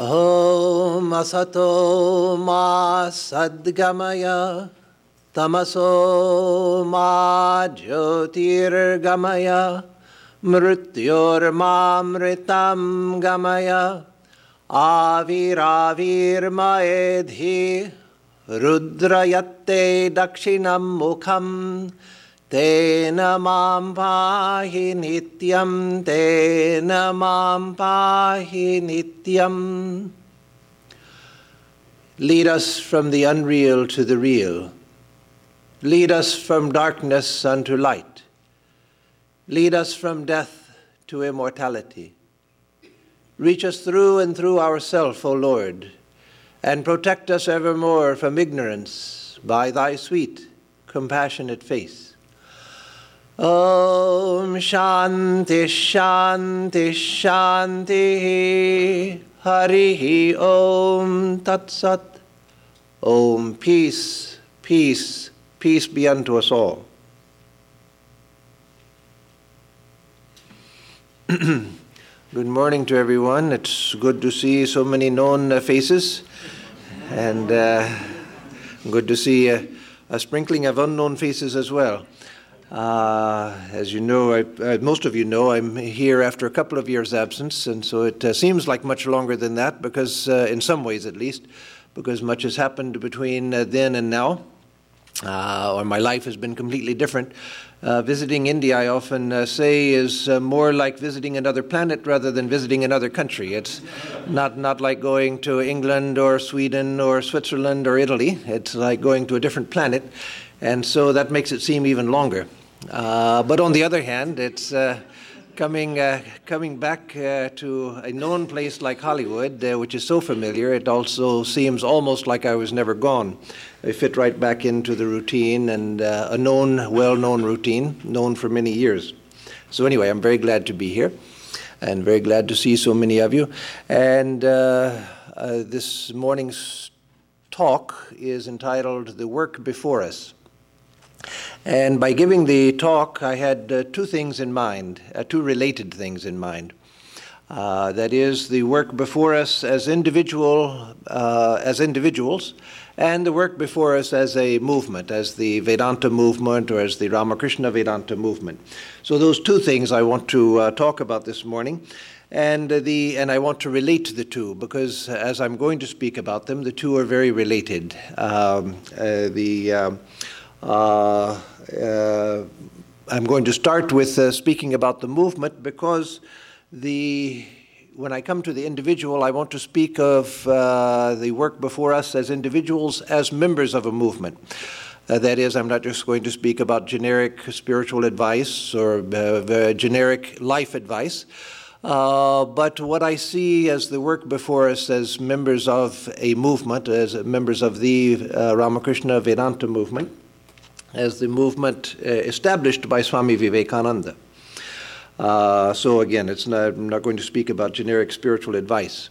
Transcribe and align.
ॐ 0.00 1.12
असतो 1.14 1.66
मा 2.44 3.10
सद्गमय 3.14 4.24
तमसो 5.34 5.90
मा 6.90 7.10
ज्योतिर्गमय 7.78 9.48
मृत्योर्मामृतं 10.42 11.52
गमय 13.24 13.70
आविराविर्मयेधि 14.70 15.44
रुद्रयत्ते 18.48 19.82
दक्षिणं 20.16 20.90
मुखं 20.98 21.46
तेन 22.53 23.19
मां 23.41 23.93
पाहि 23.93 24.93
नित्यं 24.95 26.03
तेन 26.03 26.91
मां 27.15 27.73
पाहि 27.81 28.81
नित्यम् 28.81 30.09
Lead 32.19 32.47
us 32.47 32.77
from 32.79 33.11
the 33.11 33.23
unreal 33.23 33.87
to 33.87 34.03
the 34.03 34.17
real. 34.17 34.73
Lead 35.81 36.11
us 36.11 36.37
from 36.37 36.69
darkness 36.69 37.45
unto 37.45 37.77
light. 37.77 38.23
Lead 39.47 39.73
us 39.73 39.93
from 39.93 40.25
death 40.25 40.75
to 41.07 41.23
immortality. 41.23 42.13
Reach 43.37 43.63
us 43.63 43.79
through 43.79 44.19
and 44.19 44.35
through 44.35 44.59
ourself, 44.59 45.23
O 45.23 45.31
Lord, 45.31 45.93
and 46.61 46.83
protect 46.83 47.31
us 47.31 47.47
evermore 47.47 48.17
from 48.17 48.37
ignorance 48.37 49.39
by 49.45 49.71
thy 49.71 49.95
sweet, 49.95 50.49
compassionate 50.87 51.63
face. 51.63 52.12
Om 53.36 54.54
Shanti 54.60 55.64
Shanti 55.66 56.92
Shanti 56.94 57.90
Harihi 59.42 60.36
Om 60.38 61.40
Tat 61.40 61.68
Sat 61.68 62.20
Om 63.02 63.56
Peace, 63.56 64.38
Peace, 64.62 65.30
Peace 65.58 65.88
be 65.88 66.06
unto 66.06 66.38
us 66.38 66.52
all. 66.52 66.84
Good 71.26 71.66
morning 72.34 72.86
to 72.86 72.96
everyone. 72.96 73.50
It's 73.52 73.96
good 73.96 74.22
to 74.22 74.30
see 74.30 74.64
so 74.64 74.84
many 74.84 75.10
known 75.10 75.50
uh, 75.50 75.58
faces, 75.58 76.22
and 77.10 77.50
uh, 77.50 77.98
good 78.90 79.08
to 79.08 79.16
see 79.16 79.48
a 79.48 79.66
sprinkling 80.20 80.66
of 80.66 80.78
unknown 80.78 81.16
faces 81.16 81.56
as 81.56 81.72
well. 81.72 82.06
Uh, 82.74 83.56
as 83.70 83.92
you 83.94 84.00
know, 84.00 84.32
I, 84.32 84.40
uh, 84.60 84.78
most 84.80 85.04
of 85.04 85.14
you 85.14 85.24
know, 85.24 85.52
I'm 85.52 85.76
here 85.76 86.22
after 86.22 86.44
a 86.44 86.50
couple 86.50 86.76
of 86.76 86.88
years' 86.88 87.14
absence, 87.14 87.68
and 87.68 87.84
so 87.84 88.02
it 88.02 88.24
uh, 88.24 88.32
seems 88.32 88.66
like 88.66 88.82
much 88.82 89.06
longer 89.06 89.36
than 89.36 89.54
that, 89.54 89.80
because 89.80 90.28
uh, 90.28 90.48
in 90.50 90.60
some 90.60 90.82
ways 90.82 91.06
at 91.06 91.16
least, 91.16 91.46
because 91.94 92.20
much 92.20 92.42
has 92.42 92.56
happened 92.56 92.98
between 92.98 93.54
uh, 93.54 93.62
then 93.62 93.94
and 93.94 94.10
now, 94.10 94.42
uh, 95.24 95.76
or 95.76 95.84
my 95.84 95.98
life 95.98 96.24
has 96.24 96.36
been 96.36 96.56
completely 96.56 96.94
different. 96.94 97.30
visiting 97.80 98.48
India, 98.48 98.76
I 98.76 98.88
often 98.88 99.46
say, 99.46 99.90
is 99.90 100.28
more 100.28 100.72
like 100.72 100.98
visiting 100.98 101.36
another 101.36 101.62
planet 101.62 102.04
rather 102.04 102.32
than 102.32 102.48
visiting 102.48 102.82
another 102.82 103.08
country. 103.08 103.54
It's 103.54 103.82
not, 104.26 104.58
not 104.58 104.80
like 104.80 104.98
going 104.98 105.38
to 105.42 105.60
England 105.60 106.18
or 106.18 106.40
Sweden 106.40 106.98
or 106.98 107.22
Switzerland 107.22 107.86
or 107.86 107.98
Italy. 107.98 108.40
It's 108.46 108.74
like 108.74 109.00
going 109.00 109.28
to 109.28 109.36
a 109.36 109.40
different 109.40 109.70
planet, 109.70 110.02
and 110.60 110.84
so 110.84 111.12
that 111.12 111.30
makes 111.30 111.52
it 111.52 111.62
seem 111.62 111.86
even 111.86 112.10
longer. 112.10 112.48
Uh, 112.90 113.42
but 113.42 113.60
on 113.60 113.72
the 113.72 113.82
other 113.82 114.02
hand, 114.02 114.38
it's 114.38 114.72
uh, 114.72 115.00
coming 115.56 115.98
uh, 115.98 116.20
coming 116.46 116.76
back 116.76 117.16
uh, 117.16 117.48
to 117.56 118.00
a 118.04 118.12
known 118.12 118.46
place 118.46 118.82
like 118.82 119.00
Hollywood, 119.00 119.64
uh, 119.64 119.78
which 119.78 119.94
is 119.94 120.06
so 120.06 120.20
familiar. 120.20 120.74
It 120.74 120.88
also 120.88 121.42
seems 121.44 121.82
almost 121.82 122.26
like 122.26 122.44
I 122.44 122.54
was 122.54 122.72
never 122.72 122.94
gone. 122.94 123.38
I 123.82 123.92
fit 123.92 124.16
right 124.16 124.38
back 124.38 124.64
into 124.64 124.94
the 124.94 125.06
routine 125.06 125.68
and 125.70 126.02
uh, 126.02 126.28
a 126.30 126.38
known, 126.38 126.90
well-known 126.90 127.42
routine, 127.42 128.00
known 128.04 128.34
for 128.34 128.48
many 128.48 128.72
years. 128.72 129.14
So 129.70 129.86
anyway, 129.86 130.08
I'm 130.08 130.20
very 130.20 130.38
glad 130.38 130.66
to 130.66 130.72
be 130.72 130.92
here, 130.92 131.12
and 131.80 132.04
very 132.04 132.20
glad 132.20 132.48
to 132.48 132.54
see 132.54 132.76
so 132.76 132.92
many 132.92 133.18
of 133.18 133.32
you. 133.32 133.50
And 133.88 134.42
this 134.42 136.12
morning's 136.12 136.90
talk 137.50 138.12
is 138.18 138.46
entitled 138.46 139.16
"The 139.16 139.26
Work 139.26 139.64
Before 139.64 140.02
Us." 140.02 140.33
And 141.64 141.98
by 141.98 142.12
giving 142.12 142.44
the 142.44 142.72
talk, 142.72 143.22
I 143.22 143.36
had 143.36 143.72
uh, 143.72 143.84
two 143.92 144.06
things 144.06 144.40
in 144.40 144.52
mind, 144.52 145.00
uh, 145.14 145.24
two 145.24 145.42
related 145.42 145.92
things 145.94 146.24
in 146.24 146.38
mind. 146.38 146.72
Uh, 147.50 147.92
that 147.92 148.12
is 148.12 148.48
the 148.48 148.62
work 148.62 148.96
before 148.96 149.34
us 149.34 149.64
as 149.64 149.86
individual, 149.86 150.94
uh, 151.06 151.60
as 151.62 151.78
individuals, 151.78 152.54
and 152.96 153.26
the 153.26 153.32
work 153.32 153.58
before 153.58 153.96
us 153.96 154.12
as 154.12 154.36
a 154.36 154.58
movement, 154.60 155.10
as 155.10 155.34
the 155.34 155.60
Vedanta 155.60 156.08
movement 156.08 156.70
or 156.70 156.80
as 156.80 156.96
the 156.96 157.08
Ramakrishna 157.08 157.70
Vedanta 157.70 158.16
movement. 158.16 158.60
So 159.02 159.18
those 159.18 159.40
two 159.40 159.58
things 159.58 159.92
I 159.92 160.02
want 160.02 160.26
to 160.28 160.58
uh, 160.58 160.70
talk 160.70 161.00
about 161.00 161.26
this 161.26 161.44
morning 161.44 161.86
and 162.30 162.72
uh, 162.72 162.80
the 162.80 163.18
and 163.18 163.30
I 163.30 163.38
want 163.38 163.60
to 163.60 163.70
relate 163.70 164.16
the 164.16 164.24
two 164.24 164.54
because 164.56 165.08
as 165.08 165.40
I'm 165.40 165.56
going 165.56 165.78
to 165.80 165.86
speak 165.86 166.16
about 166.16 166.46
them, 166.46 166.62
the 166.62 166.72
two 166.72 166.96
are 166.96 167.04
very 167.04 167.30
related. 167.30 167.94
Um, 168.16 168.76
the 168.96 169.72
um, 169.72 170.00
I'm 170.66 171.42
going 173.26 173.44
to 173.44 173.52
start 173.52 173.92
with 173.92 174.18
uh, 174.18 174.32
speaking 174.32 174.72
about 174.72 175.00
the 175.00 175.08
movement 175.08 175.62
because 175.62 176.20
the 176.72 177.44
when 177.94 178.12
I 178.12 178.22
come 178.22 178.40
to 178.42 178.52
the 178.52 178.64
individual, 178.64 179.22
I 179.22 179.30
want 179.30 179.50
to 179.50 179.58
speak 179.58 179.98
of 179.98 180.48
uh, 180.48 181.16
the 181.16 181.32
work 181.32 181.60
before 181.60 181.92
us 181.92 182.14
as 182.14 182.30
individuals, 182.30 183.02
as 183.02 183.30
members 183.30 183.74
of 183.74 183.84
a 183.84 183.92
movement. 183.92 184.38
Uh, 185.06 185.18
that 185.18 185.38
is, 185.38 185.54
I'm 185.54 185.68
not 185.68 185.82
just 185.82 186.06
going 186.06 186.24
to 186.24 186.30
speak 186.30 186.60
about 186.60 186.86
generic 186.86 187.42
spiritual 187.52 188.06
advice 188.06 188.74
or 188.74 189.04
uh, 189.14 189.74
generic 189.74 190.38
life 190.40 190.74
advice, 190.74 191.26
but 191.82 192.80
what 192.80 193.02
I 193.02 193.16
see 193.16 193.68
as 193.68 193.90
the 193.90 194.00
work 194.00 194.30
before 194.30 194.70
us 194.70 194.88
as 194.88 195.20
members 195.20 195.68
of 195.68 196.08
a 196.16 196.34
movement, 196.34 196.88
as 196.88 197.14
members 197.14 197.60
of 197.60 197.80
the 197.80 198.16
Ramakrishna 198.34 199.20
Vedanta 199.20 199.68
movement 199.68 200.10
as 200.94 201.18
the 201.18 201.28
movement 201.28 201.96
uh, 202.04 202.08
established 202.08 202.88
by 202.88 203.02
Swami 203.02 203.36
Vivekananda. 203.36 204.16
Uh, 205.18 205.72
so 205.72 206.00
again, 206.00 206.28
it's 206.28 206.46
not, 206.46 206.68
I'm 206.68 206.88
not 206.88 207.02
going 207.02 207.16
to 207.16 207.22
speak 207.22 207.50
about 207.50 207.72
generic 207.72 208.12
spiritual 208.12 208.56
advice. 208.56 209.10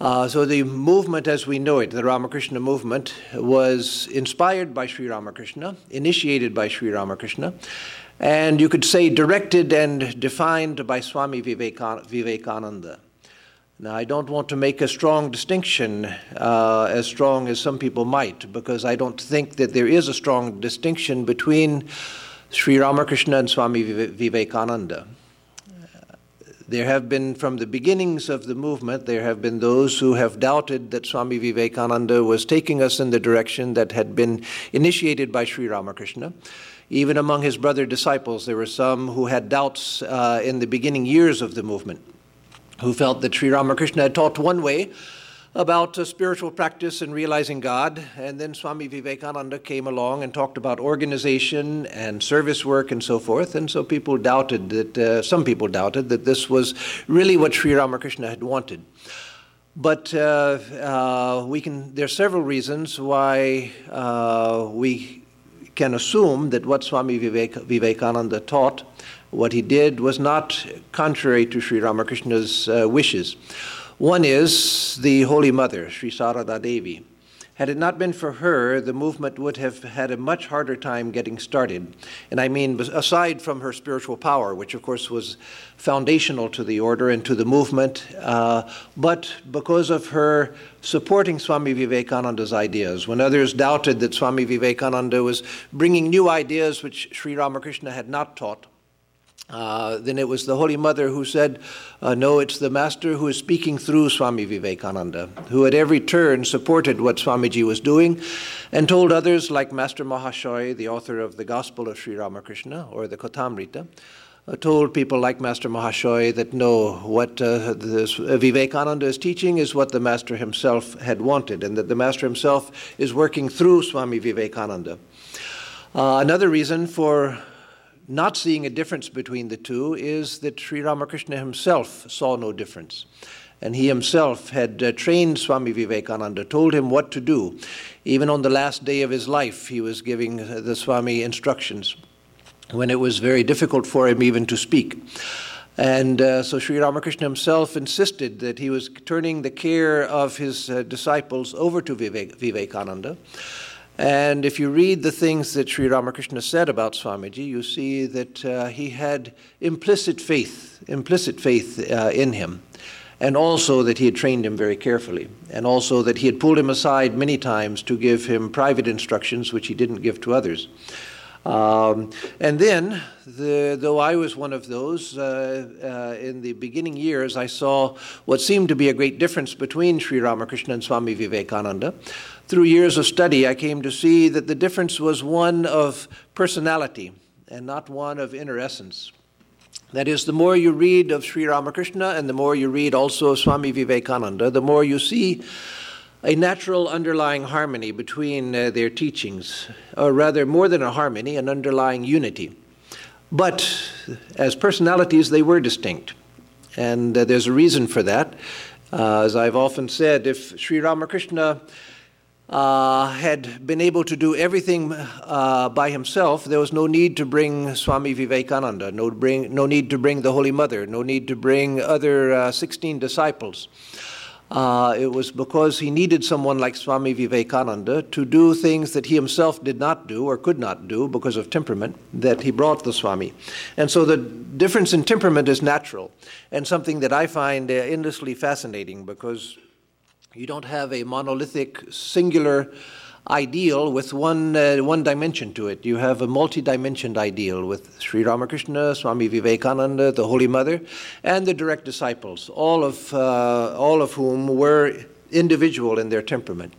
Uh, 0.00 0.28
so 0.28 0.44
the 0.44 0.62
movement 0.62 1.26
as 1.26 1.46
we 1.46 1.58
know 1.58 1.78
it, 1.78 1.90
the 1.90 2.04
Ramakrishna 2.04 2.60
movement, 2.60 3.14
was 3.34 4.06
inspired 4.08 4.74
by 4.74 4.86
Sri 4.86 5.08
Ramakrishna, 5.08 5.76
initiated 5.90 6.54
by 6.54 6.68
Sri 6.68 6.90
Ramakrishna, 6.90 7.54
and 8.20 8.60
you 8.60 8.68
could 8.68 8.84
say 8.84 9.08
directed 9.08 9.72
and 9.72 10.18
defined 10.20 10.86
by 10.86 11.00
Swami 11.00 11.40
Vivekananda. 11.40 12.98
Now, 13.78 13.94
I 13.94 14.04
don't 14.04 14.30
want 14.30 14.48
to 14.48 14.56
make 14.56 14.80
a 14.80 14.88
strong 14.88 15.30
distinction, 15.30 16.06
uh, 16.06 16.88
as 16.90 17.06
strong 17.06 17.46
as 17.46 17.60
some 17.60 17.78
people 17.78 18.06
might, 18.06 18.50
because 18.50 18.86
I 18.86 18.96
don't 18.96 19.20
think 19.20 19.56
that 19.56 19.74
there 19.74 19.86
is 19.86 20.08
a 20.08 20.14
strong 20.14 20.60
distinction 20.60 21.26
between 21.26 21.86
Sri 22.48 22.78
Ramakrishna 22.78 23.36
and 23.36 23.50
Swami 23.50 23.82
Vivekananda. 23.82 25.06
There 26.66 26.86
have 26.86 27.10
been, 27.10 27.34
from 27.34 27.58
the 27.58 27.66
beginnings 27.66 28.30
of 28.30 28.46
the 28.46 28.54
movement, 28.54 29.04
there 29.04 29.22
have 29.22 29.42
been 29.42 29.60
those 29.60 29.98
who 29.98 30.14
have 30.14 30.40
doubted 30.40 30.90
that 30.92 31.04
Swami 31.04 31.36
Vivekananda 31.36 32.24
was 32.24 32.46
taking 32.46 32.80
us 32.80 32.98
in 32.98 33.10
the 33.10 33.20
direction 33.20 33.74
that 33.74 33.92
had 33.92 34.16
been 34.16 34.42
initiated 34.72 35.30
by 35.30 35.44
Sri 35.44 35.68
Ramakrishna. 35.68 36.32
Even 36.88 37.18
among 37.18 37.42
his 37.42 37.58
brother 37.58 37.84
disciples, 37.84 38.46
there 38.46 38.56
were 38.56 38.64
some 38.64 39.08
who 39.08 39.26
had 39.26 39.50
doubts 39.50 40.00
uh, 40.00 40.40
in 40.42 40.60
the 40.60 40.66
beginning 40.66 41.04
years 41.04 41.42
of 41.42 41.54
the 41.54 41.62
movement 41.62 42.00
who 42.80 42.92
felt 42.92 43.20
that 43.22 43.34
Sri 43.34 43.50
Ramakrishna 43.50 44.02
had 44.02 44.14
taught 44.14 44.38
one 44.38 44.62
way 44.62 44.92
about 45.56 45.98
uh, 45.98 46.04
spiritual 46.04 46.50
practice 46.50 47.00
and 47.00 47.14
realizing 47.14 47.60
God. 47.60 48.02
And 48.16 48.38
then 48.38 48.52
Swami 48.52 48.88
Vivekananda 48.88 49.58
came 49.58 49.86
along 49.86 50.22
and 50.22 50.32
talked 50.34 50.58
about 50.58 50.78
organization 50.78 51.86
and 51.86 52.22
service 52.22 52.64
work 52.64 52.90
and 52.90 53.02
so 53.02 53.18
forth. 53.18 53.54
And 53.54 53.70
so 53.70 53.82
people 53.82 54.18
doubted 54.18 54.68
that, 54.70 54.98
uh, 54.98 55.22
some 55.22 55.44
people 55.44 55.68
doubted 55.68 56.10
that 56.10 56.26
this 56.26 56.50
was 56.50 56.74
really 57.08 57.38
what 57.38 57.54
Sri 57.54 57.72
Ramakrishna 57.72 58.28
had 58.28 58.42
wanted. 58.42 58.84
But 59.74 60.12
uh, 60.14 60.58
uh 60.80 61.44
we 61.46 61.60
can, 61.60 61.94
there 61.94 62.04
are 62.04 62.16
several 62.22 62.42
reasons 62.42 63.00
why 63.00 63.72
uh, 63.90 64.68
we 64.70 65.22
can 65.74 65.94
assume 65.94 66.50
that 66.50 66.64
what 66.66 66.82
Swami 66.82 67.18
Vivek, 67.18 67.62
Vivekananda 67.64 68.40
taught 68.40 68.84
what 69.36 69.52
he 69.52 69.60
did 69.60 70.00
was 70.00 70.18
not 70.18 70.66
contrary 70.92 71.44
to 71.44 71.60
Sri 71.60 71.78
Ramakrishna's 71.78 72.68
uh, 72.70 72.88
wishes. 72.88 73.36
One 73.98 74.24
is 74.24 74.96
the 74.96 75.22
Holy 75.22 75.50
Mother, 75.50 75.90
Sri 75.90 76.10
Sarada 76.10 76.60
Devi. 76.60 77.04
Had 77.56 77.68
it 77.68 77.76
not 77.76 77.98
been 77.98 78.14
for 78.14 78.32
her, 78.32 78.80
the 78.80 78.94
movement 78.94 79.38
would 79.38 79.58
have 79.58 79.82
had 79.82 80.10
a 80.10 80.16
much 80.16 80.46
harder 80.46 80.74
time 80.76 81.10
getting 81.10 81.38
started. 81.38 81.94
And 82.30 82.40
I 82.40 82.48
mean, 82.48 82.80
aside 82.80 83.42
from 83.42 83.60
her 83.60 83.74
spiritual 83.74 84.16
power, 84.16 84.54
which 84.54 84.72
of 84.72 84.80
course 84.80 85.10
was 85.10 85.36
foundational 85.76 86.48
to 86.50 86.64
the 86.64 86.80
order 86.80 87.10
and 87.10 87.22
to 87.26 87.34
the 87.34 87.46
movement, 87.46 88.06
uh, 88.18 88.70
but 88.96 89.34
because 89.50 89.90
of 89.90 90.08
her 90.08 90.54
supporting 90.80 91.38
Swami 91.38 91.74
Vivekananda's 91.74 92.54
ideas. 92.54 93.06
When 93.06 93.20
others 93.20 93.52
doubted 93.52 94.00
that 94.00 94.14
Swami 94.14 94.44
Vivekananda 94.44 95.22
was 95.22 95.42
bringing 95.74 96.08
new 96.08 96.28
ideas 96.30 96.82
which 96.82 97.10
Sri 97.12 97.34
Ramakrishna 97.34 97.90
had 97.90 98.08
not 98.08 98.36
taught, 98.36 98.66
uh, 99.48 99.98
then 99.98 100.18
it 100.18 100.26
was 100.26 100.44
the 100.44 100.56
Holy 100.56 100.76
Mother 100.76 101.08
who 101.08 101.24
said, 101.24 101.60
uh, 102.02 102.16
No, 102.16 102.40
it's 102.40 102.58
the 102.58 102.70
Master 102.70 103.14
who 103.14 103.28
is 103.28 103.36
speaking 103.36 103.78
through 103.78 104.10
Swami 104.10 104.44
Vivekananda, 104.44 105.28
who 105.50 105.66
at 105.66 105.74
every 105.74 106.00
turn 106.00 106.44
supported 106.44 107.00
what 107.00 107.16
Swamiji 107.16 107.64
was 107.64 107.78
doing 107.78 108.20
and 108.72 108.88
told 108.88 109.12
others, 109.12 109.48
like 109.48 109.70
Master 109.70 110.04
Mahashoy, 110.04 110.76
the 110.76 110.88
author 110.88 111.20
of 111.20 111.36
the 111.36 111.44
Gospel 111.44 111.88
of 111.88 111.96
Sri 111.96 112.16
Ramakrishna 112.16 112.88
or 112.90 113.06
the 113.06 113.16
Kathamrita, 113.16 113.86
uh, 114.48 114.56
told 114.56 114.92
people 114.92 115.20
like 115.20 115.40
Master 115.40 115.68
Mahashoy 115.68 116.34
that 116.34 116.52
no, 116.52 116.94
what 116.98 117.40
uh, 117.40 117.74
this, 117.74 118.14
Vivekananda 118.14 119.06
is 119.06 119.16
teaching 119.16 119.58
is 119.58 119.76
what 119.76 119.92
the 119.92 120.00
Master 120.00 120.36
himself 120.36 121.00
had 121.00 121.20
wanted, 121.20 121.62
and 121.62 121.76
that 121.76 121.86
the 121.86 121.94
Master 121.94 122.26
himself 122.26 122.94
is 122.98 123.14
working 123.14 123.48
through 123.48 123.84
Swami 123.84 124.18
Vivekananda. 124.18 124.98
Another 125.94 126.48
reason 126.48 126.86
for 126.86 127.38
not 128.08 128.36
seeing 128.36 128.66
a 128.66 128.70
difference 128.70 129.08
between 129.08 129.48
the 129.48 129.56
two 129.56 129.94
is 129.94 130.38
that 130.40 130.60
Sri 130.60 130.80
Ramakrishna 130.80 131.36
himself 131.36 132.10
saw 132.10 132.36
no 132.36 132.52
difference. 132.52 133.06
And 133.60 133.74
he 133.74 133.88
himself 133.88 134.50
had 134.50 134.82
uh, 134.82 134.92
trained 134.92 135.38
Swami 135.38 135.72
Vivekananda, 135.72 136.44
told 136.44 136.74
him 136.74 136.90
what 136.90 137.10
to 137.12 137.20
do. 137.20 137.58
Even 138.04 138.28
on 138.28 138.42
the 138.42 138.50
last 138.50 138.84
day 138.84 139.02
of 139.02 139.10
his 139.10 139.28
life, 139.28 139.68
he 139.68 139.80
was 139.80 140.02
giving 140.02 140.40
uh, 140.40 140.60
the 140.60 140.76
Swami 140.76 141.22
instructions 141.22 141.96
when 142.72 142.90
it 142.90 143.00
was 143.00 143.18
very 143.18 143.42
difficult 143.42 143.86
for 143.86 144.08
him 144.08 144.22
even 144.22 144.44
to 144.46 144.56
speak. 144.56 145.02
And 145.78 146.20
uh, 146.20 146.42
so 146.42 146.58
Sri 146.58 146.78
Ramakrishna 146.78 147.24
himself 147.24 147.76
insisted 147.76 148.40
that 148.40 148.58
he 148.58 148.70
was 148.70 148.88
turning 149.04 149.42
the 149.42 149.50
care 149.50 150.04
of 150.04 150.36
his 150.36 150.70
uh, 150.70 150.82
disciples 150.82 151.54
over 151.54 151.82
to 151.82 151.94
Vivek- 151.94 152.36
Vivekananda. 152.36 153.16
And 153.98 154.44
if 154.44 154.60
you 154.60 154.70
read 154.70 155.02
the 155.02 155.12
things 155.12 155.54
that 155.54 155.70
Sri 155.70 155.88
Ramakrishna 155.88 156.42
said 156.42 156.68
about 156.68 156.92
Swamiji, 156.92 157.46
you 157.46 157.62
see 157.62 158.04
that 158.06 158.44
uh, 158.44 158.66
he 158.66 158.90
had 158.90 159.32
implicit 159.62 160.20
faith, 160.20 160.84
implicit 160.86 161.40
faith 161.40 161.90
uh, 161.90 162.10
in 162.12 162.34
him, 162.34 162.62
and 163.20 163.38
also 163.38 163.82
that 163.84 163.96
he 163.96 164.04
had 164.04 164.14
trained 164.14 164.44
him 164.44 164.54
very 164.54 164.76
carefully, 164.76 165.30
and 165.50 165.64
also 165.64 166.02
that 166.02 166.18
he 166.18 166.26
had 166.26 166.38
pulled 166.38 166.58
him 166.58 166.68
aside 166.68 167.16
many 167.16 167.38
times 167.38 167.82
to 167.84 167.96
give 167.96 168.26
him 168.26 168.50
private 168.50 168.86
instructions 168.86 169.54
which 169.54 169.66
he 169.66 169.74
didn't 169.74 170.02
give 170.02 170.20
to 170.20 170.34
others. 170.34 170.68
Um, 171.46 172.10
and 172.40 172.58
then, 172.58 173.00
the, 173.24 173.78
though 173.78 173.98
I 173.98 174.16
was 174.16 174.34
one 174.34 174.52
of 174.52 174.66
those, 174.66 175.16
uh, 175.16 175.68
uh, 175.80 176.20
in 176.20 176.42
the 176.42 176.54
beginning 176.54 176.96
years, 176.96 177.36
I 177.36 177.46
saw 177.46 177.96
what 178.24 178.40
seemed 178.40 178.68
to 178.70 178.74
be 178.74 178.88
a 178.88 178.92
great 178.92 179.20
difference 179.20 179.54
between 179.54 180.00
Sri 180.00 180.18
Ramakrishna 180.18 180.74
and 180.74 180.82
Swami 180.82 181.14
Vivekananda. 181.14 181.94
Through 182.48 182.62
years 182.64 182.96
of 182.96 183.06
study, 183.06 183.48
I 183.48 183.56
came 183.56 183.82
to 183.82 183.90
see 183.90 184.28
that 184.28 184.46
the 184.46 184.54
difference 184.54 185.00
was 185.00 185.20
one 185.20 185.66
of 185.66 186.06
personality 186.36 187.12
and 187.48 187.66
not 187.66 187.90
one 187.90 188.20
of 188.20 188.34
inner 188.34 188.56
essence. 188.56 189.10
That 189.92 190.06
is, 190.06 190.26
the 190.26 190.32
more 190.32 190.56
you 190.56 190.70
read 190.70 191.10
of 191.10 191.24
Sri 191.24 191.44
Ramakrishna 191.44 192.10
and 192.10 192.28
the 192.28 192.32
more 192.32 192.54
you 192.54 192.68
read 192.68 192.94
also 192.94 193.32
of 193.32 193.40
Swami 193.40 193.72
Vivekananda, 193.72 194.50
the 194.50 194.62
more 194.62 194.84
you 194.84 195.00
see 195.00 195.42
a 196.22 196.36
natural 196.36 196.88
underlying 196.88 197.42
harmony 197.42 197.90
between 197.90 198.54
uh, 198.54 198.70
their 198.70 198.90
teachings, 198.90 199.68
or 199.96 200.12
rather, 200.12 200.46
more 200.46 200.68
than 200.68 200.82
a 200.82 200.92
harmony, 200.92 201.36
an 201.36 201.48
underlying 201.48 202.04
unity. 202.04 202.56
But 203.32 203.68
as 204.36 204.54
personalities, 204.54 205.30
they 205.30 205.42
were 205.42 205.60
distinct. 205.60 206.14
And 206.76 207.18
uh, 207.18 207.24
there's 207.24 207.48
a 207.48 207.52
reason 207.52 207.88
for 207.88 208.04
that. 208.04 208.34
Uh, 208.92 209.22
as 209.22 209.34
I've 209.34 209.56
often 209.56 209.88
said, 209.88 210.28
if 210.28 210.58
Sri 210.60 210.78
Ramakrishna 210.78 211.60
uh, 212.48 213.10
had 213.10 213.66
been 213.66 213.80
able 213.80 214.04
to 214.04 214.16
do 214.16 214.36
everything 214.36 214.92
uh, 214.92 215.68
by 215.68 215.90
himself, 215.90 216.44
there 216.44 216.60
was 216.60 216.72
no 216.72 216.86
need 216.86 217.16
to 217.16 217.26
bring 217.26 217.74
Swami 217.74 218.12
Vivekananda, 218.12 218.92
no, 218.92 219.10
bring, 219.10 219.52
no 219.52 219.66
need 219.66 219.90
to 219.90 219.98
bring 219.98 220.22
the 220.22 220.32
Holy 220.32 220.52
Mother, 220.52 220.86
no 220.86 221.02
need 221.02 221.26
to 221.28 221.36
bring 221.36 221.80
other 221.80 222.32
uh, 222.32 222.52
16 222.52 222.98
disciples. 222.98 223.68
Uh, 224.48 224.94
it 224.96 225.08
was 225.08 225.32
because 225.32 225.80
he 225.80 225.90
needed 225.90 226.24
someone 226.24 226.56
like 226.60 226.76
Swami 226.76 227.12
Vivekananda 227.12 228.02
to 228.02 228.24
do 228.24 228.54
things 228.54 228.92
that 228.92 229.06
he 229.06 229.16
himself 229.16 229.62
did 229.64 229.80
not 229.80 230.06
do 230.06 230.24
or 230.26 230.38
could 230.38 230.60
not 230.60 230.86
do 230.86 231.08
because 231.08 231.36
of 231.36 231.50
temperament 231.50 231.96
that 232.12 232.42
he 232.42 232.52
brought 232.52 232.84
the 232.84 232.92
Swami. 232.92 233.34
And 233.76 233.90
so 233.90 234.04
the 234.04 234.16
difference 234.16 234.92
in 234.92 235.02
temperament 235.02 235.48
is 235.48 235.62
natural 235.62 236.12
and 236.52 236.64
something 236.64 237.00
that 237.00 237.12
I 237.12 237.26
find 237.26 237.68
endlessly 237.68 238.34
fascinating 238.34 239.04
because 239.04 239.58
you 240.36 240.46
don't 240.46 240.66
have 240.66 240.92
a 240.92 241.02
monolithic, 241.02 241.82
singular 241.90 242.70
ideal 243.30 243.90
with 243.90 244.12
one, 244.12 244.54
uh, 244.54 244.76
one 244.76 245.02
dimension 245.02 245.54
to 245.54 245.68
it. 245.68 245.84
You 245.84 245.96
have 245.96 246.20
a 246.20 246.26
multi-dimensioned 246.26 247.16
ideal 247.16 247.64
with 247.64 247.98
Sri 248.00 248.22
Ramakrishna, 248.22 248.94
Swami 248.94 249.28
Vivekananda, 249.28 250.12
the 250.12 250.26
Holy 250.26 250.46
Mother, 250.46 250.80
and 251.24 251.46
the 251.46 251.54
direct 251.54 251.86
disciples, 251.86 252.50
all 252.50 252.84
of, 252.84 253.12
uh, 253.14 253.76
all 253.78 254.02
of 254.02 254.12
whom 254.12 254.46
were 254.46 254.94
individual 255.32 255.98
in 255.98 256.10
their 256.10 256.22
temperament. 256.22 256.74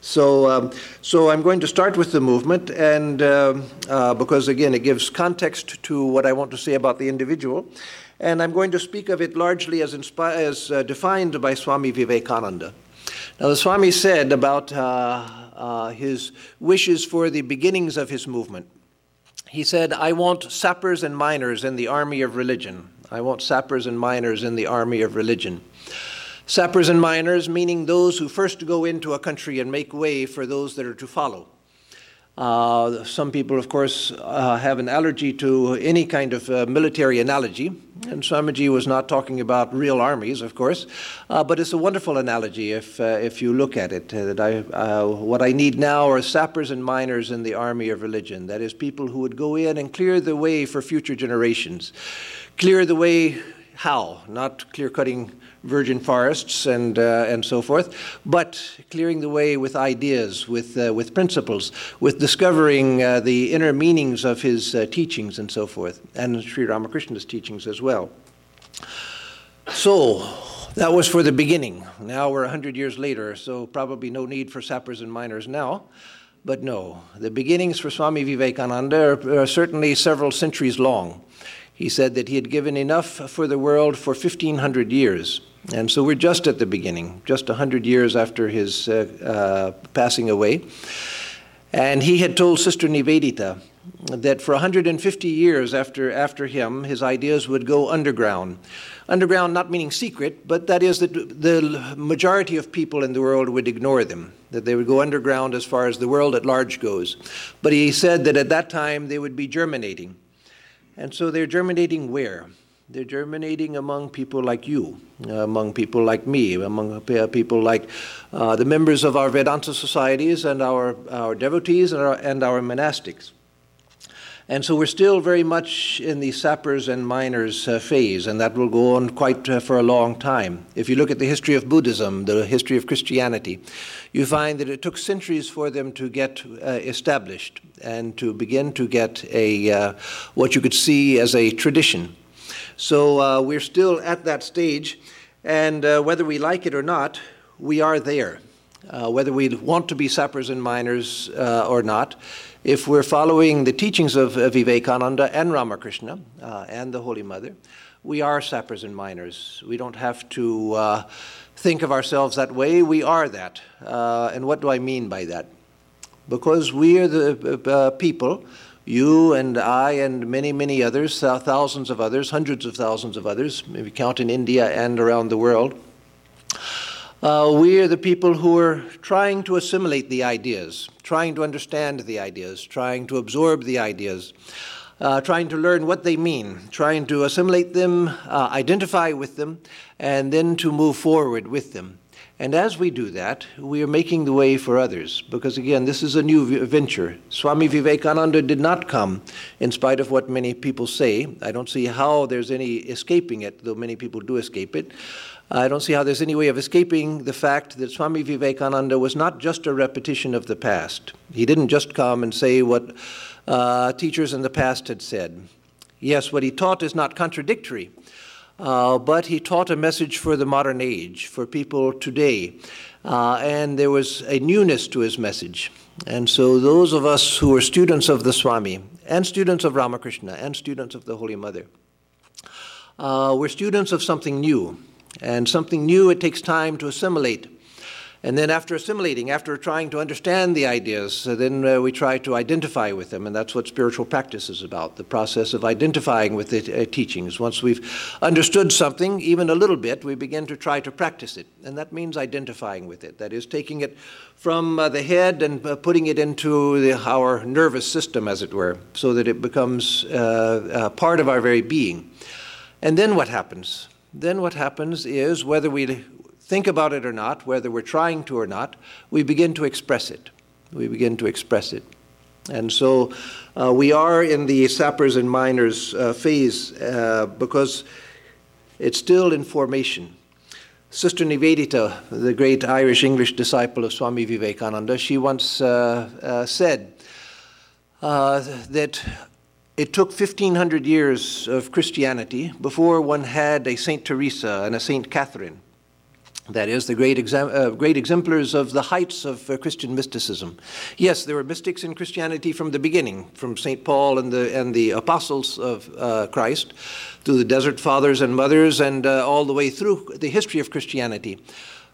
So, 0.00 0.48
um, 0.48 0.70
so 1.02 1.30
I'm 1.30 1.42
going 1.42 1.60
to 1.60 1.66
start 1.66 1.96
with 1.96 2.12
the 2.12 2.20
movement, 2.20 2.70
and 2.70 3.20
uh, 3.20 3.54
uh, 3.88 4.14
because 4.14 4.46
again, 4.46 4.74
it 4.74 4.84
gives 4.84 5.10
context 5.10 5.82
to 5.84 6.04
what 6.04 6.24
I 6.24 6.32
want 6.32 6.50
to 6.52 6.58
say 6.58 6.74
about 6.74 6.98
the 6.98 7.08
individual, 7.08 7.66
and 8.20 8.42
I'm 8.42 8.52
going 8.52 8.70
to 8.72 8.78
speak 8.78 9.08
of 9.08 9.20
it 9.20 9.36
largely 9.36 9.82
as, 9.82 9.94
inspi- 9.94 10.36
as 10.36 10.70
uh, 10.70 10.82
defined 10.82 11.40
by 11.40 11.54
Swami 11.54 11.90
Vivekananda. 11.90 12.74
Now, 13.40 13.48
the 13.48 13.56
Swami 13.56 13.90
said 13.90 14.32
about 14.32 14.72
uh, 14.72 15.26
uh, 15.54 15.88
his 15.90 16.32
wishes 16.60 17.04
for 17.04 17.30
the 17.30 17.42
beginnings 17.42 17.96
of 17.96 18.10
his 18.10 18.26
movement. 18.26 18.68
He 19.48 19.64
said, 19.64 19.92
I 19.92 20.12
want 20.12 20.50
sappers 20.52 21.02
and 21.02 21.16
miners 21.16 21.64
in 21.64 21.76
the 21.76 21.86
army 21.86 22.22
of 22.22 22.36
religion. 22.36 22.90
I 23.10 23.22
want 23.22 23.40
sappers 23.40 23.86
and 23.86 23.98
miners 23.98 24.44
in 24.44 24.56
the 24.56 24.66
army 24.66 25.00
of 25.02 25.14
religion. 25.14 25.62
Sappers 26.46 26.88
and 26.88 27.00
miners 27.00 27.48
meaning 27.48 27.86
those 27.86 28.18
who 28.18 28.28
first 28.28 28.66
go 28.66 28.84
into 28.84 29.14
a 29.14 29.18
country 29.18 29.60
and 29.60 29.70
make 29.70 29.92
way 29.92 30.26
for 30.26 30.44
those 30.44 30.76
that 30.76 30.86
are 30.86 30.94
to 30.94 31.06
follow. 31.06 31.48
Uh, 32.38 33.02
some 33.02 33.32
people, 33.32 33.58
of 33.58 33.68
course, 33.68 34.12
uh, 34.12 34.56
have 34.56 34.78
an 34.78 34.88
allergy 34.88 35.32
to 35.32 35.74
any 35.74 36.06
kind 36.06 36.32
of 36.32 36.48
uh, 36.48 36.64
military 36.66 37.18
analogy, 37.18 37.66
and 38.06 38.22
Swamiji 38.22 38.68
was 38.68 38.86
not 38.86 39.08
talking 39.08 39.40
about 39.40 39.74
real 39.74 40.00
armies, 40.00 40.40
of 40.40 40.54
course, 40.54 40.86
uh, 41.30 41.42
but 41.42 41.58
it's 41.58 41.72
a 41.72 41.76
wonderful 41.76 42.16
analogy 42.16 42.70
if, 42.70 43.00
uh, 43.00 43.18
if 43.20 43.42
you 43.42 43.52
look 43.52 43.76
at 43.76 43.90
it. 43.90 44.10
that 44.10 44.38
I, 44.38 44.60
what 45.02 45.42
I 45.42 45.50
need 45.50 45.80
now 45.80 46.08
are 46.08 46.22
sappers 46.22 46.70
and 46.70 46.84
miners 46.84 47.32
in 47.32 47.42
the 47.42 47.54
army 47.54 47.88
of 47.88 48.02
religion. 48.02 48.46
That 48.46 48.60
is, 48.60 48.72
people 48.72 49.08
who 49.08 49.18
would 49.18 49.34
go 49.34 49.56
in 49.56 49.76
and 49.76 49.92
clear 49.92 50.20
the 50.20 50.36
way 50.36 50.64
for 50.64 50.80
future 50.80 51.16
generations. 51.16 51.92
Clear 52.56 52.86
the 52.86 52.94
way 52.94 53.42
how? 53.74 54.22
Not 54.28 54.72
clear 54.72 54.90
cutting 54.90 55.32
virgin 55.68 56.00
forests 56.00 56.66
and, 56.66 56.98
uh, 56.98 57.26
and 57.28 57.44
so 57.44 57.62
forth, 57.62 58.18
but 58.26 58.60
clearing 58.90 59.20
the 59.20 59.28
way 59.28 59.56
with 59.56 59.76
ideas, 59.76 60.48
with, 60.48 60.76
uh, 60.76 60.92
with 60.92 61.14
principles, 61.14 61.72
with 62.00 62.18
discovering 62.18 63.02
uh, 63.02 63.20
the 63.20 63.52
inner 63.52 63.72
meanings 63.72 64.24
of 64.24 64.42
his 64.42 64.74
uh, 64.74 64.86
teachings 64.90 65.38
and 65.38 65.50
so 65.50 65.66
forth, 65.66 66.00
and 66.16 66.42
Sri 66.42 66.64
Ramakrishna's 66.64 67.24
teachings 67.24 67.66
as 67.66 67.80
well. 67.80 68.10
So, 69.68 70.26
that 70.74 70.92
was 70.92 71.08
for 71.08 71.22
the 71.22 71.32
beginning. 71.32 71.84
Now 71.98 72.30
we're 72.30 72.42
100 72.42 72.76
years 72.76 72.98
later, 72.98 73.34
so 73.34 73.66
probably 73.66 74.10
no 74.10 74.26
need 74.26 74.52
for 74.52 74.62
sappers 74.62 75.00
and 75.00 75.12
miners 75.12 75.48
now. 75.48 75.84
But 76.44 76.62
no, 76.62 77.02
the 77.16 77.30
beginnings 77.30 77.80
for 77.80 77.90
Swami 77.90 78.22
Vivekananda 78.22 78.96
are, 78.96 79.40
are 79.40 79.46
certainly 79.46 79.94
several 79.94 80.30
centuries 80.30 80.78
long. 80.78 81.24
He 81.74 81.88
said 81.88 82.14
that 82.14 82.28
he 82.28 82.36
had 82.36 82.50
given 82.50 82.76
enough 82.76 83.06
for 83.06 83.46
the 83.46 83.58
world 83.58 83.96
for 83.96 84.14
1,500 84.14 84.92
years. 84.92 85.40
And 85.72 85.90
so 85.90 86.02
we're 86.02 86.14
just 86.14 86.46
at 86.46 86.58
the 86.58 86.66
beginning, 86.66 87.22
just 87.24 87.48
100 87.48 87.84
years 87.84 88.16
after 88.16 88.48
his 88.48 88.88
uh, 88.88 89.06
uh, 89.22 89.88
passing 89.92 90.30
away. 90.30 90.64
And 91.72 92.02
he 92.02 92.18
had 92.18 92.36
told 92.36 92.60
Sister 92.60 92.88
Nivedita 92.88 93.60
that 94.10 94.40
for 94.40 94.54
150 94.54 95.28
years 95.28 95.74
after, 95.74 96.10
after 96.10 96.46
him, 96.46 96.84
his 96.84 97.02
ideas 97.02 97.48
would 97.48 97.66
go 97.66 97.90
underground. 97.90 98.58
Underground 99.08 99.52
not 99.52 99.70
meaning 99.70 99.90
secret, 99.90 100.46
but 100.46 100.66
that 100.66 100.82
is 100.82 101.00
that 101.00 101.12
the 101.12 101.94
majority 101.96 102.56
of 102.56 102.72
people 102.72 103.02
in 103.02 103.12
the 103.12 103.20
world 103.20 103.48
would 103.48 103.68
ignore 103.68 104.04
them, 104.04 104.32
that 104.50 104.64
they 104.64 104.74
would 104.74 104.86
go 104.86 105.00
underground 105.00 105.54
as 105.54 105.64
far 105.64 105.86
as 105.86 105.98
the 105.98 106.08
world 106.08 106.34
at 106.34 106.46
large 106.46 106.80
goes. 106.80 107.16
But 107.62 107.72
he 107.72 107.92
said 107.92 108.24
that 108.24 108.36
at 108.36 108.48
that 108.50 108.70
time 108.70 109.08
they 109.08 109.18
would 109.18 109.36
be 109.36 109.48
germinating 109.48 110.16
and 110.98 111.14
so 111.14 111.30
they're 111.30 111.46
germinating 111.46 112.10
where? 112.10 112.46
They're 112.90 113.04
germinating 113.04 113.76
among 113.76 114.08
people 114.08 114.42
like 114.42 114.66
you, 114.66 114.98
among 115.28 115.74
people 115.74 116.02
like 116.02 116.26
me, 116.26 116.54
among 116.54 117.02
people 117.02 117.62
like 117.62 117.86
uh, 118.32 118.56
the 118.56 118.64
members 118.64 119.04
of 119.04 119.14
our 119.14 119.28
Vedanta 119.28 119.74
societies 119.74 120.46
and 120.46 120.62
our, 120.62 120.96
our 121.10 121.34
devotees 121.34 121.92
and 121.92 122.00
our, 122.00 122.14
and 122.14 122.42
our 122.42 122.62
monastics. 122.62 123.32
And 124.48 124.64
so 124.64 124.74
we're 124.74 124.86
still 124.86 125.20
very 125.20 125.44
much 125.44 126.00
in 126.00 126.20
the 126.20 126.32
sappers 126.32 126.88
and 126.88 127.06
miners 127.06 127.68
uh, 127.68 127.78
phase, 127.78 128.26
and 128.26 128.40
that 128.40 128.54
will 128.54 128.70
go 128.70 128.96
on 128.96 129.10
quite 129.10 129.46
uh, 129.50 129.60
for 129.60 129.78
a 129.78 129.82
long 129.82 130.18
time. 130.18 130.64
If 130.74 130.88
you 130.88 130.96
look 130.96 131.10
at 131.10 131.18
the 131.18 131.26
history 131.26 131.56
of 131.56 131.68
Buddhism, 131.68 132.24
the 132.24 132.46
history 132.46 132.78
of 132.78 132.86
Christianity, 132.86 133.60
you 134.14 134.24
find 134.24 134.58
that 134.60 134.70
it 134.70 134.80
took 134.80 134.96
centuries 134.96 135.50
for 135.50 135.68
them 135.68 135.92
to 135.92 136.08
get 136.08 136.42
uh, 136.62 136.80
established 136.80 137.60
and 137.82 138.16
to 138.16 138.32
begin 138.32 138.72
to 138.72 138.88
get 138.88 139.22
a 139.30 139.70
uh, 139.70 139.92
what 140.32 140.54
you 140.54 140.62
could 140.62 140.72
see 140.72 141.20
as 141.20 141.34
a 141.34 141.50
tradition. 141.50 142.16
So 142.78 143.20
uh, 143.20 143.40
we're 143.42 143.60
still 143.60 144.00
at 144.00 144.24
that 144.24 144.42
stage, 144.42 144.98
and 145.44 145.84
uh, 145.84 146.00
whether 146.00 146.24
we 146.24 146.38
like 146.38 146.64
it 146.64 146.74
or 146.74 146.82
not, 146.82 147.20
we 147.58 147.82
are 147.82 148.00
there. 148.00 148.40
whether 148.90 149.32
we 149.32 149.48
want 149.48 149.88
to 149.88 149.94
be 149.94 150.08
sappers 150.08 150.48
and 150.48 150.62
miners 150.62 151.28
or 151.36 151.82
not, 151.82 152.16
if 152.64 152.88
we're 152.88 153.02
following 153.02 153.64
the 153.64 153.72
teachings 153.72 154.16
of 154.16 154.36
uh, 154.36 154.50
Vivekananda 154.50 155.30
and 155.34 155.52
Ramakrishna 155.52 156.18
uh, 156.42 156.66
and 156.68 156.92
the 156.92 157.00
Holy 157.00 157.22
Mother, 157.22 157.54
we 158.02 158.20
are 158.20 158.40
sappers 158.40 158.84
and 158.84 158.94
miners. 158.94 159.62
We 159.66 159.76
don't 159.76 159.96
have 159.96 160.28
to 160.30 160.72
uh, 160.74 161.02
think 161.56 161.82
of 161.82 161.92
ourselves 161.92 162.36
that 162.36 162.52
way. 162.52 162.82
We 162.82 163.02
are 163.02 163.28
that. 163.28 163.60
Uh, 163.84 164.30
and 164.34 164.46
what 164.46 164.60
do 164.60 164.70
I 164.70 164.78
mean 164.78 165.08
by 165.08 165.24
that? 165.26 165.46
Because 166.28 166.72
we 166.72 166.98
are 166.98 167.08
the 167.08 167.60
uh, 167.66 167.70
uh, 167.70 167.90
people, 167.90 168.44
you 168.88 169.34
and 169.34 169.58
I 169.58 169.92
and 169.92 170.26
many, 170.26 170.50
many 170.52 170.82
others, 170.82 171.20
thousands 171.20 171.90
of 171.90 172.00
others, 172.00 172.30
hundreds 172.30 172.64
of 172.64 172.74
thousands 172.74 173.18
of 173.18 173.26
others, 173.26 173.66
maybe 173.68 173.90
count 173.90 174.18
in 174.18 174.30
India 174.30 174.70
and 174.70 174.98
around 174.98 175.28
the 175.28 175.36
world. 175.36 175.78
Uh, 177.22 177.52
we 177.60 177.80
are 177.80 177.88
the 177.88 177.98
people 177.98 178.32
who 178.32 178.56
are 178.58 178.76
trying 179.02 179.42
to 179.42 179.56
assimilate 179.56 180.08
the 180.08 180.22
ideas, 180.22 180.88
trying 181.02 181.34
to 181.34 181.44
understand 181.44 182.00
the 182.00 182.18
ideas, 182.18 182.62
trying 182.62 183.06
to 183.06 183.18
absorb 183.18 183.64
the 183.64 183.78
ideas, 183.78 184.32
uh, 185.00 185.20
trying 185.20 185.48
to 185.48 185.56
learn 185.56 185.86
what 185.86 186.02
they 186.02 186.16
mean, 186.16 186.58
trying 186.70 187.04
to 187.04 187.24
assimilate 187.24 187.74
them, 187.74 188.08
uh, 188.08 188.48
identify 188.52 189.12
with 189.12 189.36
them, 189.36 189.58
and 189.98 190.32
then 190.32 190.56
to 190.56 190.72
move 190.72 190.96
forward 190.96 191.46
with 191.46 191.74
them. 191.74 191.98
And 192.40 192.54
as 192.54 192.78
we 192.78 192.90
do 192.90 193.10
that, 193.10 193.46
we 193.58 193.82
are 193.82 193.88
making 193.88 194.24
the 194.24 194.32
way 194.32 194.56
for 194.56 194.78
others. 194.78 195.22
Because 195.22 195.58
again, 195.58 195.84
this 195.86 196.04
is 196.04 196.14
a 196.14 196.22
new 196.22 196.64
venture. 196.66 197.18
Swami 197.30 197.66
Vivekananda 197.66 198.42
did 198.42 198.60
not 198.60 198.86
come, 198.86 199.22
in 199.58 199.72
spite 199.72 199.98
of 199.98 200.12
what 200.12 200.28
many 200.28 200.54
people 200.54 200.86
say. 200.86 201.26
I 201.42 201.50
don't 201.50 201.68
see 201.68 201.86
how 201.86 202.26
there's 202.26 202.52
any 202.52 202.76
escaping 202.76 203.42
it, 203.42 203.64
though 203.64 203.74
many 203.74 203.96
people 203.96 204.20
do 204.20 204.36
escape 204.36 204.76
it. 204.76 204.92
I 205.50 205.66
don't 205.66 205.80
see 205.80 205.94
how 205.94 206.04
there's 206.04 206.22
any 206.22 206.36
way 206.36 206.46
of 206.48 206.58
escaping 206.58 207.24
the 207.24 207.32
fact 207.32 207.78
that 207.78 207.90
Swami 207.90 208.22
Vivekananda 208.22 208.98
was 208.98 209.16
not 209.16 209.38
just 209.38 209.66
a 209.66 209.74
repetition 209.74 210.32
of 210.34 210.46
the 210.46 210.56
past. 210.56 211.14
He 211.32 211.44
didn't 211.44 211.68
just 211.68 211.92
come 211.92 212.22
and 212.22 212.32
say 212.32 212.62
what 212.62 212.94
uh, 213.48 213.92
teachers 213.94 214.32
in 214.32 214.42
the 214.42 214.50
past 214.50 214.86
had 214.86 215.02
said. 215.02 215.48
Yes, 216.00 216.32
what 216.32 216.44
he 216.44 216.52
taught 216.52 216.82
is 216.84 216.94
not 216.94 217.16
contradictory, 217.16 217.90
uh, 218.58 218.98
but 218.98 219.26
he 219.26 219.38
taught 219.40 219.70
a 219.70 219.76
message 219.76 220.18
for 220.18 220.36
the 220.36 220.46
modern 220.46 220.80
age, 220.80 221.26
for 221.26 221.46
people 221.46 221.92
today. 221.92 222.54
Uh, 223.04 223.36
and 223.36 223.78
there 223.78 223.90
was 223.90 224.22
a 224.22 224.40
newness 224.40 224.88
to 224.88 225.00
his 225.00 225.18
message. 225.18 225.70
And 226.06 226.28
so, 226.28 226.58
those 226.58 226.92
of 226.92 227.04
us 227.04 227.38
who 227.38 227.54
are 227.56 227.60
students 227.60 228.08
of 228.08 228.24
the 228.24 228.32
Swami, 228.32 228.82
and 229.06 229.26
students 229.26 229.64
of 229.64 229.74
Ramakrishna, 229.74 230.32
and 230.32 230.54
students 230.54 230.94
of 230.94 231.04
the 231.04 231.16
Holy 231.16 231.36
Mother, 231.36 231.66
uh, 232.98 233.34
we're 233.38 233.48
students 233.48 233.92
of 233.92 234.02
something 234.02 234.40
new. 234.40 234.78
And 235.20 235.48
something 235.48 235.86
new, 235.86 236.10
it 236.10 236.20
takes 236.20 236.40
time 236.40 236.76
to 236.78 236.86
assimilate. 236.86 237.57
And 238.24 238.36
then, 238.36 238.50
after 238.50 238.74
assimilating, 238.74 239.30
after 239.30 239.56
trying 239.56 239.90
to 239.90 240.00
understand 240.00 240.56
the 240.56 240.66
ideas, 240.66 241.22
then 241.22 241.64
uh, 241.64 241.80
we 241.80 241.92
try 241.92 242.18
to 242.18 242.34
identify 242.34 242.90
with 242.90 243.10
them. 243.10 243.28
And 243.28 243.36
that's 243.36 243.54
what 243.54 243.68
spiritual 243.68 244.06
practice 244.06 244.50
is 244.50 244.64
about 244.64 244.96
the 244.96 245.04
process 245.04 245.54
of 245.54 245.64
identifying 245.64 246.34
with 246.34 246.50
the 246.50 246.82
uh, 246.82 246.84
teachings. 246.90 247.38
Once 247.38 247.62
we've 247.62 248.16
understood 248.20 248.72
something, 248.72 249.20
even 249.20 249.50
a 249.50 249.54
little 249.54 249.76
bit, 249.76 250.04
we 250.04 250.16
begin 250.16 250.46
to 250.48 250.56
try 250.56 250.80
to 250.80 250.90
practice 250.90 251.36
it. 251.36 251.46
And 251.64 251.78
that 251.78 251.92
means 251.92 252.16
identifying 252.16 252.88
with 252.88 253.04
it. 253.04 253.18
That 253.18 253.32
is, 253.32 253.46
taking 253.46 253.82
it 253.82 253.96
from 254.34 254.80
uh, 254.80 254.88
the 254.88 255.02
head 255.02 255.40
and 255.40 255.64
uh, 255.64 255.76
putting 255.76 256.08
it 256.08 256.18
into 256.18 256.80
the, 256.80 256.98
our 257.08 257.44
nervous 257.44 257.90
system, 257.90 258.26
as 258.26 258.42
it 258.42 258.52
were, 258.52 258.78
so 258.94 259.14
that 259.14 259.28
it 259.28 259.40
becomes 259.40 260.04
uh, 260.06 260.90
part 260.96 261.20
of 261.20 261.28
our 261.28 261.40
very 261.40 261.62
being. 261.62 262.10
And 262.82 262.98
then 262.98 263.14
what 263.14 263.28
happens? 263.28 263.88
then 264.12 264.40
what 264.40 264.54
happens 264.54 265.06
is 265.06 265.44
whether 265.44 265.70
we 265.70 266.04
think 266.48 266.66
about 266.66 266.94
it 266.94 267.04
or 267.04 267.12
not, 267.12 267.46
whether 267.46 267.70
we're 267.70 267.82
trying 267.82 268.24
to 268.24 268.38
or 268.38 268.46
not, 268.46 268.74
we 269.10 269.22
begin 269.22 269.52
to 269.52 269.64
express 269.64 270.10
it. 270.10 270.30
We 270.72 270.88
begin 270.88 271.18
to 271.18 271.26
express 271.26 271.74
it. 271.74 271.84
And 272.50 272.72
so 272.72 273.12
uh, 273.54 273.70
we 273.74 273.92
are 273.92 274.24
in 274.24 274.46
the 274.46 274.66
sappers 274.68 275.16
and 275.16 275.30
miners 275.30 275.92
uh, 275.92 276.14
phase 276.14 276.72
uh, 276.80 277.26
because 277.26 277.84
it's 278.78 278.98
still 278.98 279.34
in 279.34 279.44
formation. 279.44 280.16
Sister 280.90 281.26
Nivedita, 281.26 282.00
the 282.08 282.32
great 282.32 282.64
Irish 282.64 283.04
English 283.04 283.34
disciple 283.36 283.84
of 283.84 283.92
Swami 283.92 284.24
Vivekananda, 284.24 284.96
she 284.96 285.18
once 285.18 285.60
uh, 285.60 286.08
uh, 286.22 286.46
said 286.46 286.94
uh, 288.00 288.40
that 288.70 289.04
it 289.76 289.92
took 289.92 290.08
1500 290.08 290.86
years 290.86 291.46
of 291.46 291.72
Christianity 291.72 292.54
before 292.58 293.02
one 293.02 293.24
had 293.24 293.66
a 293.66 293.76
Saint 293.76 294.06
Teresa 294.06 294.62
and 294.64 294.74
a 294.74 294.80
Saint 294.80 295.10
Catherine. 295.10 295.60
That 296.50 296.70
is, 296.70 296.86
the 296.86 296.94
great, 296.94 297.32
uh, 297.34 297.70
great 297.70 297.98
exemplars 297.98 298.54
of 298.54 298.72
the 298.72 298.80
heights 298.80 299.26
of 299.26 299.50
uh, 299.50 299.58
Christian 299.58 299.94
mysticism. 299.94 300.56
Yes, 300.96 301.26
there 301.26 301.36
were 301.36 301.44
mystics 301.44 301.84
in 301.84 301.94
Christianity 301.94 302.52
from 302.52 302.70
the 302.70 302.78
beginning, 302.78 303.30
from 303.34 303.58
St. 303.58 303.84
Paul 303.84 304.18
and 304.18 304.32
the, 304.32 304.58
and 304.58 304.74
the 304.74 304.92
apostles 304.92 305.58
of 305.58 305.94
uh, 305.98 306.26
Christ, 306.28 306.72
through 307.24 307.36
the 307.36 307.44
Desert 307.44 307.78
Fathers 307.78 308.22
and 308.22 308.34
Mothers, 308.34 308.80
and 308.80 309.04
uh, 309.04 309.28
all 309.28 309.44
the 309.44 309.52
way 309.52 309.68
through 309.68 310.08
the 310.16 310.30
history 310.30 310.58
of 310.58 310.70
Christianity. 310.70 311.38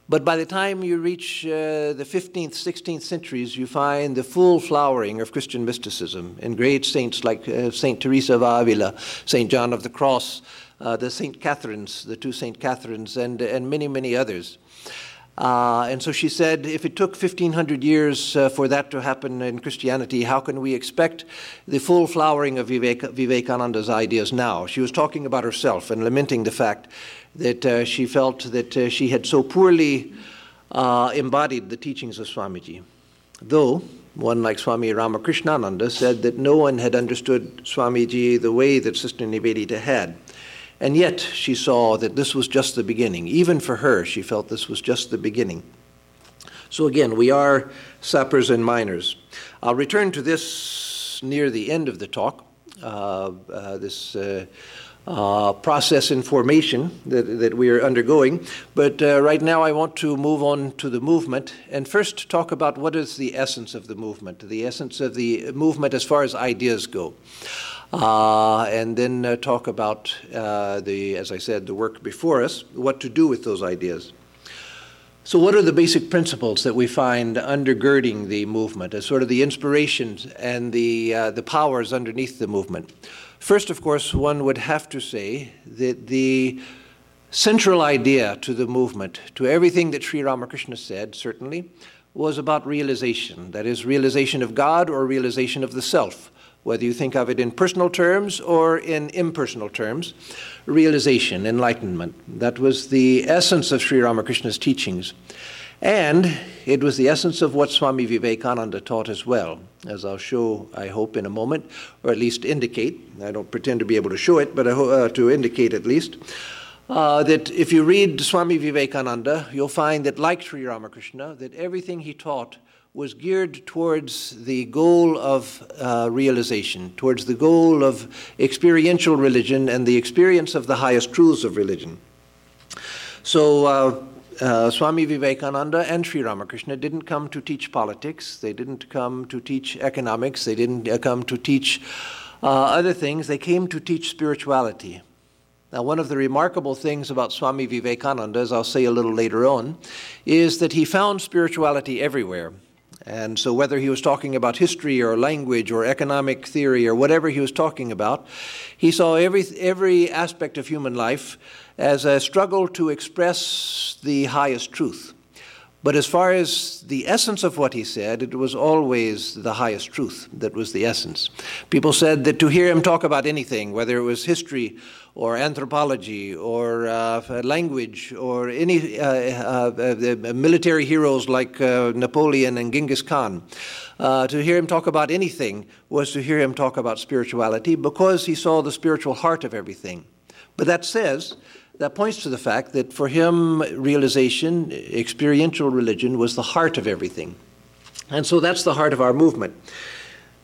But 0.08 0.24
by 0.24 0.36
the 0.36 0.46
time 0.46 0.84
you 0.84 0.98
reach 0.98 1.46
uh, 1.46 1.94
the 1.94 2.06
15th, 2.06 2.52
16th 2.52 3.02
centuries, 3.02 3.56
you 3.56 3.66
find 3.66 4.14
the 4.14 4.22
full 4.22 4.60
flowering 4.60 5.20
of 5.22 5.32
Christian 5.32 5.64
mysticism 5.64 6.36
in 6.40 6.56
great 6.56 6.84
saints 6.84 7.24
like 7.24 7.48
uh, 7.48 7.70
Saint 7.70 8.00
Teresa 8.00 8.34
of 8.34 8.42
Avila, 8.42 8.94
Saint 9.24 9.50
John 9.50 9.72
of 9.72 9.82
the 9.82 9.88
Cross, 9.88 10.42
uh, 10.84 10.96
the 10.96 11.10
Saint 11.10 11.40
Catherines, 11.40 12.04
the 12.04 12.16
two 12.16 12.30
Saint 12.30 12.60
Catherines, 12.60 13.16
and, 13.16 13.40
and 13.40 13.68
many, 13.68 13.88
many 13.88 14.14
others. 14.14 14.58
Uh, 15.36 15.88
and 15.90 16.00
so 16.00 16.12
she 16.12 16.28
said, 16.28 16.64
if 16.64 16.84
it 16.84 16.94
took 16.94 17.10
1500 17.10 17.82
years 17.82 18.36
uh, 18.36 18.48
for 18.48 18.68
that 18.68 18.90
to 18.92 19.00
happen 19.00 19.42
in 19.42 19.58
Christianity, 19.58 20.22
how 20.22 20.38
can 20.38 20.60
we 20.60 20.74
expect 20.74 21.24
the 21.66 21.80
full 21.80 22.06
flowering 22.06 22.58
of 22.58 22.68
Vivek- 22.68 23.14
Vivekananda's 23.14 23.90
ideas 23.90 24.32
now? 24.32 24.66
She 24.66 24.80
was 24.80 24.92
talking 24.92 25.26
about 25.26 25.42
herself 25.42 25.90
and 25.90 26.04
lamenting 26.04 26.44
the 26.44 26.52
fact 26.52 26.86
that 27.34 27.66
uh, 27.66 27.84
she 27.84 28.06
felt 28.06 28.44
that 28.52 28.76
uh, 28.76 28.88
she 28.88 29.08
had 29.08 29.26
so 29.26 29.42
poorly 29.42 30.12
uh, 30.70 31.10
embodied 31.14 31.68
the 31.68 31.76
teachings 31.76 32.20
of 32.20 32.28
Swamiji. 32.28 32.82
Though 33.42 33.82
one 34.14 34.42
like 34.42 34.58
Swami 34.60 34.92
Ramakrishnananda 34.92 35.90
said 35.90 36.22
that 36.22 36.38
no 36.38 36.56
one 36.56 36.78
had 36.78 36.94
understood 36.94 37.64
Swamiji 37.64 38.40
the 38.40 38.52
way 38.52 38.78
that 38.78 38.96
Sister 38.96 39.26
Nivedita 39.26 39.80
had. 39.80 40.16
And 40.80 40.96
yet 40.96 41.20
she 41.20 41.54
saw 41.54 41.96
that 41.96 42.16
this 42.16 42.34
was 42.34 42.48
just 42.48 42.74
the 42.74 42.82
beginning. 42.82 43.28
Even 43.28 43.60
for 43.60 43.76
her, 43.76 44.04
she 44.04 44.22
felt 44.22 44.48
this 44.48 44.68
was 44.68 44.80
just 44.80 45.10
the 45.10 45.18
beginning. 45.18 45.62
So 46.70 46.86
again, 46.86 47.16
we 47.16 47.30
are 47.30 47.70
sappers 48.00 48.50
and 48.50 48.64
miners. 48.64 49.16
I'll 49.62 49.76
return 49.76 50.10
to 50.12 50.22
this 50.22 51.20
near 51.22 51.50
the 51.50 51.70
end 51.70 51.88
of 51.88 51.98
the 51.98 52.08
talk, 52.08 52.44
uh, 52.82 53.30
uh, 53.52 53.78
this 53.78 54.16
uh, 54.16 54.46
uh, 55.06 55.52
process 55.52 56.10
in 56.10 56.22
formation 56.22 57.00
that, 57.06 57.22
that 57.22 57.54
we 57.54 57.68
are 57.70 57.82
undergoing. 57.82 58.44
But 58.74 59.02
uh, 59.02 59.20
right 59.22 59.40
now, 59.40 59.62
I 59.62 59.72
want 59.72 59.96
to 59.96 60.16
move 60.16 60.42
on 60.42 60.72
to 60.78 60.88
the 60.88 61.00
movement 61.00 61.54
and 61.70 61.86
first 61.86 62.28
talk 62.28 62.52
about 62.52 62.78
what 62.78 62.96
is 62.96 63.16
the 63.16 63.36
essence 63.36 63.74
of 63.74 63.86
the 63.86 63.94
movement, 63.94 64.40
the 64.40 64.66
essence 64.66 65.00
of 65.00 65.14
the 65.14 65.52
movement 65.52 65.94
as 65.94 66.04
far 66.04 66.22
as 66.22 66.34
ideas 66.34 66.86
go. 66.86 67.14
Uh, 68.02 68.64
and 68.64 68.96
then 68.96 69.24
uh, 69.24 69.36
talk 69.36 69.66
about 69.66 70.14
uh, 70.34 70.80
the, 70.80 71.16
as 71.16 71.30
I 71.30 71.38
said, 71.38 71.66
the 71.66 71.74
work 71.74 72.02
before 72.02 72.42
us, 72.42 72.64
what 72.74 73.00
to 73.00 73.08
do 73.08 73.28
with 73.28 73.44
those 73.44 73.62
ideas. 73.62 74.12
So, 75.22 75.38
what 75.38 75.54
are 75.54 75.62
the 75.62 75.72
basic 75.72 76.10
principles 76.10 76.64
that 76.64 76.74
we 76.74 76.86
find 76.86 77.36
undergirding 77.36 78.26
the 78.26 78.44
movement 78.46 78.92
as 78.94 79.06
sort 79.06 79.22
of 79.22 79.28
the 79.28 79.42
inspirations 79.42 80.26
and 80.26 80.72
the, 80.72 81.14
uh, 81.14 81.30
the 81.30 81.42
powers 81.42 81.92
underneath 81.92 82.38
the 82.38 82.46
movement? 82.46 82.92
First, 83.38 83.70
of 83.70 83.80
course, 83.80 84.12
one 84.12 84.44
would 84.44 84.58
have 84.58 84.88
to 84.90 85.00
say 85.00 85.52
that 85.66 86.08
the 86.08 86.60
central 87.30 87.80
idea 87.80 88.36
to 88.42 88.54
the 88.54 88.66
movement, 88.66 89.20
to 89.36 89.46
everything 89.46 89.92
that 89.92 90.02
Sri 90.02 90.22
Ramakrishna 90.22 90.76
said, 90.76 91.14
certainly, 91.14 91.70
was 92.12 92.38
about 92.38 92.66
realization. 92.66 93.50
That 93.52 93.66
is, 93.66 93.86
realization 93.86 94.42
of 94.42 94.54
God 94.54 94.90
or 94.90 95.06
realization 95.06 95.64
of 95.64 95.72
the 95.72 95.82
self. 95.82 96.30
Whether 96.64 96.84
you 96.84 96.92
think 96.92 97.14
of 97.14 97.30
it 97.30 97.38
in 97.38 97.50
personal 97.50 97.88
terms 97.88 98.40
or 98.40 98.78
in 98.78 99.10
impersonal 99.10 99.68
terms, 99.68 100.14
realization, 100.66 101.46
enlightenment. 101.46 102.14
That 102.40 102.58
was 102.58 102.88
the 102.88 103.28
essence 103.28 103.70
of 103.70 103.80
Sri 103.80 104.00
Ramakrishna's 104.00 104.58
teachings. 104.58 105.14
And 105.82 106.38
it 106.64 106.82
was 106.82 106.96
the 106.96 107.08
essence 107.08 107.42
of 107.42 107.54
what 107.54 107.70
Swami 107.70 108.06
Vivekananda 108.06 108.80
taught 108.80 109.10
as 109.10 109.26
well, 109.26 109.60
as 109.86 110.04
I'll 110.04 110.16
show, 110.16 110.68
I 110.74 110.86
hope, 110.86 111.16
in 111.18 111.26
a 111.26 111.30
moment, 111.30 111.70
or 112.02 112.10
at 112.10 112.16
least 112.16 112.46
indicate. 112.46 113.00
I 113.22 113.32
don't 113.32 113.50
pretend 113.50 113.80
to 113.80 113.86
be 113.86 113.96
able 113.96 114.08
to 114.10 114.16
show 114.16 114.38
it, 114.38 114.54
but 114.54 114.66
uh, 114.66 115.10
to 115.10 115.30
indicate 115.30 115.74
at 115.74 115.84
least. 115.84 116.16
Uh, 116.88 117.22
that 117.22 117.50
if 117.50 117.72
you 117.72 117.82
read 117.82 118.20
Swami 118.20 118.56
Vivekananda, 118.56 119.48
you'll 119.52 119.68
find 119.68 120.06
that, 120.06 120.18
like 120.18 120.40
Sri 120.40 120.64
Ramakrishna, 120.64 121.34
that 121.34 121.54
everything 121.54 122.00
he 122.00 122.14
taught 122.14 122.56
was 122.96 123.12
geared 123.12 123.66
towards 123.66 124.44
the 124.44 124.66
goal 124.66 125.18
of 125.18 125.66
uh, 125.80 126.08
realization, 126.12 126.94
towards 126.96 127.24
the 127.24 127.34
goal 127.34 127.82
of 127.82 128.32
experiential 128.38 129.16
religion 129.16 129.68
and 129.68 129.84
the 129.84 129.96
experience 129.96 130.54
of 130.54 130.68
the 130.68 130.76
highest 130.76 131.12
truths 131.12 131.42
of 131.42 131.56
religion. 131.56 131.98
So, 133.24 133.66
uh, 133.66 134.04
uh, 134.40 134.70
Swami 134.70 135.06
Vivekananda 135.06 135.90
and 135.90 136.06
Sri 136.06 136.22
Ramakrishna 136.22 136.76
didn't 136.76 137.02
come 137.02 137.28
to 137.30 137.40
teach 137.40 137.72
politics, 137.72 138.36
they 138.36 138.52
didn't 138.52 138.88
come 138.90 139.24
to 139.24 139.40
teach 139.40 139.76
economics, 139.78 140.44
they 140.44 140.54
didn't 140.54 140.88
uh, 140.88 140.96
come 140.98 141.24
to 141.24 141.36
teach 141.36 141.82
uh, 142.44 142.46
other 142.46 142.92
things, 142.92 143.26
they 143.26 143.38
came 143.38 143.66
to 143.66 143.80
teach 143.80 144.08
spirituality. 144.10 145.02
Now, 145.72 145.82
one 145.82 145.98
of 145.98 146.08
the 146.08 146.16
remarkable 146.16 146.76
things 146.76 147.10
about 147.10 147.32
Swami 147.32 147.66
Vivekananda, 147.66 148.38
as 148.38 148.52
I'll 148.52 148.62
say 148.62 148.84
a 148.84 148.92
little 148.92 149.12
later 149.12 149.46
on, 149.46 149.78
is 150.24 150.58
that 150.58 150.74
he 150.74 150.84
found 150.84 151.20
spirituality 151.20 152.00
everywhere. 152.00 152.52
And 153.06 153.38
so, 153.38 153.52
whether 153.52 153.78
he 153.78 153.90
was 153.90 154.00
talking 154.00 154.34
about 154.34 154.56
history 154.56 155.02
or 155.02 155.16
language 155.16 155.70
or 155.70 155.84
economic 155.84 156.46
theory 156.46 156.88
or 156.88 156.94
whatever 156.94 157.28
he 157.28 157.40
was 157.40 157.52
talking 157.52 157.92
about, 157.92 158.26
he 158.76 158.90
saw 158.90 159.14
every, 159.16 159.44
every 159.58 160.10
aspect 160.10 160.56
of 160.56 160.68
human 160.68 160.94
life 160.94 161.36
as 161.76 162.06
a 162.06 162.18
struggle 162.18 162.66
to 162.68 162.88
express 162.88 163.98
the 164.02 164.24
highest 164.26 164.72
truth. 164.72 165.12
But 165.82 165.96
as 165.96 166.06
far 166.06 166.32
as 166.32 166.80
the 166.80 167.06
essence 167.06 167.44
of 167.44 167.58
what 167.58 167.74
he 167.74 167.84
said, 167.84 168.22
it 168.22 168.34
was 168.34 168.54
always 168.54 169.34
the 169.34 169.52
highest 169.52 169.92
truth 169.92 170.30
that 170.32 170.54
was 170.54 170.72
the 170.72 170.86
essence. 170.86 171.28
People 171.68 171.92
said 171.92 172.24
that 172.24 172.38
to 172.38 172.48
hear 172.48 172.68
him 172.68 172.80
talk 172.80 173.04
about 173.04 173.26
anything, 173.26 173.72
whether 173.72 173.98
it 173.98 174.02
was 174.02 174.24
history 174.24 174.78
or 175.14 175.36
anthropology 175.36 176.34
or 176.34 176.88
uh, 176.88 177.42
language 177.44 178.12
or 178.12 178.48
any 178.48 178.98
uh, 178.98 179.06
uh, 179.06 179.70
uh 179.78 180.32
military 180.32 180.84
heroes 180.84 181.28
like 181.28 181.60
uh, 181.60 181.92
Napoleon 181.94 182.58
and 182.58 182.72
Genghis 182.72 183.02
Khan, 183.02 183.42
uh, 184.00 184.26
to 184.26 184.42
hear 184.42 184.56
him 184.56 184.66
talk 184.66 184.86
about 184.86 185.10
anything 185.10 185.66
was 185.88 186.12
to 186.12 186.22
hear 186.22 186.40
him 186.40 186.52
talk 186.52 186.76
about 186.76 186.98
spirituality 186.98 187.76
because 187.76 188.26
he 188.26 188.34
saw 188.34 188.60
the 188.60 188.72
spiritual 188.72 189.14
heart 189.14 189.44
of 189.44 189.54
everything. 189.54 190.04
But 190.56 190.66
that 190.66 190.84
says 190.84 191.36
that 191.78 191.94
points 191.94 192.22
to 192.22 192.28
the 192.28 192.38
fact 192.38 192.72
that 192.72 192.92
for 192.92 193.08
him, 193.08 193.60
realization, 193.80 194.70
experiential 194.72 195.70
religion, 195.70 196.18
was 196.18 196.34
the 196.34 196.42
heart 196.42 196.76
of 196.76 196.86
everything. 196.86 197.34
And 198.10 198.26
so 198.26 198.40
that's 198.40 198.62
the 198.64 198.74
heart 198.74 198.92
of 198.92 199.00
our 199.00 199.12
movement. 199.12 199.54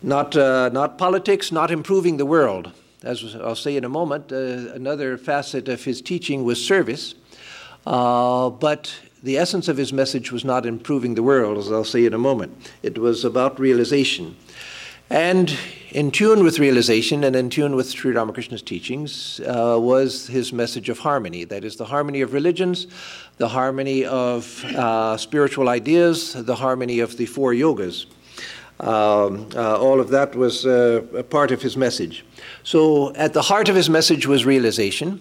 Not, 0.02 0.34
not 0.34 0.98
politics, 0.98 1.52
not 1.52 1.70
improving 1.70 2.16
the 2.16 2.26
world. 2.26 2.72
As 3.02 3.34
I'll 3.34 3.54
say 3.56 3.76
in 3.76 3.84
a 3.84 3.88
moment, 3.88 4.30
uh, 4.30 4.36
another 4.74 5.16
facet 5.16 5.68
of 5.68 5.84
his 5.84 6.02
teaching 6.02 6.44
was 6.44 6.64
service. 6.64 7.14
Uh, 7.86 8.50
but 8.50 8.94
the 9.22 9.38
essence 9.38 9.68
of 9.68 9.76
his 9.76 9.92
message 9.92 10.32
was 10.32 10.44
not 10.44 10.66
improving 10.66 11.14
the 11.14 11.22
world, 11.22 11.56
as 11.56 11.72
I'll 11.72 11.84
say 11.84 12.04
in 12.04 12.12
a 12.12 12.18
moment. 12.18 12.70
It 12.82 12.98
was 12.98 13.24
about 13.24 13.58
realization. 13.58 14.36
And 15.08 15.56
in 15.90 16.10
tune 16.10 16.44
with 16.44 16.58
realization 16.58 17.24
and 17.24 17.34
in 17.34 17.50
tune 17.50 17.74
with 17.74 17.90
Sri 17.90 18.12
Ramakrishna's 18.12 18.62
teachings 18.62 19.40
uh, 19.40 19.76
was 19.80 20.28
his 20.28 20.52
message 20.52 20.88
of 20.88 21.00
harmony. 21.00 21.44
That 21.44 21.64
is, 21.64 21.76
the 21.76 21.86
harmony 21.86 22.20
of 22.20 22.32
religions, 22.32 22.86
the 23.38 23.48
harmony 23.48 24.04
of 24.04 24.64
uh, 24.66 25.16
spiritual 25.16 25.68
ideas, 25.68 26.34
the 26.34 26.54
harmony 26.54 27.00
of 27.00 27.16
the 27.16 27.26
four 27.26 27.52
yogas. 27.52 28.06
Um, 28.78 29.48
uh, 29.54 29.78
all 29.78 30.00
of 30.00 30.08
that 30.10 30.34
was 30.34 30.64
uh, 30.64 31.02
a 31.14 31.22
part 31.22 31.50
of 31.50 31.60
his 31.60 31.76
message. 31.76 32.24
So, 32.62 33.14
at 33.14 33.32
the 33.32 33.42
heart 33.42 33.68
of 33.70 33.76
his 33.76 33.88
message 33.88 34.26
was 34.26 34.44
realization, 34.44 35.20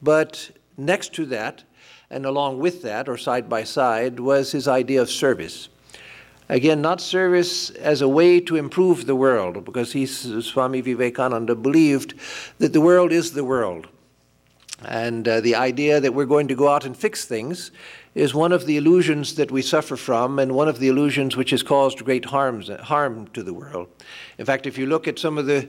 but 0.00 0.50
next 0.78 1.12
to 1.14 1.26
that, 1.26 1.64
and 2.10 2.24
along 2.24 2.60
with 2.60 2.82
that, 2.82 3.08
or 3.08 3.18
side 3.18 3.48
by 3.48 3.64
side, 3.64 4.18
was 4.18 4.52
his 4.52 4.66
idea 4.66 5.02
of 5.02 5.10
service. 5.10 5.68
Again, 6.48 6.80
not 6.80 7.02
service 7.02 7.68
as 7.70 8.00
a 8.00 8.08
way 8.08 8.40
to 8.40 8.56
improve 8.56 9.04
the 9.04 9.14
world, 9.14 9.66
because 9.66 9.92
he, 9.92 10.06
Swami 10.06 10.80
Vivekananda 10.80 11.54
believed 11.54 12.14
that 12.58 12.72
the 12.72 12.80
world 12.80 13.12
is 13.12 13.32
the 13.32 13.44
world. 13.44 13.88
And 14.84 15.28
uh, 15.28 15.40
the 15.40 15.56
idea 15.56 16.00
that 16.00 16.14
we're 16.14 16.24
going 16.24 16.48
to 16.48 16.54
go 16.54 16.68
out 16.68 16.86
and 16.86 16.96
fix 16.96 17.26
things 17.26 17.70
is 18.14 18.32
one 18.32 18.52
of 18.52 18.64
the 18.64 18.78
illusions 18.78 19.34
that 19.34 19.50
we 19.50 19.60
suffer 19.60 19.96
from, 19.96 20.38
and 20.38 20.52
one 20.52 20.68
of 20.68 20.78
the 20.78 20.88
illusions 20.88 21.36
which 21.36 21.50
has 21.50 21.62
caused 21.62 22.02
great 22.04 22.24
harms, 22.24 22.70
harm 22.80 23.28
to 23.28 23.42
the 23.42 23.52
world. 23.52 23.88
In 24.38 24.46
fact, 24.46 24.66
if 24.66 24.78
you 24.78 24.86
look 24.86 25.06
at 25.06 25.18
some 25.18 25.36
of 25.36 25.44
the 25.44 25.68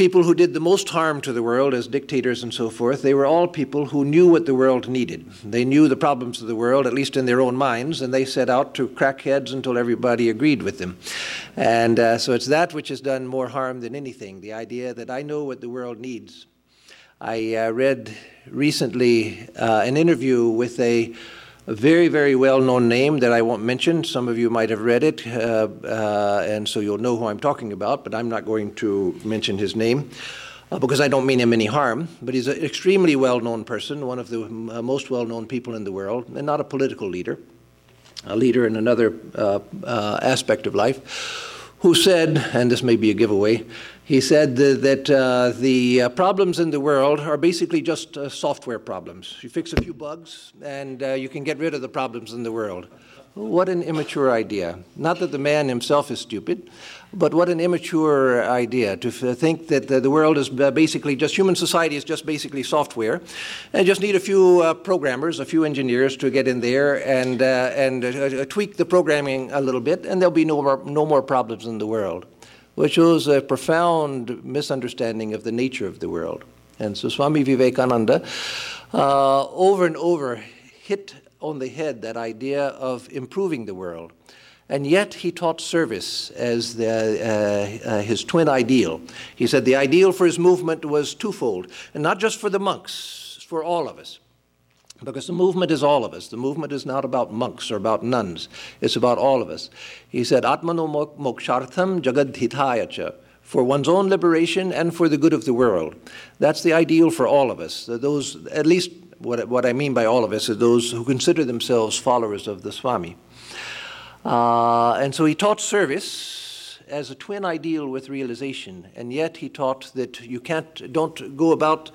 people 0.00 0.22
who 0.22 0.34
did 0.34 0.54
the 0.54 0.60
most 0.60 0.88
harm 0.88 1.20
to 1.20 1.30
the 1.30 1.42
world 1.42 1.74
as 1.74 1.86
dictators 1.86 2.42
and 2.42 2.54
so 2.54 2.70
forth, 2.70 3.02
they 3.02 3.12
were 3.12 3.26
all 3.26 3.46
people 3.46 3.84
who 3.84 4.02
knew 4.02 4.26
what 4.26 4.46
the 4.46 4.54
world 4.54 4.88
needed. 4.88 5.30
They 5.44 5.62
knew 5.62 5.88
the 5.88 5.94
problems 5.96 6.40
of 6.40 6.48
the 6.48 6.56
world, 6.56 6.86
at 6.86 6.94
least 6.94 7.18
in 7.18 7.26
their 7.26 7.42
own 7.42 7.54
minds, 7.54 8.00
and 8.00 8.14
they 8.14 8.24
set 8.24 8.48
out 8.48 8.74
to 8.76 8.88
crack 8.88 9.20
heads 9.20 9.52
until 9.52 9.76
everybody 9.76 10.30
agreed 10.30 10.62
with 10.62 10.78
them. 10.78 10.96
And 11.54 12.00
uh, 12.00 12.16
so 12.16 12.32
it's 12.32 12.46
that 12.46 12.72
which 12.72 12.88
has 12.88 13.02
done 13.02 13.26
more 13.26 13.48
harm 13.48 13.82
than 13.82 13.94
anything 13.94 14.40
the 14.40 14.54
idea 14.54 14.94
that 14.94 15.10
I 15.10 15.20
know 15.20 15.44
what 15.44 15.60
the 15.60 15.68
world 15.68 15.98
needs. 15.98 16.46
I 17.20 17.56
uh, 17.56 17.70
read 17.70 18.16
recently 18.48 19.50
uh, 19.54 19.82
an 19.84 19.98
interview 19.98 20.48
with 20.48 20.80
a 20.80 21.14
very, 21.70 22.08
very 22.08 22.34
well 22.34 22.60
known 22.60 22.88
name 22.88 23.18
that 23.20 23.32
I 23.32 23.42
won't 23.42 23.62
mention. 23.62 24.02
Some 24.02 24.28
of 24.28 24.36
you 24.36 24.50
might 24.50 24.70
have 24.70 24.80
read 24.80 25.04
it, 25.04 25.26
uh, 25.26 25.68
uh, 25.84 26.44
and 26.46 26.68
so 26.68 26.80
you'll 26.80 26.98
know 26.98 27.16
who 27.16 27.26
I'm 27.26 27.38
talking 27.38 27.72
about, 27.72 28.02
but 28.02 28.14
I'm 28.14 28.28
not 28.28 28.44
going 28.44 28.74
to 28.76 29.18
mention 29.24 29.56
his 29.56 29.76
name. 29.76 30.10
Uh, 30.72 30.78
because 30.78 31.00
I 31.00 31.08
don't 31.08 31.26
mean 31.26 31.40
him 31.40 31.52
any 31.52 31.66
harm, 31.66 32.06
but 32.22 32.32
he's 32.32 32.46
an 32.46 32.64
extremely 32.64 33.16
well 33.16 33.40
known 33.40 33.64
person, 33.64 34.06
one 34.06 34.20
of 34.20 34.28
the 34.28 34.44
uh, 34.44 34.82
most 34.82 35.10
well 35.10 35.24
known 35.24 35.46
people 35.46 35.74
in 35.74 35.82
the 35.82 35.90
world, 35.90 36.28
and 36.28 36.46
not 36.46 36.60
a 36.60 36.64
political 36.64 37.08
leader, 37.08 37.38
a 38.24 38.36
leader 38.36 38.66
in 38.66 38.76
another 38.76 39.14
uh, 39.34 39.58
uh, 39.82 40.20
aspect 40.22 40.68
of 40.68 40.74
life, 40.76 41.59
who 41.80 41.94
said, 41.94 42.36
and 42.52 42.70
this 42.70 42.82
may 42.82 42.96
be 42.96 43.10
a 43.10 43.14
giveaway, 43.14 43.64
he 44.04 44.20
said 44.20 44.56
that 44.56 45.08
uh, 45.08 45.58
the 45.58 46.02
uh, 46.02 46.08
problems 46.10 46.58
in 46.58 46.70
the 46.70 46.80
world 46.80 47.20
are 47.20 47.36
basically 47.36 47.80
just 47.80 48.16
uh, 48.16 48.28
software 48.28 48.78
problems. 48.78 49.36
You 49.40 49.48
fix 49.48 49.72
a 49.72 49.80
few 49.80 49.94
bugs 49.94 50.52
and 50.62 51.00
you 51.00 51.28
can 51.28 51.44
get 51.44 51.58
rid 51.58 51.74
of 51.74 51.80
the 51.80 51.88
problems 51.88 52.32
in 52.32 52.42
the 52.42 52.52
world. 52.52 52.88
What 53.34 53.68
an 53.68 53.82
immature 53.82 54.30
idea. 54.30 54.80
Not 54.96 55.20
that 55.20 55.30
the 55.30 55.38
man 55.38 55.68
himself 55.68 56.10
is 56.10 56.20
stupid, 56.20 56.68
but 57.12 57.32
what 57.32 57.48
an 57.48 57.60
immature 57.60 58.42
idea 58.42 58.96
to 58.96 59.08
f- 59.08 59.38
think 59.38 59.68
that 59.68 59.86
the, 59.86 60.10
world 60.10 60.36
is 60.36 60.48
basically 60.48 61.14
just 61.14 61.36
human 61.36 61.54
society 61.54 61.94
is 61.94 62.04
just 62.04 62.26
basically 62.26 62.64
software, 62.64 63.20
and 63.72 63.86
just 63.86 64.00
need 64.00 64.16
a 64.16 64.20
few 64.20 64.62
uh, 64.62 64.74
programmers, 64.74 65.38
a 65.38 65.44
few 65.44 65.64
engineers 65.64 66.16
to 66.16 66.30
get 66.30 66.48
in 66.48 66.60
there 66.60 67.06
and 67.06 67.40
uh, 67.40 67.72
and 67.74 68.04
uh, 68.04 68.44
tweak 68.46 68.76
the 68.76 68.84
programming 68.84 69.50
a 69.52 69.60
little 69.60 69.80
bit, 69.80 70.06
and 70.06 70.20
there'll 70.20 70.34
be 70.34 70.44
no 70.44 70.60
more, 70.60 70.82
no 70.84 71.06
more 71.06 71.22
problems 71.22 71.66
in 71.66 71.78
the 71.78 71.86
world 71.86 72.26
which 72.80 72.92
shows 72.92 73.26
a 73.26 73.42
profound 73.42 74.42
misunderstanding 74.42 75.34
of 75.34 75.44
the 75.44 75.52
nature 75.52 75.86
of 75.86 75.98
the 76.00 76.08
world. 76.08 76.44
And 76.78 76.96
so 76.96 77.10
Swami 77.10 77.42
Vivekananda, 77.42 78.24
uh, 78.94 79.46
over 79.48 79.84
and 79.84 79.96
over, 79.96 80.36
hit 80.82 81.14
on 81.40 81.58
the 81.58 81.68
head 81.68 82.02
that 82.02 82.16
idea 82.16 82.68
of 82.68 83.08
improving 83.10 83.64
the 83.64 83.74
world. 83.74 84.12
And 84.68 84.86
yet 84.86 85.14
he 85.14 85.32
taught 85.32 85.60
service 85.60 86.30
as 86.30 86.76
the, 86.76 87.80
uh, 87.84 87.88
uh, 87.88 88.02
his 88.02 88.22
twin 88.22 88.48
ideal. 88.48 89.00
He 89.34 89.48
said 89.48 89.64
the 89.64 89.74
ideal 89.74 90.12
for 90.12 90.26
his 90.26 90.38
movement 90.38 90.84
was 90.84 91.12
twofold, 91.12 91.66
and 91.92 92.02
not 92.04 92.20
just 92.20 92.38
for 92.38 92.48
the 92.48 92.60
monks, 92.60 93.44
for 93.48 93.64
all 93.64 93.88
of 93.88 93.98
us. 93.98 94.20
Because 95.02 95.26
the 95.26 95.32
movement 95.32 95.72
is 95.72 95.82
all 95.82 96.04
of 96.04 96.14
us. 96.14 96.28
The 96.28 96.36
movement 96.36 96.72
is 96.72 96.86
not 96.86 97.04
about 97.04 97.32
monks 97.32 97.70
or 97.70 97.76
about 97.76 98.04
nuns. 98.04 98.48
It's 98.80 98.96
about 98.96 99.18
all 99.18 99.42
of 99.42 99.48
us. 99.48 99.70
He 100.08 100.22
said, 100.22 100.44
Atmano 100.44 100.86
mokshartham 101.16 102.00
jagadhitayacha, 102.00 103.14
for 103.40 103.64
one's 103.64 103.88
own 103.88 104.08
liberation 104.08 104.72
and 104.72 104.94
for 104.94 105.08
the 105.08 105.18
good 105.18 105.32
of 105.32 105.46
the 105.46 105.54
world. 105.54 105.96
That's 106.38 106.62
the 106.62 106.74
ideal 106.74 107.10
for 107.10 107.26
all 107.26 107.50
of 107.50 107.58
us. 107.58 107.86
Those, 107.86 108.46
at 108.48 108.66
least 108.66 108.90
what, 109.20 109.46
what 109.48 109.66
I 109.66 109.72
mean 109.72 109.94
by 109.94 110.06
all 110.06 110.24
of 110.24 110.32
us, 110.32 110.48
is 110.48 110.58
those 110.58 110.90
who 110.90 111.04
consider 111.04 111.44
themselves 111.44 111.98
followers 111.98 112.48
of 112.48 112.62
the 112.62 112.72
Swami. 112.72 113.16
Uh, 114.24 114.94
and 114.94 115.14
so 115.14 115.24
he 115.24 115.34
taught 115.34 115.60
service 115.60 116.78
as 116.88 117.10
a 117.10 117.14
twin 117.14 117.44
ideal 117.44 117.86
with 117.86 118.08
realization, 118.08 118.88
and 118.96 119.12
yet 119.12 119.36
he 119.38 119.48
taught 119.48 119.92
that 119.94 120.20
you 120.20 120.40
can't, 120.40 120.92
don't 120.92 121.36
go 121.36 121.52
about 121.52 121.90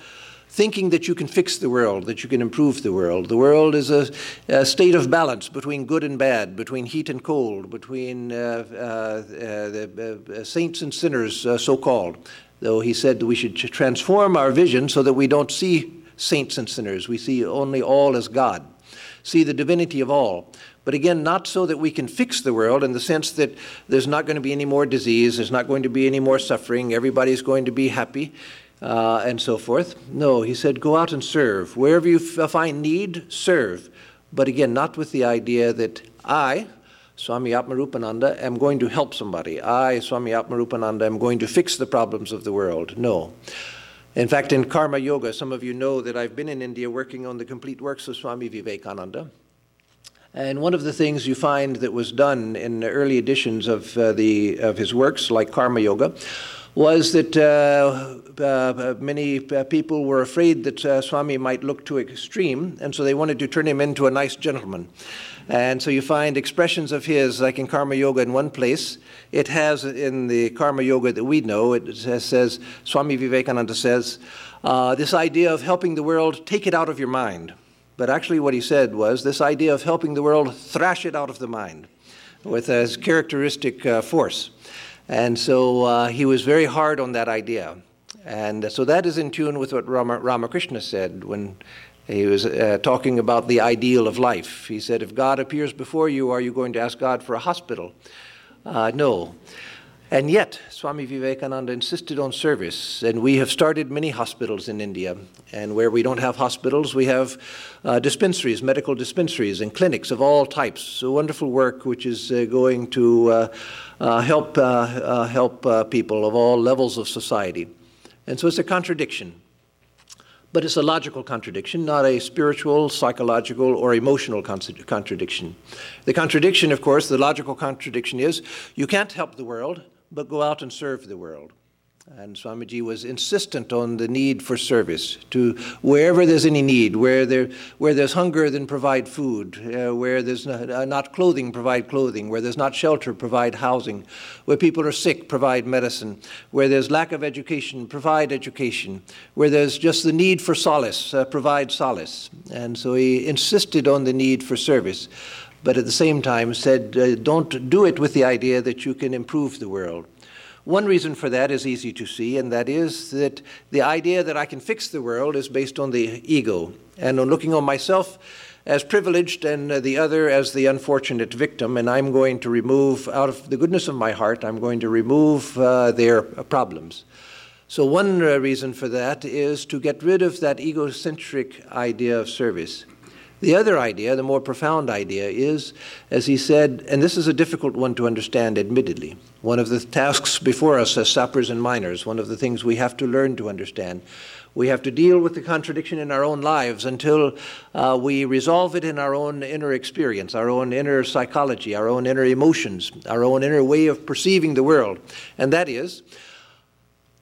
thinking 0.47 0.89
that 0.91 1.07
you 1.07 1.15
can 1.15 1.27
fix 1.27 1.57
the 1.57 1.69
world, 1.69 2.05
that 2.05 2.23
you 2.23 2.29
can 2.29 2.41
improve 2.41 2.81
the 2.81 2.93
world. 2.93 3.27
The 3.27 3.35
world 3.35 3.75
is 3.75 3.89
a, 3.89 4.09
a 4.47 4.65
state 4.65 4.95
of 4.95 5.09
balance 5.09 5.49
between 5.49 5.85
good 5.85 6.03
and 6.03 6.17
bad, 6.17 6.55
between 6.55 6.85
heat 6.85 7.09
and 7.09 7.21
cold, 7.21 7.69
between 7.69 8.31
uh, 8.31 8.63
uh, 8.71 8.75
uh 8.75 9.23
the 9.69 10.39
uh, 10.39 10.43
saints 10.45 10.81
and 10.81 10.93
sinners, 10.93 11.45
uh, 11.45 11.57
so 11.57 11.75
called. 11.75 12.17
Though 12.61 12.79
he 12.79 12.93
said 12.93 13.19
that 13.19 13.25
we 13.25 13.35
should 13.35 13.55
transform 13.57 14.37
our 14.37 14.51
vision 14.51 14.87
so 14.87 15.03
that 15.03 15.13
we 15.13 15.27
don't 15.27 15.51
see 15.51 15.94
saints 16.17 16.57
and 16.57 16.69
sinners, 16.69 17.07
we 17.07 17.17
see 17.17 17.45
only 17.45 17.81
all 17.81 18.15
as 18.15 18.27
God, 18.27 18.65
see 19.23 19.43
the 19.43 19.53
divinity 19.53 20.01
of 20.01 20.09
all. 20.09 20.51
But 20.83 20.93
again, 20.93 21.23
not 21.23 21.47
so 21.47 21.65
that 21.65 21.77
we 21.77 21.89
can 21.89 22.07
fix 22.07 22.41
the 22.41 22.53
world 22.53 22.83
in 22.83 22.93
the 22.93 22.99
sense 22.99 23.31
that 23.31 23.57
there's 23.89 24.07
not 24.07 24.25
going 24.25 24.35
to 24.35 24.41
be 24.41 24.51
any 24.51 24.65
more 24.65 24.85
disease, 24.85 25.37
there's 25.37 25.51
not 25.51 25.67
going 25.67 25.83
to 25.83 25.89
be 25.89 26.05
any 26.05 26.19
more 26.19 26.37
suffering, 26.37 26.93
everybody's 26.93 27.41
going 27.41 27.65
to 27.65 27.71
be 27.71 27.87
happy, 27.87 28.33
uh, 28.81 29.23
and 29.25 29.41
so 29.41 29.57
forth. 29.57 29.95
No, 30.09 30.43
he 30.43 30.53
said, 30.53 30.79
go 30.79 30.95
out 30.95 31.11
and 31.11 31.23
serve. 31.23 31.75
Wherever 31.75 32.07
you 32.07 32.17
f- 32.17 32.51
find 32.51 32.81
need, 32.81 33.25
serve. 33.29 33.89
But 34.31 34.47
again, 34.47 34.73
not 34.73 34.95
with 34.95 35.11
the 35.11 35.23
idea 35.23 35.73
that 35.73 36.01
I, 36.23 36.67
Swami 37.15 37.51
Atmarupananda, 37.51 38.41
am 38.41 38.57
going 38.57 38.77
to 38.79 38.87
help 38.87 39.13
somebody. 39.13 39.61
I, 39.61 39.99
Swami 39.99 40.31
Atmarupananda, 40.31 41.05
am 41.05 41.17
going 41.17 41.39
to 41.39 41.47
fix 41.47 41.77
the 41.77 41.85
problems 41.85 42.31
of 42.31 42.43
the 42.43 42.51
world. 42.51 42.97
No. 42.97 43.33
In 44.15 44.29
fact, 44.29 44.53
in 44.53 44.63
Karma 44.63 44.97
Yoga, 44.97 45.33
some 45.33 45.51
of 45.51 45.61
you 45.61 45.73
know 45.73 45.99
that 45.99 46.15
I've 46.15 46.37
been 46.37 46.47
in 46.47 46.61
India 46.61 46.89
working 46.89 47.25
on 47.25 47.37
the 47.37 47.43
complete 47.43 47.81
works 47.81 48.07
of 48.07 48.15
Swami 48.15 48.47
Vivekananda. 48.47 49.29
And 50.33 50.61
one 50.61 50.73
of 50.73 50.83
the 50.83 50.93
things 50.93 51.27
you 51.27 51.35
find 51.35 51.75
that 51.77 51.91
was 51.91 52.13
done 52.13 52.55
in 52.55 52.85
early 52.85 53.17
editions 53.17 53.67
of, 53.67 53.97
uh, 53.97 54.13
the, 54.13 54.57
of 54.59 54.77
his 54.77 54.93
works, 54.93 55.31
like 55.31 55.51
Karma 55.51 55.81
Yoga, 55.81 56.13
was 56.75 57.11
that 57.11 57.35
uh, 57.35 58.41
uh, 58.41 58.95
many 58.99 59.49
uh, 59.51 59.65
people 59.65 60.05
were 60.05 60.21
afraid 60.21 60.63
that 60.63 60.85
uh, 60.85 61.01
Swami 61.01 61.37
might 61.37 61.65
look 61.65 61.85
too 61.85 61.99
extreme, 61.99 62.77
and 62.79 62.95
so 62.95 63.03
they 63.03 63.13
wanted 63.13 63.37
to 63.39 63.47
turn 63.47 63.67
him 63.67 63.81
into 63.81 64.07
a 64.07 64.11
nice 64.11 64.37
gentleman. 64.37 64.87
And 65.47 65.81
so 65.81 65.91
you 65.91 66.01
find 66.01 66.37
expressions 66.37 66.91
of 66.91 67.05
his, 67.05 67.39
like 67.39 67.59
in 67.59 67.67
Karma 67.67 67.95
Yoga 67.95 68.21
in 68.21 68.33
one 68.33 68.49
place. 68.49 68.97
It 69.31 69.47
has 69.49 69.85
in 69.85 70.27
the 70.27 70.49
Karma 70.51 70.81
Yoga 70.81 71.13
that 71.13 71.23
we 71.23 71.41
know, 71.41 71.73
it 71.73 71.95
says, 71.95 72.59
Swami 72.83 73.15
Vivekananda 73.15 73.75
says, 73.75 74.17
uh, 74.63 74.95
this 74.95 75.13
idea 75.13 75.53
of 75.53 75.61
helping 75.61 75.93
the 75.93 76.01
world, 76.01 76.47
take 76.47 76.65
it 76.65 76.73
out 76.73 76.89
of 76.89 76.97
your 76.97 77.07
mind. 77.07 77.53
But 77.97 78.09
actually, 78.09 78.39
what 78.39 78.53
he 78.53 78.61
said 78.61 78.95
was 78.95 79.23
this 79.23 79.39
idea 79.39 79.73
of 79.73 79.83
helping 79.83 80.15
the 80.15 80.23
world 80.23 80.55
thrash 80.55 81.05
it 81.05 81.15
out 81.15 81.29
of 81.29 81.39
the 81.39 81.47
mind 81.47 81.87
with 82.43 82.67
a 82.69 82.97
characteristic 83.01 83.85
uh, 83.85 84.01
force. 84.01 84.49
And 85.07 85.37
so 85.37 85.83
uh, 85.83 86.07
he 86.07 86.25
was 86.25 86.41
very 86.41 86.65
hard 86.65 86.99
on 86.99 87.11
that 87.11 87.27
idea. 87.27 87.77
And 88.25 88.71
so 88.71 88.83
that 88.85 89.05
is 89.05 89.19
in 89.19 89.29
tune 89.29 89.59
with 89.59 89.71
what 89.71 89.87
Rama, 89.87 90.17
Ramakrishna 90.17 90.81
said 90.81 91.23
when 91.23 91.57
he 92.07 92.25
was 92.27 92.45
uh, 92.45 92.77
talking 92.83 93.17
about 93.17 93.47
the 93.47 93.61
ideal 93.61 94.07
of 94.07 94.19
life. 94.19 94.67
He 94.67 94.79
said, 94.79 95.01
If 95.01 95.15
God 95.15 95.39
appears 95.39 95.73
before 95.73 96.07
you, 96.07 96.29
are 96.29 96.41
you 96.41 96.53
going 96.53 96.73
to 96.73 96.79
ask 96.79 96.99
God 96.99 97.23
for 97.23 97.33
a 97.33 97.39
hospital? 97.39 97.93
Uh, 98.65 98.91
no. 98.93 99.35
And 100.11 100.29
yet, 100.29 100.59
Swami 100.69 101.05
Vivekananda 101.05 101.73
insisted 101.73 102.19
on 102.19 102.31
service, 102.31 103.01
and 103.01 103.23
we 103.23 103.37
have 103.37 103.49
started 103.49 103.89
many 103.89 104.11
hospitals 104.11 104.69
in 104.69 104.79
India. 104.79 105.17
And 105.51 105.75
where 105.75 105.89
we 105.89 106.03
don't 106.03 106.19
have 106.19 106.35
hospitals, 106.35 106.93
we 106.93 107.05
have 107.05 107.41
uh, 107.83 107.97
dispensaries, 107.97 108.61
medical 108.61 108.93
dispensaries, 108.93 109.61
and 109.61 109.73
clinics 109.73 110.11
of 110.11 110.21
all 110.21 110.45
types. 110.45 110.81
So 110.81 111.11
wonderful 111.11 111.49
work 111.49 111.85
which 111.85 112.05
is 112.05 112.31
uh, 112.31 112.45
going 112.45 112.87
to 112.91 113.31
uh, 113.31 113.47
uh 113.99 114.21
help, 114.21 114.59
uh, 114.59 114.61
uh, 114.61 115.27
help 115.27 115.89
people 115.89 116.23
of 116.25 116.35
all 116.35 116.61
levels 116.61 116.99
of 116.99 117.07
society. 117.07 117.67
And 118.27 118.39
so 118.39 118.47
it's 118.47 118.59
a 118.59 118.63
contradiction. 118.63 119.41
But 120.55 120.63
it's 120.63 120.77
a 120.77 120.81
logical 120.81 121.21
contradiction, 121.21 121.83
not 121.83 122.05
a 122.05 122.17
spiritual, 122.17 122.87
psychological, 122.87 123.75
or 123.75 123.93
emotional 123.93 124.41
contradiction. 124.41 125.57
The 126.05 126.13
contradiction, 126.13 126.71
of 126.71 126.79
course, 126.81 127.09
the 127.09 127.17
logical 127.17 127.55
contradiction 127.55 128.21
is 128.21 128.41
you 128.73 128.87
can't 128.87 129.11
help 129.11 129.35
the 129.35 129.43
world 129.43 129.81
but 130.13 130.29
go 130.29 130.41
out 130.41 130.61
and 130.61 130.71
serve 130.71 131.09
the 131.09 131.17
world. 131.17 131.51
And 132.17 132.35
Swamiji 132.35 132.83
was 132.83 133.03
insistent 133.03 133.73
on 133.73 133.97
the 133.97 134.07
need 134.07 134.43
for 134.43 134.57
service. 134.57 135.15
To 135.31 135.53
wherever 135.81 136.23
there's 136.23 136.45
any 136.45 136.61
need, 136.61 136.95
where 136.95 137.25
there 137.25 137.49
where 137.79 137.95
there's 137.95 138.13
hunger, 138.13 138.47
then 138.51 138.67
provide 138.67 139.09
food. 139.09 139.57
Uh, 139.57 139.95
where 139.95 140.21
there's 140.21 140.45
not, 140.45 140.69
uh, 140.69 140.85
not, 140.85 141.13
clothing, 141.13 141.51
provide 141.51 141.89
clothing. 141.89 142.29
Where 142.29 142.41
there's 142.41 142.57
not 142.57 142.75
shelter, 142.75 143.11
provide 143.11 143.55
housing. 143.55 144.05
Where 144.45 144.55
people 144.55 144.85
are 144.85 144.91
sick, 144.91 145.27
provide 145.27 145.65
medicine. 145.65 146.21
Where 146.51 146.67
there's 146.67 146.91
lack 146.91 147.11
of 147.11 147.23
education, 147.23 147.87
provide 147.87 148.31
education. 148.31 149.01
Where 149.33 149.49
there's 149.49 149.79
just 149.79 150.03
the 150.03 150.13
need 150.13 150.43
for 150.43 150.53
solace, 150.53 151.11
uh, 151.11 151.25
provide 151.25 151.71
solace. 151.71 152.29
And 152.51 152.77
so 152.77 152.93
he 152.93 153.27
insisted 153.27 153.87
on 153.87 154.03
the 154.03 154.13
need 154.13 154.43
for 154.43 154.55
service 154.55 155.09
but 155.63 155.77
at 155.77 155.85
the 155.85 155.91
same 155.91 156.21
time 156.21 156.53
said, 156.53 156.95
uh, 156.95 157.15
don't 157.15 157.71
do 157.71 157.85
it 157.85 157.97
with 157.97 158.13
the 158.13 158.23
idea 158.23 158.61
that 158.61 158.85
you 158.85 158.93
can 158.93 159.15
improve 159.15 159.57
the 159.57 159.67
world. 159.67 160.05
One 160.65 160.85
reason 160.85 161.13
for 161.13 161.29
that 161.29 161.51
is 161.51 161.67
easy 161.67 161.93
to 161.93 162.07
see, 162.07 162.39
and 162.39 162.51
that 162.51 162.67
is 162.67 163.11
that 163.11 163.43
the 163.69 163.83
idea 163.83 164.23
that 164.23 164.35
I 164.35 164.47
can 164.47 164.59
fix 164.59 164.87
the 164.87 165.01
world 165.01 165.35
is 165.35 165.47
based 165.47 165.77
on 165.77 165.91
the 165.91 166.21
ego 166.25 166.73
and 166.97 167.19
on 167.19 167.29
looking 167.29 167.53
on 167.53 167.63
myself 167.63 168.17
as 168.65 168.83
privileged 168.83 169.45
and 169.45 169.69
the 169.69 169.97
other 169.99 170.27
as 170.27 170.53
the 170.53 170.65
unfortunate 170.65 171.31
victim, 171.31 171.77
and 171.77 171.87
I'm 171.87 172.11
going 172.11 172.39
to 172.39 172.49
remove, 172.49 173.07
out 173.09 173.29
of 173.29 173.51
the 173.51 173.57
goodness 173.57 173.87
of 173.87 173.93
my 173.93 174.11
heart, 174.11 174.43
I'm 174.43 174.59
going 174.59 174.79
to 174.79 174.89
remove 174.89 175.55
uh, 175.55 175.91
their 175.91 176.23
problems. 176.23 177.05
So, 177.67 177.85
one 177.85 178.23
uh, 178.23 178.37
reason 178.37 178.73
for 178.73 178.87
that 178.89 179.23
is 179.23 179.67
to 179.67 179.79
get 179.79 180.01
rid 180.01 180.23
of 180.23 180.39
that 180.39 180.59
egocentric 180.59 181.63
idea 181.71 182.19
of 182.19 182.27
service. 182.27 182.85
The 183.41 183.55
other 183.55 183.77
idea, 183.77 184.15
the 184.15 184.23
more 184.23 184.39
profound 184.39 184.89
idea, 184.89 185.29
is, 185.29 185.73
as 186.09 186.25
he 186.25 186.37
said, 186.37 186.85
and 186.87 187.03
this 187.03 187.17
is 187.17 187.27
a 187.27 187.33
difficult 187.33 187.75
one 187.75 187.93
to 187.95 188.07
understand, 188.07 188.57
admittedly. 188.57 189.17
One 189.41 189.59
of 189.59 189.69
the 189.69 189.79
tasks 189.81 190.39
before 190.39 190.79
us 190.79 190.97
as 190.97 191.09
sappers 191.09 191.49
and 191.49 191.61
miners, 191.61 192.05
one 192.05 192.17
of 192.17 192.27
the 192.27 192.37
things 192.37 192.63
we 192.63 192.77
have 192.77 192.95
to 192.97 193.05
learn 193.07 193.35
to 193.35 193.49
understand. 193.49 194.01
We 194.55 194.69
have 194.69 194.81
to 194.83 194.91
deal 194.91 195.19
with 195.19 195.35
the 195.35 195.41
contradiction 195.41 195.99
in 195.99 196.11
our 196.11 196.23
own 196.23 196.39
lives 196.39 196.85
until 196.85 197.37
uh, 197.73 197.99
we 198.01 198.23
resolve 198.23 198.73
it 198.77 198.85
in 198.85 198.97
our 198.97 199.13
own 199.13 199.43
inner 199.43 199.73
experience, 199.73 200.33
our 200.33 200.49
own 200.49 200.71
inner 200.71 201.03
psychology, 201.03 201.75
our 201.75 201.89
own 201.89 202.07
inner 202.07 202.23
emotions, 202.23 202.89
our 203.05 203.25
own 203.25 203.43
inner 203.43 203.61
way 203.61 203.87
of 203.87 204.05
perceiving 204.05 204.53
the 204.53 204.63
world. 204.63 204.97
And 205.37 205.51
that 205.51 205.67
is, 205.67 206.03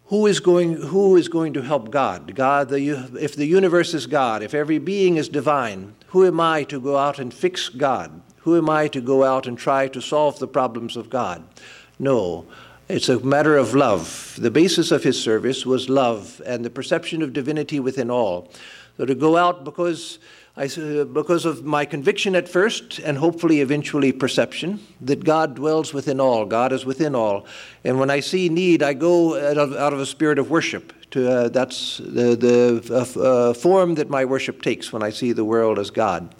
who 0.06 0.28
is 0.28 0.40
going, 0.40 0.74
who 0.76 1.16
is 1.16 1.28
going 1.28 1.54
to 1.54 1.64
help 1.64 1.90
God? 1.90 2.36
God, 2.36 2.70
the, 2.70 3.10
if 3.20 3.36
the 3.36 3.48
universe 3.48 3.96
is 3.96 4.06
God, 4.06 4.44
if 4.44 4.54
every 4.54 4.78
being 4.78 5.18
is 5.18 5.28
divine, 5.28 5.96
who 6.14 6.28
am 6.28 6.40
I 6.40 6.64
to 6.66 6.80
go 6.80 6.96
out 6.96 7.18
and 7.18 7.34
fix 7.34 7.70
God? 7.70 8.22
Who 8.42 8.56
am 8.56 8.70
I 8.70 8.88
to 8.90 9.02
go 9.02 9.24
out 9.24 9.48
and 9.48 9.58
try 9.58 9.88
to 9.88 10.00
solve 10.00 10.38
the 10.38 10.48
problems 10.48 10.96
of 10.96 11.10
God? 11.10 11.44
No, 11.98 12.46
it's 12.88 13.10
a 13.10 13.20
matter 13.22 13.58
of 13.58 13.74
love. 13.74 14.38
The 14.40 14.52
basis 14.52 14.92
of 14.92 15.02
his 15.02 15.20
service 15.20 15.66
was 15.66 15.90
love 15.90 16.40
and 16.46 16.64
the 16.64 16.70
perception 16.70 17.24
of 17.24 17.34
divinity 17.34 17.80
within 17.80 18.12
all. 18.12 18.52
So 18.98 19.06
to 19.06 19.16
go 19.16 19.38
out 19.38 19.64
because 19.64 20.20
I, 20.56 20.68
because 20.68 21.46
of 21.46 21.66
my 21.66 21.84
conviction 21.84 22.36
at 22.36 22.48
first, 22.48 23.00
and 23.00 23.18
hopefully 23.18 23.62
eventually 23.62 24.12
perception, 24.12 24.82
that 25.02 25.24
God 25.24 25.56
dwells 25.56 25.96
within 25.96 26.20
all, 26.20 26.46
God 26.46 26.72
is 26.72 26.86
within 26.86 27.16
all. 27.16 27.48
And 27.84 28.00
when 28.00 28.12
I 28.12 28.20
see 28.20 28.50
need, 28.50 28.84
I 28.84 28.94
go 28.94 29.36
out 29.36 29.58
of, 29.58 29.74
out 29.74 29.94
of 29.94 30.00
a 30.00 30.06
spirit 30.06 30.38
of 30.38 30.52
worship. 30.52 30.94
To, 31.14 31.32
uh, 31.32 31.50
that's 31.50 31.98
the, 32.00 32.36
the 32.36 32.82
uh, 32.90 33.20
uh, 33.22 33.54
form 33.54 33.94
that 33.96 34.10
my 34.10 34.26
worship 34.26 34.64
takes 34.64 34.92
when 34.92 35.04
I 35.04 35.12
see 35.12 35.32
the 35.32 35.46
world 35.46 35.78
as 35.78 35.92
God. 35.92 36.34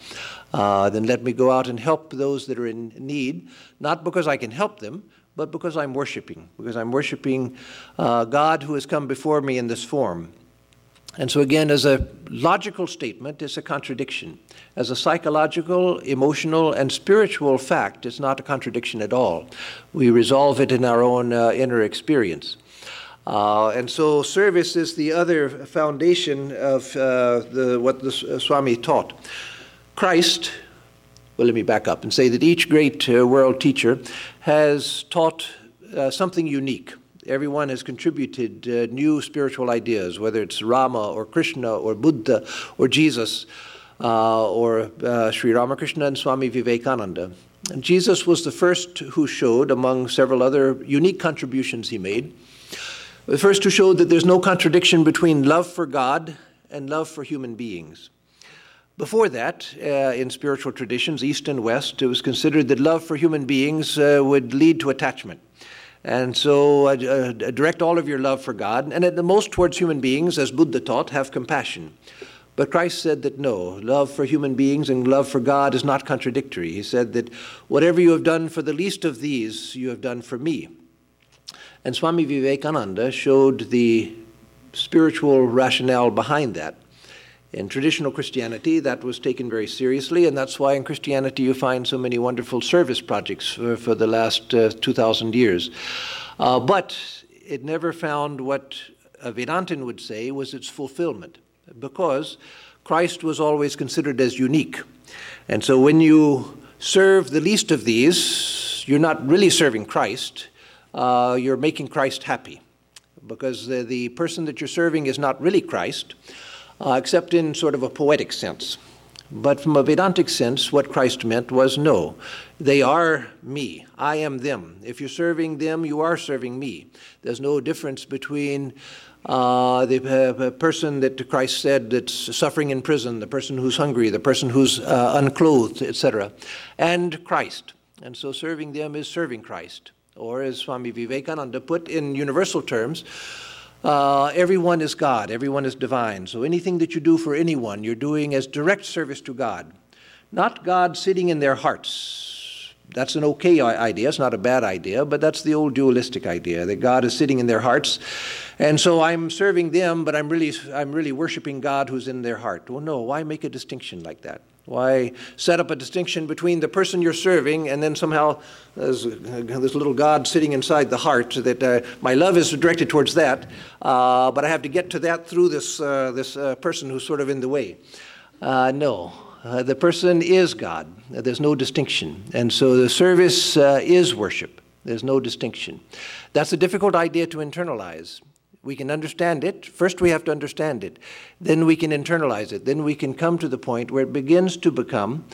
Then 0.52 1.04
let 1.04 1.24
me 1.24 1.32
go 1.32 1.52
out 1.52 1.68
and 1.68 1.80
help 1.80 2.12
those 2.12 2.48
that 2.48 2.58
are 2.58 2.66
in 2.66 2.92
need, 2.98 3.50
not 3.80 4.04
because 4.04 4.28
I 4.28 4.36
can 4.36 4.50
help 4.50 4.80
them, 4.80 5.04
but 5.36 5.52
because 5.52 5.78
I'm 5.78 5.94
worshiping, 5.94 6.50
because 6.58 6.76
I'm 6.76 6.92
worshiping 6.92 7.56
uh, 8.00 8.26
God 8.26 8.64
who 8.64 8.74
has 8.74 8.88
come 8.88 9.06
before 9.06 9.42
me 9.42 9.60
in 9.60 9.68
this 9.68 9.84
form. 9.84 10.34
And 11.20 11.30
so, 11.30 11.42
again, 11.42 11.70
as 11.70 11.86
a 11.86 12.08
logical 12.32 12.88
statement, 12.88 13.44
it's 13.44 13.58
a 13.58 13.62
contradiction. 13.62 14.40
As 14.76 14.90
a 14.90 14.96
psychological, 14.96 16.00
emotional, 16.00 16.74
and 16.74 16.92
spiritual 16.92 17.60
fact, 17.60 18.08
it's 18.08 18.20
not 18.20 18.40
a 18.40 18.44
contradiction 18.44 19.04
at 19.04 19.14
all. 19.14 19.46
We 19.94 20.10
resolve 20.10 20.60
it 20.60 20.72
in 20.72 20.84
our 20.84 21.04
own 21.04 21.32
uh, 21.32 21.52
inner 21.52 21.84
experience. 21.84 22.58
Uh, 23.26 23.70
and 23.70 23.90
so, 23.90 24.22
service 24.22 24.76
is 24.76 24.96
the 24.96 25.14
other 25.14 25.50
foundation 25.50 26.52
of 26.58 26.94
uh, 26.96 27.40
the, 27.40 27.80
what 27.80 28.02
the 28.02 28.36
uh, 28.36 28.40
Swami 28.40 28.76
taught. 28.76 29.14
Christ, 29.96 30.52
well, 31.38 31.46
let 31.46 31.56
me 31.56 31.62
back 31.62 31.88
up 31.88 32.04
and 32.04 32.14
say 32.14 32.28
that 32.28 32.44
each 32.44 32.68
great 32.68 33.08
uh, 33.08 33.26
world 33.26 33.62
teacher 33.62 34.00
has 34.42 35.04
taught 35.04 35.48
uh, 35.96 36.10
something 36.12 36.48
unique 36.48 36.94
everyone 37.26 37.70
has 37.70 37.84
contributed 37.84 38.68
uh, 38.68 38.94
new 38.94 39.22
spiritual 39.22 39.70
ideas, 39.70 40.20
whether 40.20 40.42
it's 40.42 40.62
Rama 40.62 41.14
or 41.14 41.26
Krishna 41.26 41.74
or 41.74 41.96
Buddha 41.96 42.46
or 42.78 42.90
Jesus 42.90 43.46
or 44.02 44.92
Sri 45.32 45.54
Ramakrishna 45.54 46.06
and 46.06 46.18
Swami 46.18 46.50
Vivekananda. 46.50 47.32
And 47.72 47.82
Jesus 47.82 48.28
was 48.28 48.44
the 48.44 48.52
first 48.52 49.00
who 49.00 49.26
showed, 49.26 49.72
among 49.72 50.10
several 50.10 50.44
other 50.44 50.84
unique 50.84 51.18
contributions 51.18 51.88
he 51.88 51.98
made, 51.98 52.34
the 53.26 53.38
first 53.38 53.64
to 53.64 53.70
show 53.70 53.94
that 53.94 54.10
there's 54.10 54.26
no 54.26 54.40
contradiction 54.40 55.04
between 55.04 55.44
love 55.44 55.66
for 55.66 55.86
God 55.86 56.36
and 56.70 56.90
love 56.90 57.08
for 57.08 57.24
human 57.24 57.56
beings. 57.56 58.10
Before 58.98 59.30
that, 59.30 59.74
uh, 59.82 60.14
in 60.14 60.30
spiritual 60.30 60.72
traditions, 60.72 61.24
East 61.24 61.48
and 61.48 61.64
West, 61.64 62.02
it 62.02 62.08
was 62.08 62.22
considered 62.22 62.68
that 62.68 62.80
love 62.80 63.04
for 63.04 63.16
human 63.16 63.46
beings 63.46 63.98
uh, 63.98 64.20
would 64.22 64.54
lead 64.54 64.80
to 64.82 64.90
attachment. 64.90 65.40
And 66.04 66.36
so, 66.36 66.88
uh, 66.88 66.92
uh 66.92 67.32
direct 67.32 67.82
all 67.82 67.98
of 67.98 68.10
your 68.10 68.20
love 68.20 68.42
for 68.42 68.52
God, 68.52 68.92
and 68.92 69.06
at 69.06 69.16
the 69.16 69.24
most 69.24 69.52
towards 69.52 69.78
human 69.78 70.02
beings, 70.02 70.38
as 70.38 70.52
Buddha 70.52 70.82
taught, 70.82 71.12
have 71.12 71.32
compassion. 71.32 71.98
But 72.58 72.72
Christ 72.72 73.02
said 73.02 73.22
that 73.22 73.40
no, 73.40 73.58
love 73.58 74.12
for 74.12 74.26
human 74.26 74.54
beings 74.54 74.90
and 74.90 75.08
love 75.08 75.30
for 75.30 75.40
God 75.40 75.74
is 75.74 75.86
not 75.86 76.06
contradictory. 76.06 76.74
He 76.74 76.84
said 76.84 77.14
that 77.14 77.34
whatever 77.70 78.02
you 78.02 78.12
have 78.12 78.24
done 78.24 78.50
for 78.50 78.62
the 78.62 78.74
least 78.74 79.06
of 79.06 79.22
these, 79.22 79.76
you 79.76 79.90
have 79.90 80.02
done 80.02 80.22
for 80.22 80.38
me. 80.38 80.70
And 81.86 81.96
Swami 81.96 82.26
Vivekananda 82.26 83.12
showed 83.12 83.70
the 83.70 84.16
spiritual 84.74 85.46
rationale 85.46 86.12
behind 86.12 86.56
that. 86.56 86.76
In 87.52 87.70
traditional 87.70 88.12
Christianity, 88.12 88.80
that 88.80 89.04
was 89.04 89.20
taken 89.20 89.50
very 89.50 89.68
seriously, 89.68 90.26
and 90.26 90.36
that's 90.36 90.60
why 90.60 90.74
in 90.74 90.84
Christianity 90.84 91.44
you 91.44 91.54
find 91.54 91.86
so 91.86 92.00
many 92.00 92.18
wonderful 92.18 92.62
service 92.62 93.00
projects 93.00 93.54
for, 93.54 93.78
for 93.78 93.94
the 93.94 94.08
last 94.08 94.54
uh, 94.54 94.72
2,000 94.72 95.36
years. 95.36 95.70
Uh, 96.40 96.60
but 96.60 96.98
it 97.46 97.64
never 97.64 97.94
found 97.94 98.42
what 98.42 98.76
a 99.22 99.32
Vedantin 99.32 99.86
would 99.86 100.02
say 100.02 100.32
was 100.32 100.54
its 100.54 100.68
fulfillment, 100.68 101.38
because 101.80 102.38
Christ 102.84 103.24
was 103.24 103.40
always 103.40 103.76
considered 103.76 104.20
as 104.20 104.40
unique. 104.40 104.82
And 105.48 105.64
so 105.64 105.80
when 105.80 106.02
you 106.02 106.58
serve 106.80 107.30
the 107.30 107.42
least 107.42 107.72
of 107.72 107.86
these, 107.86 108.84
you're 108.88 109.00
not 109.00 109.26
really 109.28 109.50
serving 109.50 109.86
Christ, 109.86 110.48
uh, 110.94 111.38
you're 111.40 111.58
making 111.58 111.88
Christ 111.88 112.24
happy, 112.24 112.62
because 113.26 113.68
the, 113.68 113.84
the 113.84 114.10
person 114.10 114.46
that 114.46 114.62
you're 114.62 114.68
serving 114.68 115.08
is 115.08 115.18
not 115.18 115.42
really 115.42 115.62
Christ 115.62 116.16
uh, 116.82 116.96
except 116.98 117.34
in 117.34 117.54
sort 117.54 117.76
of 117.76 117.84
a 117.84 117.90
poetic 117.90 118.34
sense. 118.34 118.78
But 119.32 119.60
from 119.60 119.76
a 119.76 119.84
Vedantic 119.84 120.30
sense, 120.30 120.72
what 120.72 120.92
Christ 120.92 121.26
meant 121.26 121.52
was 121.52 121.78
no, 121.78 122.16
they 122.60 122.84
are 122.84 123.28
me. 123.42 123.88
I 123.98 124.18
am 124.18 124.40
them. 124.40 124.78
If 124.84 125.00
you're 125.00 125.10
serving 125.10 125.58
them, 125.58 125.86
you 125.86 126.02
are 126.02 126.18
serving 126.18 126.60
me. 126.60 126.88
There's 127.24 127.42
no 127.42 127.60
difference 127.60 128.06
between 128.06 128.74
uh, 129.26 129.86
the 129.88 130.36
uh, 130.38 130.52
person 130.52 131.00
that 131.00 131.30
Christ 131.30 131.62
said 131.62 131.90
that's 131.90 132.14
suffering 132.14 132.70
in 132.70 132.82
prison, 132.84 133.20
the 133.20 133.28
person 133.28 133.58
who's 133.58 133.78
hungry, 133.78 134.10
the 134.10 134.20
person 134.20 134.50
who's 134.50 134.80
uh, 134.82 135.14
unclothed, 135.16 135.82
etc., 135.82 136.32
and 136.78 137.24
Christ. 137.24 137.74
And 138.04 138.16
so 138.16 138.34
serving 138.34 138.74
them 138.74 138.96
is 138.96 139.08
serving 139.08 139.42
Christ. 139.42 139.92
Or 140.16 140.44
as 140.44 140.60
Swami 140.60 140.92
Vivekananda 140.92 141.60
put 141.60 141.88
in 141.88 142.14
universal 142.14 142.62
terms, 142.62 143.04
uh, 143.84 144.28
everyone 144.36 144.80
is 144.80 144.96
God, 144.96 145.32
everyone 145.32 145.66
is 145.66 145.76
divine. 145.76 146.28
So 146.28 146.44
anything 146.44 146.78
that 146.78 146.94
you 146.94 147.02
do 147.02 147.18
for 147.18 147.34
anyone, 147.34 147.84
you're 147.84 147.96
doing 147.96 148.36
as 148.36 148.46
direct 148.46 148.86
service 148.86 149.22
to 149.22 149.34
God, 149.34 149.72
not 150.32 150.64
God 150.64 150.96
sitting 150.98 151.30
in 151.30 151.40
their 151.40 151.56
hearts. 151.56 152.74
That's 152.94 153.16
an 153.16 153.24
okay 153.24 153.60
idea, 153.60 154.08
it's 154.10 154.20
not 154.20 154.34
a 154.34 154.38
bad 154.38 154.64
idea, 154.64 155.04
but 155.04 155.20
that's 155.20 155.42
the 155.42 155.56
old 155.56 155.74
dualistic 155.74 156.28
idea 156.28 156.66
that 156.66 156.76
God 156.76 157.06
is 157.06 157.18
sitting 157.18 157.40
in 157.40 157.48
their 157.48 157.62
hearts. 157.62 157.98
And 158.60 158.80
so 158.80 159.02
I'm 159.02 159.32
serving 159.32 159.72
them, 159.72 160.06
but 160.06 160.16
I'm 160.16 160.30
really, 160.30 160.54
I'm 160.72 160.92
really 160.92 161.12
worshiping 161.12 161.60
God 161.60 161.90
who's 161.90 162.08
in 162.08 162.22
their 162.22 162.38
heart. 162.38 162.70
Well, 162.70 162.82
no, 162.82 163.00
why 163.02 163.24
make 163.24 163.44
a 163.44 163.50
distinction 163.50 164.04
like 164.04 164.22
that? 164.22 164.42
Why 164.66 165.12
set 165.36 165.60
up 165.60 165.72
a 165.72 165.76
distinction 165.76 166.26
between 166.26 166.62
the 166.62 166.70
person 166.70 167.02
you're 167.02 167.12
serving 167.12 167.68
and 167.68 167.84
then 167.84 167.96
somehow 167.96 168.42
there's 168.78 169.04
this 169.04 169.76
little 169.76 169.94
God 169.94 170.26
sitting 170.26 170.54
inside 170.54 170.90
the 170.90 170.98
heart 170.98 171.34
that 171.36 171.62
uh, 171.62 171.82
my 172.02 172.14
love 172.14 172.38
is 172.38 172.50
directed 172.52 172.90
towards 172.90 173.14
that, 173.16 173.46
uh, 173.82 174.32
but 174.32 174.46
I 174.46 174.50
have 174.50 174.62
to 174.62 174.70
get 174.70 174.90
to 174.92 175.00
that 175.00 175.28
through 175.28 175.50
this, 175.50 175.82
uh, 175.82 176.12
this 176.12 176.38
uh, 176.38 176.56
person 176.56 176.90
who's 176.90 177.06
sort 177.06 177.20
of 177.20 177.28
in 177.28 177.42
the 177.42 177.50
way? 177.50 177.78
Uh, 178.42 178.72
no. 178.74 179.12
Uh, 179.44 179.62
the 179.62 179.76
person 179.76 180.22
is 180.22 180.54
God. 180.54 180.88
There's 181.10 181.42
no 181.42 181.56
distinction. 181.56 182.24
And 182.34 182.52
so 182.52 182.78
the 182.78 182.88
service 182.88 183.58
is 183.58 184.16
worship. 184.16 184.62
There's 184.86 185.04
no 185.04 185.20
distinction. 185.20 185.82
That's 186.32 186.54
a 186.54 186.58
difficult 186.58 186.96
idea 186.96 187.28
to 187.28 187.38
internalize. 187.40 188.22
We 188.64 188.78
can 188.78 188.90
understand 188.90 189.44
it. 189.44 189.66
First, 189.66 190.00
we 190.00 190.10
have 190.10 190.24
to 190.24 190.32
understand 190.32 190.84
it. 190.86 190.98
Then 191.42 191.66
we 191.66 191.76
can 191.76 191.92
internalize 191.92 192.54
it. 192.54 192.64
Then 192.64 192.84
we 192.84 192.96
can 192.96 193.14
come 193.14 193.38
to 193.40 193.50
the 193.50 193.58
point 193.58 193.92
where 193.92 194.04
it 194.04 194.14
begins 194.14 194.56
to 194.58 194.72
become 194.72 195.26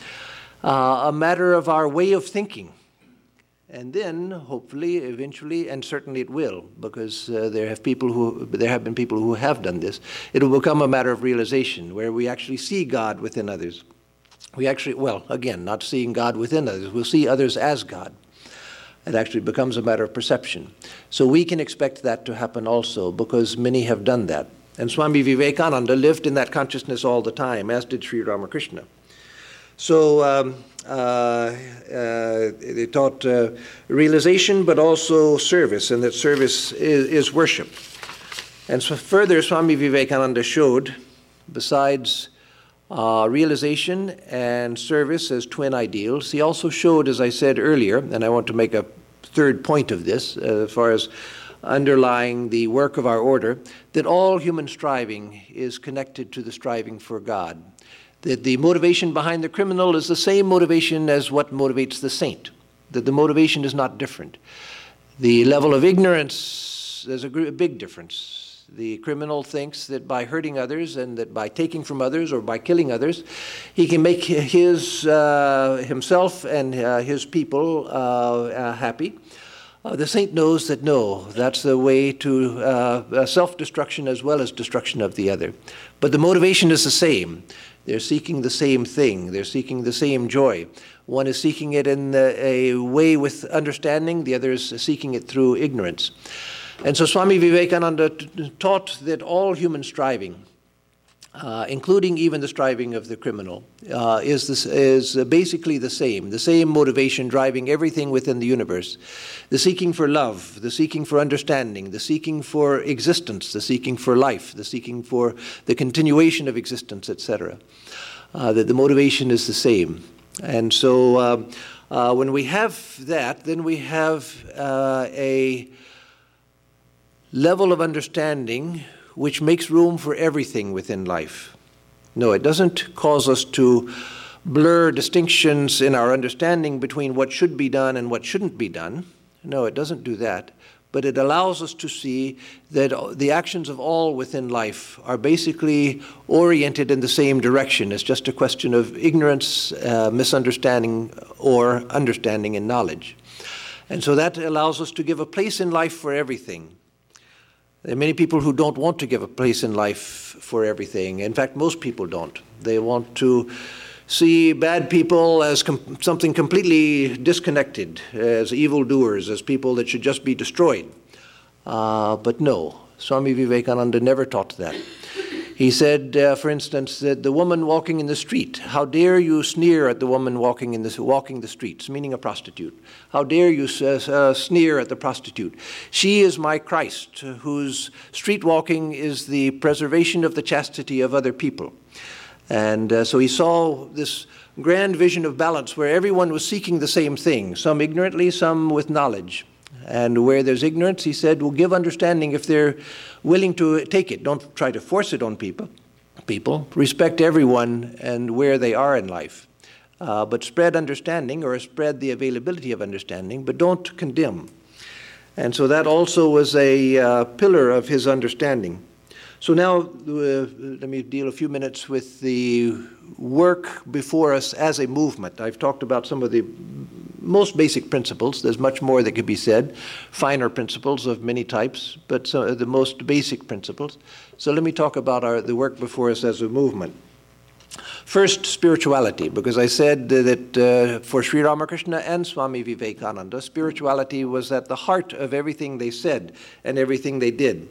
uh, 0.63 1.03
a 1.05 1.11
matter 1.11 1.53
of 1.53 1.69
our 1.69 1.87
way 1.87 2.11
of 2.13 2.25
thinking. 2.25 2.73
And 3.69 3.93
then, 3.93 4.31
hopefully, 4.31 4.97
eventually, 4.97 5.69
and 5.69 5.85
certainly 5.85 6.21
it 6.21 6.29
will, 6.31 6.65
because 6.79 7.29
uh, 7.29 7.49
there 7.49 7.69
have 7.69 7.83
people 7.83 8.11
who 8.11 8.47
there 8.47 8.67
have 8.69 8.83
been 8.83 8.95
people 8.95 9.19
who 9.19 9.35
have 9.35 9.61
done 9.61 9.79
this. 9.79 10.01
It 10.33 10.41
will 10.41 10.59
become 10.59 10.81
a 10.81 10.87
matter 10.87 11.11
of 11.11 11.21
realization, 11.21 11.93
where 11.93 12.11
we 12.11 12.27
actually 12.27 12.57
see 12.57 12.83
God 12.83 13.19
within 13.19 13.47
others. 13.47 13.83
We 14.55 14.65
actually, 14.65 14.95
well, 14.95 15.23
again, 15.29 15.63
not 15.63 15.83
seeing 15.83 16.13
God 16.13 16.35
within 16.35 16.67
others. 16.67 16.89
We'll 16.89 17.05
see 17.05 17.27
others 17.27 17.57
as 17.57 17.83
God. 17.83 18.15
It 19.09 19.15
actually 19.15 19.41
becomes 19.41 19.75
a 19.75 19.81
matter 19.81 20.03
of 20.03 20.13
perception. 20.13 20.71
So 21.09 21.25
we 21.25 21.43
can 21.43 21.59
expect 21.59 22.03
that 22.03 22.25
to 22.25 22.35
happen 22.35 22.67
also 22.67 23.11
because 23.11 23.57
many 23.57 23.81
have 23.85 24.03
done 24.03 24.27
that. 24.27 24.47
And 24.77 24.91
Swami 24.91 25.23
Vivekananda 25.23 25.95
lived 25.95 26.27
in 26.27 26.35
that 26.35 26.51
consciousness 26.51 27.03
all 27.03 27.23
the 27.23 27.31
time, 27.31 27.71
as 27.71 27.85
did 27.85 28.03
Sri 28.03 28.21
Ramakrishna. 28.21 28.83
So 29.77 30.23
um, 30.23 30.63
uh, 30.85 30.91
uh, 30.91 32.51
they 32.59 32.85
taught 32.85 33.25
uh, 33.25 33.51
realization 33.87 34.63
but 34.63 34.77
also 34.77 35.37
service, 35.37 35.89
and 35.89 36.03
that 36.03 36.13
service 36.13 36.71
is, 36.73 37.07
is 37.07 37.33
worship. 37.33 37.69
And 38.67 38.83
so 38.83 38.95
further, 38.95 39.41
Swami 39.41 39.73
Vivekananda 39.73 40.43
showed, 40.43 40.95
besides 41.51 42.29
uh, 42.91 43.27
realization 43.29 44.11
and 44.29 44.77
service 44.77 45.31
as 45.31 45.45
twin 45.45 45.73
ideals. 45.73 46.31
He 46.31 46.41
also 46.41 46.69
showed, 46.69 47.07
as 47.07 47.19
I 47.19 47.29
said 47.29 47.59
earlier, 47.59 47.97
and 47.97 48.23
I 48.23 48.29
want 48.29 48.47
to 48.47 48.53
make 48.53 48.73
a 48.73 48.85
third 49.33 49.63
point 49.63 49.91
of 49.91 50.05
this 50.05 50.37
uh, 50.37 50.65
as 50.65 50.71
far 50.71 50.91
as 50.91 51.09
underlying 51.63 52.49
the 52.49 52.67
work 52.67 52.97
of 52.97 53.05
our 53.05 53.19
order, 53.19 53.59
that 53.93 54.05
all 54.05 54.37
human 54.37 54.67
striving 54.67 55.41
is 55.49 55.77
connected 55.77 56.31
to 56.31 56.41
the 56.41 56.51
striving 56.51 56.99
for 56.99 57.19
God. 57.19 57.61
That 58.21 58.43
the 58.43 58.57
motivation 58.57 59.13
behind 59.13 59.43
the 59.43 59.49
criminal 59.49 59.95
is 59.95 60.07
the 60.07 60.15
same 60.15 60.45
motivation 60.45 61.09
as 61.09 61.31
what 61.31 61.53
motivates 61.53 61.99
the 62.01 62.09
saint, 62.09 62.51
that 62.91 63.05
the 63.05 63.11
motivation 63.11 63.65
is 63.65 63.73
not 63.73 63.97
different. 63.97 64.37
The 65.19 65.45
level 65.45 65.73
of 65.73 65.83
ignorance, 65.83 67.03
there's 67.07 67.23
a 67.23 67.29
big 67.29 67.77
difference 67.77 68.38
the 68.75 68.97
criminal 68.99 69.43
thinks 69.43 69.87
that 69.87 70.07
by 70.07 70.25
hurting 70.25 70.57
others 70.57 70.95
and 70.95 71.17
that 71.17 71.33
by 71.33 71.49
taking 71.49 71.83
from 71.83 72.01
others 72.01 72.31
or 72.31 72.41
by 72.41 72.57
killing 72.57 72.91
others, 72.91 73.23
he 73.73 73.87
can 73.87 74.01
make 74.01 74.23
his, 74.23 75.05
uh, 75.07 75.83
himself 75.87 76.45
and 76.45 76.75
uh, 76.75 76.99
his 76.99 77.25
people 77.25 77.87
uh, 77.87 77.91
uh 77.91 78.73
happy. 78.73 79.17
Uh, 79.85 79.95
the 79.95 80.05
saint 80.05 80.33
knows 80.33 80.67
that 80.67 80.83
no, 80.83 81.23
that's 81.31 81.63
the 81.63 81.77
way 81.77 82.11
to 82.11 82.59
uh, 82.59 83.25
self 83.25 83.57
destruction 83.57 84.07
as 84.07 84.21
well 84.21 84.41
as 84.41 84.51
destruction 84.51 85.01
of 85.01 85.15
the 85.15 85.29
other. 85.29 85.53
But 86.01 86.11
the 86.11 86.17
motivation 86.17 86.69
is 86.69 86.83
the 86.83 86.91
same. 86.91 87.43
They're 87.85 87.99
seeking 87.99 88.41
the 88.41 88.49
same 88.49 88.85
thing, 88.85 89.31
they're 89.31 89.45
seeking 89.45 89.83
the 89.83 89.93
same 89.93 90.27
joy. 90.27 90.67
One 91.05 91.25
is 91.27 91.41
seeking 91.41 91.73
it 91.73 91.87
in 91.87 92.13
a 92.13 92.75
way 92.75 93.17
with 93.17 93.45
understanding, 93.45 94.25
the 94.25 94.35
other 94.35 94.51
is 94.51 94.69
seeking 94.81 95.15
it 95.15 95.27
through 95.27 95.55
ignorance. 95.55 96.11
And 96.85 96.95
so 96.95 97.05
Swami 97.05 97.37
Vivekananda 97.37 98.09
taught 98.59 98.99
that 99.01 99.21
all 99.21 99.53
human 99.53 99.83
striving, 99.83 100.45
uh, 101.33 101.65
including 101.67 102.17
even 102.17 102.39
the 102.39 102.47
striving 102.47 102.95
of 102.95 103.09
the 103.09 103.17
criminal, 103.17 103.65
uh, 103.93 104.21
is, 104.23 104.47
this, 104.47 104.65
is 104.65 105.15
basically 105.25 105.77
the 105.77 105.89
same, 105.89 106.29
the 106.29 106.39
same 106.39 106.69
motivation 106.69 107.27
driving 107.27 107.69
everything 107.69 108.11
within 108.11 108.39
the 108.39 108.45
universe. 108.45 108.97
The 109.49 109.59
seeking 109.59 109.91
for 109.91 110.07
love, 110.07 110.61
the 110.61 110.71
seeking 110.71 111.03
for 111.03 111.19
understanding, 111.19 111.91
the 111.91 111.99
seeking 111.99 112.41
for 112.41 112.79
existence, 112.79 113.51
the 113.51 113.61
seeking 113.61 113.97
for 113.97 114.15
life, 114.15 114.53
the 114.53 114.63
seeking 114.63 115.03
for 115.03 115.35
the 115.65 115.75
continuation 115.75 116.47
of 116.47 116.55
existence, 116.55 117.09
etc. 117.09 117.57
Uh, 118.33 118.53
that 118.53 118.67
the 118.67 118.73
motivation 118.73 119.31
is 119.31 119.47
the 119.47 119.53
same. 119.53 120.01
And 120.41 120.71
so 120.71 121.17
uh, 121.17 121.43
uh, 121.91 122.15
when 122.15 122.31
we 122.31 122.45
have 122.45 123.05
that, 123.05 123.43
then 123.43 123.65
we 123.65 123.77
have 123.77 124.49
uh, 124.55 125.07
a 125.09 125.67
level 127.31 127.71
of 127.71 127.79
understanding 127.79 128.83
which 129.13 129.41
makes 129.41 129.69
room 129.69 129.97
for 129.97 130.15
everything 130.15 130.71
within 130.71 131.05
life. 131.05 131.55
No, 132.15 132.31
it 132.31 132.41
doesn't 132.41 132.95
cause 132.95 133.29
us 133.29 133.43
to 133.45 133.93
blur 134.45 134.91
distinctions 134.91 135.81
in 135.81 135.93
our 135.93 136.11
understanding 136.11 136.79
between 136.79 137.13
what 137.13 137.31
should 137.31 137.55
be 137.55 137.69
done 137.69 137.97
and 137.97 138.09
what 138.09 138.25
shouldn't 138.25 138.57
be 138.57 138.69
done. 138.69 139.05
No, 139.43 139.65
it 139.65 139.75
doesn't 139.75 140.03
do 140.03 140.15
that. 140.15 140.51
But 140.91 141.05
it 141.05 141.19
allows 141.19 141.61
us 141.61 141.75
to 141.75 141.87
see 141.87 142.39
that 142.71 142.91
the 143.15 143.29
actions 143.29 143.69
of 143.69 143.79
all 143.79 144.15
within 144.15 144.49
life 144.49 144.99
are 145.03 145.17
basically 145.17 146.01
oriented 146.27 146.89
in 146.89 146.99
the 146.99 147.07
same 147.07 147.39
direction. 147.39 147.91
It's 147.91 148.01
just 148.01 148.27
a 148.27 148.33
question 148.33 148.73
of 148.73 148.97
ignorance, 148.97 149.71
uh, 149.71 150.09
misunderstanding, 150.11 151.13
or 151.37 151.83
understanding 151.91 152.55
and 152.55 152.67
knowledge. 152.67 153.15
And 153.87 154.03
so 154.03 154.15
that 154.15 154.39
allows 154.39 154.81
us 154.81 154.91
to 154.93 155.03
give 155.03 155.19
a 155.19 155.27
place 155.27 155.59
in 155.61 155.69
life 155.69 155.93
for 155.93 156.11
everything 156.11 156.75
There 157.83 157.93
are 157.93 157.97
many 157.97 158.11
people 158.13 158.41
who 158.41 158.51
don't 158.51 158.77
want 158.77 158.99
to 158.99 159.07
give 159.07 159.23
a 159.23 159.27
place 159.27 159.63
in 159.63 159.73
life 159.73 159.99
for 160.41 160.65
everything. 160.65 161.19
In 161.19 161.33
fact, 161.33 161.55
most 161.55 161.79
people 161.79 162.07
don't. 162.07 162.37
They 162.61 162.77
want 162.77 163.15
to 163.15 163.49
see 164.05 164.51
bad 164.51 164.89
people 164.89 165.43
as 165.43 165.63
com- 165.63 165.97
something 166.01 166.33
completely 166.33 167.15
disconnected, 167.15 168.01
as 168.11 168.53
evildoers, 168.53 169.29
as 169.29 169.41
people 169.41 169.75
that 169.75 169.87
should 169.87 170.01
just 170.01 170.25
be 170.25 170.35
destroyed. 170.35 170.91
Uh, 171.65 172.17
but 172.17 172.41
no, 172.41 172.81
Swami 172.97 173.31
Vivekananda 173.31 174.01
never 174.01 174.25
taught 174.25 174.57
that. 174.57 174.75
He 175.59 175.71
said, 175.71 176.15
uh, 176.15 176.35
for 176.35 176.49
instance, 176.49 177.01
that 177.01 177.21
the 177.21 177.33
woman 177.33 177.65
walking 177.65 177.99
in 177.99 178.05
the 178.05 178.15
street, 178.15 178.59
how 178.59 178.85
dare 178.85 179.19
you 179.19 179.43
sneer 179.43 179.89
at 179.89 179.99
the 179.99 180.07
woman 180.07 180.39
walking, 180.39 180.73
in 180.73 180.83
the, 180.83 181.03
walking 181.03 181.41
the 181.41 181.49
streets, 181.49 181.89
meaning 181.89 182.13
a 182.13 182.17
prostitute. 182.17 182.81
How 183.09 183.25
dare 183.25 183.49
you 183.49 183.67
uh, 183.81 183.95
uh, 184.09 184.33
sneer 184.33 184.79
at 184.79 184.87
the 184.87 184.95
prostitute. 184.95 185.59
She 185.91 186.21
is 186.21 186.39
my 186.39 186.59
Christ, 186.59 187.19
whose 187.19 187.91
street 188.13 188.45
walking 188.45 188.93
is 188.93 189.27
the 189.27 189.51
preservation 189.51 190.23
of 190.23 190.33
the 190.33 190.41
chastity 190.41 191.01
of 191.01 191.13
other 191.13 191.33
people. 191.33 191.73
And 192.49 192.93
uh, 192.93 193.03
so 193.03 193.19
he 193.19 193.27
saw 193.27 193.83
this 193.87 194.27
grand 194.61 194.95
vision 194.95 195.25
of 195.25 195.35
balance 195.35 195.75
where 195.75 195.93
everyone 195.93 196.31
was 196.31 196.47
seeking 196.47 196.79
the 196.79 196.87
same 196.87 197.17
thing, 197.17 197.57
some 197.57 197.81
ignorantly, 197.81 198.31
some 198.31 198.69
with 198.69 198.89
knowledge. 198.89 199.45
And 199.85 200.25
where 200.25 200.43
there's 200.43 200.63
ignorance, 200.63 201.03
he 201.03 201.13
said, 201.13 201.41
"We'll 201.41 201.51
give 201.51 201.73
understanding 201.73 202.33
if 202.33 202.45
they're 202.45 202.75
willing 203.23 203.53
to 203.55 203.85
take 203.85 204.11
it. 204.11 204.23
Don't 204.23 204.55
try 204.55 204.71
to 204.71 204.81
force 204.81 205.13
it 205.13 205.23
on 205.23 205.35
people. 205.35 205.69
People 206.27 206.67
respect 206.75 207.21
everyone 207.21 207.95
and 207.99 208.31
where 208.31 208.57
they 208.57 208.73
are 208.73 208.95
in 208.97 209.07
life, 209.07 209.47
uh, 209.99 210.25
but 210.25 210.43
spread 210.43 210.75
understanding 210.75 211.43
or 211.43 211.57
spread 211.59 211.99
the 211.99 212.11
availability 212.11 212.71
of 212.71 212.81
understanding, 212.81 213.43
but 213.43 213.57
don't 213.57 213.97
condemn. 213.97 214.49
And 215.37 215.55
so 215.55 215.67
that 215.67 215.87
also 215.87 216.29
was 216.29 216.55
a 216.55 216.97
uh, 216.97 217.23
pillar 217.23 217.69
of 217.69 217.87
his 217.87 218.07
understanding. 218.07 218.83
So 219.41 219.53
now 219.53 219.79
uh, 219.79 220.47
let 220.81 220.89
me 220.89 221.01
deal 221.01 221.29
a 221.29 221.31
few 221.31 221.47
minutes 221.47 221.87
with 221.87 222.19
the 222.19 222.75
work 223.17 223.89
before 223.89 224.33
us 224.33 224.53
as 224.53 224.79
a 224.79 224.87
movement. 224.87 225.39
I've 225.39 225.57
talked 225.57 225.81
about 225.81 226.05
some 226.05 226.23
of 226.23 226.31
the 226.31 226.43
most 227.21 227.55
basic 227.55 227.89
principles. 227.89 228.41
There's 228.41 228.59
much 228.59 228.81
more 228.81 229.01
that 229.01 229.13
could 229.13 229.25
be 229.25 229.37
said, 229.37 229.77
finer 230.11 230.49
principles 230.49 231.05
of 231.05 231.21
many 231.23 231.45
types, 231.45 231.97
but 232.09 232.27
so, 232.27 232.53
the 232.53 232.65
most 232.65 233.07
basic 233.07 233.47
principles. 233.47 233.97
So 234.37 234.51
let 234.51 234.63
me 234.63 234.73
talk 234.73 234.97
about 234.97 235.23
our, 235.23 235.39
the 235.39 235.55
work 235.55 235.79
before 235.79 236.09
us 236.09 236.25
as 236.25 236.41
a 236.41 236.49
movement. 236.49 236.93
First, 238.03 238.45
spirituality, 238.45 239.29
because 239.29 239.57
I 239.57 239.67
said 239.67 240.09
that 240.09 240.57
uh, 240.57 240.99
for 241.05 241.21
Sri 241.23 241.41
Ramakrishna 241.41 241.97
and 241.97 242.25
Swami 242.25 242.63
Vivekananda, 242.63 243.41
spirituality 243.41 244.25
was 244.25 244.51
at 244.51 244.67
the 244.67 244.75
heart 244.75 245.13
of 245.13 245.33
everything 245.33 245.77
they 245.77 245.91
said 245.91 246.33
and 246.63 246.77
everything 246.77 247.19
they 247.19 247.31
did. 247.31 247.69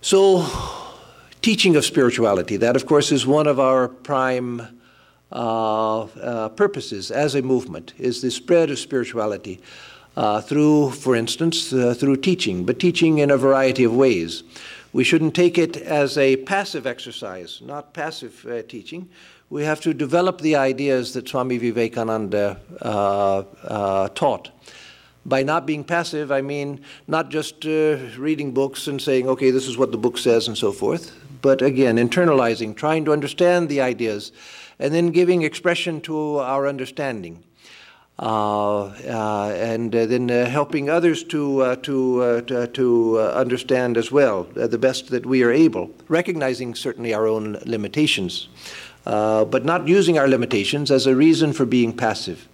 So, 0.00 0.46
teaching 1.42 1.74
of 1.74 1.84
spirituality, 1.84 2.56
that 2.58 2.76
of 2.76 2.86
course 2.86 3.10
is 3.10 3.26
one 3.26 3.48
of 3.48 3.58
our 3.58 3.88
prime 3.88 4.62
uh, 5.32 6.02
uh, 6.02 6.48
purposes 6.50 7.10
as 7.10 7.34
a 7.34 7.42
movement, 7.42 7.94
is 7.98 8.22
the 8.22 8.30
spread 8.30 8.70
of 8.70 8.78
spirituality 8.78 9.60
uh, 10.16 10.40
through, 10.40 10.92
for 10.92 11.16
instance, 11.16 11.72
uh, 11.72 11.94
through 11.94 12.18
teaching, 12.18 12.64
but 12.64 12.78
teaching 12.78 13.18
in 13.18 13.32
a 13.32 13.36
variety 13.36 13.82
of 13.82 13.92
ways. 13.92 14.44
We 14.92 15.02
shouldn't 15.02 15.34
take 15.34 15.58
it 15.58 15.76
as 15.76 16.16
a 16.16 16.36
passive 16.36 16.86
exercise, 16.86 17.60
not 17.60 17.92
passive 17.92 18.46
uh, 18.46 18.62
teaching. 18.62 19.08
We 19.50 19.64
have 19.64 19.80
to 19.80 19.92
develop 19.92 20.40
the 20.40 20.54
ideas 20.54 21.12
that 21.14 21.28
Swami 21.28 21.58
Vivekananda 21.58 22.60
uh, 22.80 24.08
taught 24.10 24.50
by 25.26 25.42
not 25.42 25.66
being 25.66 25.84
passive, 25.84 26.32
I 26.32 26.40
mean 26.40 26.80
not 27.06 27.30
just 27.30 27.66
uh, 27.66 27.98
reading 28.16 28.52
books 28.52 28.88
and 28.88 29.00
saying, 29.00 29.28
okay, 29.28 29.50
this 29.50 29.66
is 29.66 29.76
what 29.76 29.92
the 29.92 29.98
book 29.98 30.18
says 30.18 30.48
and 30.48 30.56
so 30.56 30.72
forth, 30.72 31.12
but 31.42 31.62
again, 31.62 31.96
internalizing, 31.96 32.76
trying 32.76 33.04
to 33.04 33.12
understand 33.12 33.68
the 33.68 33.80
ideas, 33.80 34.32
and 34.78 34.94
then 34.94 35.10
giving 35.10 35.42
expression 35.42 36.00
to 36.02 36.38
our 36.38 36.66
understanding. 36.66 37.44
Uh, 38.20 38.86
uh, 39.06 39.54
and 39.56 39.94
uh, 39.94 40.04
then 40.04 40.28
uh, 40.28 40.44
helping 40.46 40.90
others 40.90 41.22
to, 41.22 41.62
uh, 41.62 41.76
to, 41.76 42.42
to, 42.42 42.66
to 42.66 43.20
understand 43.20 43.96
as 43.96 44.10
well 44.10 44.42
the 44.54 44.78
best 44.78 45.10
that 45.10 45.24
we 45.24 45.44
are 45.44 45.52
able, 45.52 45.88
recognizing 46.08 46.74
certainly 46.74 47.14
our 47.14 47.28
own 47.28 47.56
limitations, 47.64 48.48
but 49.04 49.64
not 49.64 49.86
using 49.86 50.18
our 50.18 50.26
limitations 50.26 50.90
as 50.90 51.06
a 51.06 51.14
reason 51.14 51.52
for 51.52 51.64
being 51.64 51.96
passive. 51.96 52.47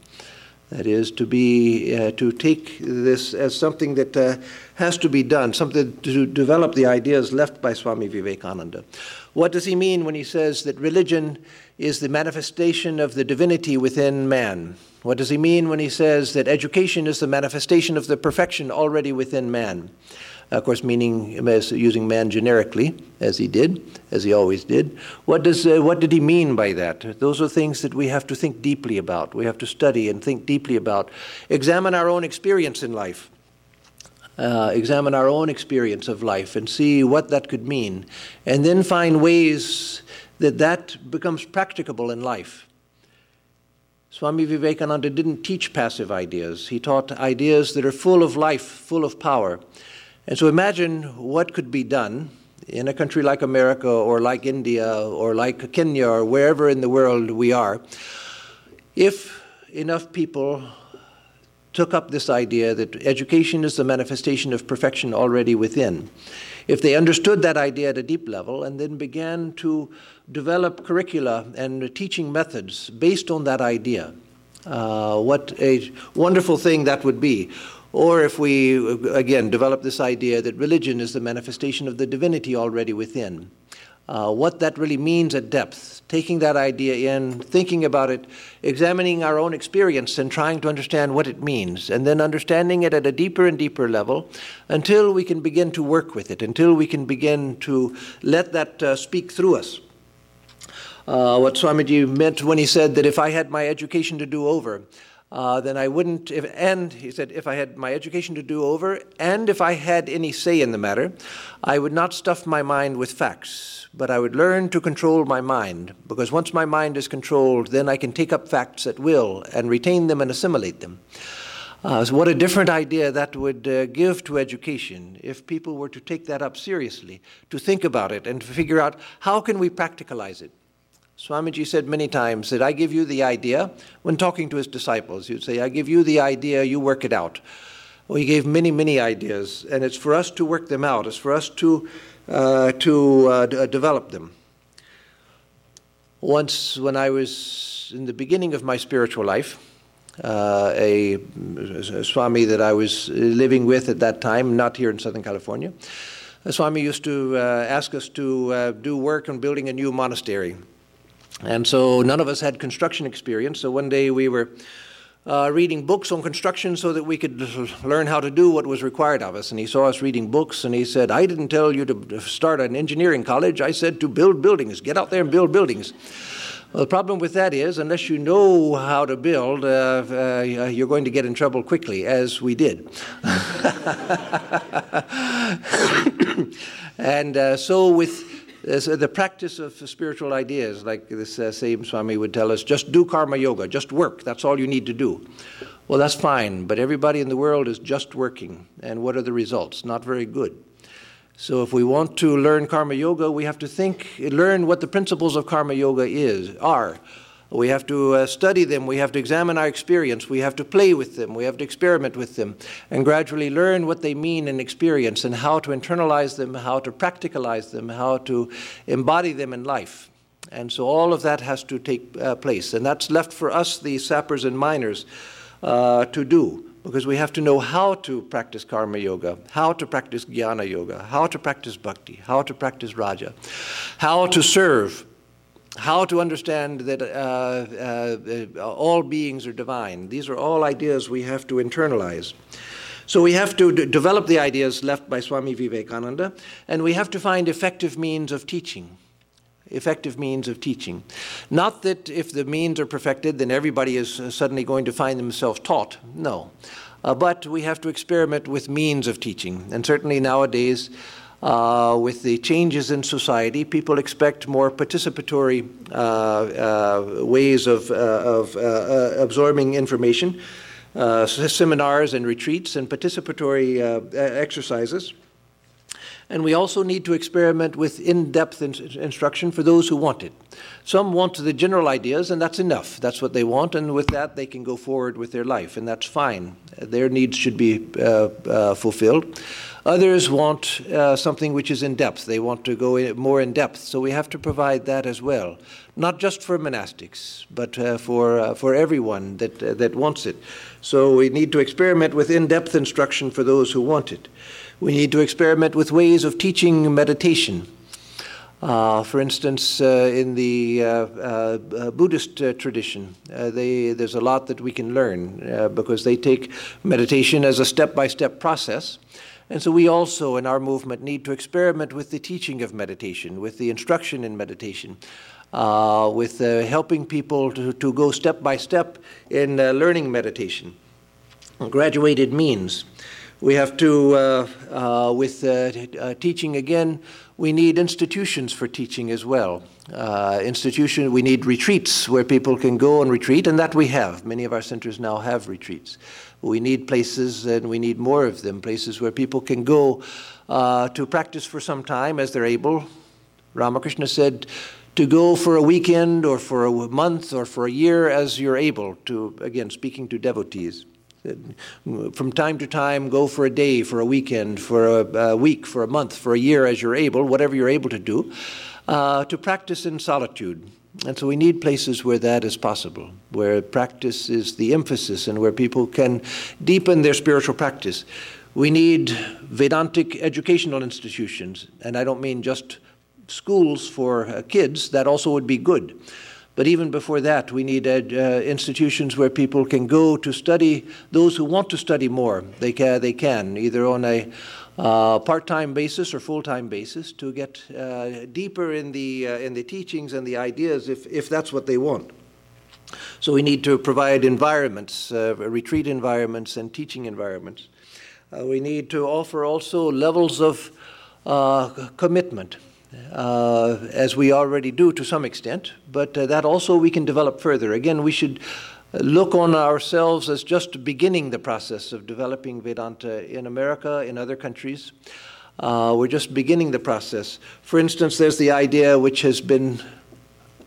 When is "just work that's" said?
193.68-194.44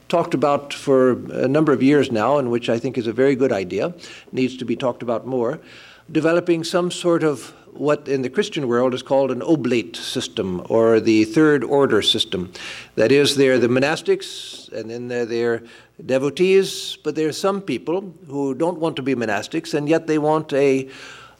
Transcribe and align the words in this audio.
talked 0.07 0.33
about 0.33 0.73
for 0.73 1.11
a 1.31 1.47
number 1.47 1.73
of 1.73 1.83
years 1.83 2.11
now, 2.11 2.37
and 2.37 2.49
which 2.49 2.69
I 2.69 2.79
think 2.79 2.97
is 2.97 3.07
a 3.07 3.13
very 3.13 3.35
good 3.35 3.51
idea, 3.51 3.93
needs 4.31 4.55
to 4.57 4.65
be 4.65 4.75
talked 4.75 5.01
about 5.01 5.27
more, 5.27 5.59
developing 6.09 6.63
some 6.63 6.89
sort 6.91 7.23
of 7.23 7.53
what 7.79 8.07
in 8.07 8.21
the 8.21 8.29
Christian 8.29 8.67
world 8.67 8.93
is 8.93 9.01
called 9.01 9.31
an 9.31 9.41
oblate 9.41 9.95
system 9.95 10.65
or 10.69 10.99
the 10.99 11.25
third 11.25 11.63
order 11.63 12.01
system. 12.01 12.51
That 12.95 13.11
is, 13.11 13.35
they're 13.35 13.59
the 13.59 13.67
monastics 13.67 14.71
and 14.71 14.89
then 14.89 15.07
they're, 15.07 15.63
devotees, 16.05 16.97
but 17.03 17.15
there 17.15 17.27
are 17.27 17.33
some 17.33 17.59
people 17.59 18.13
who 18.27 18.53
don't 18.53 18.79
want 18.79 18.95
to 18.97 19.01
be 19.01 19.15
monastics 19.15 19.73
and 19.73 19.89
yet 19.89 20.05
they 20.05 20.19
want 20.19 20.53
a 20.53 20.87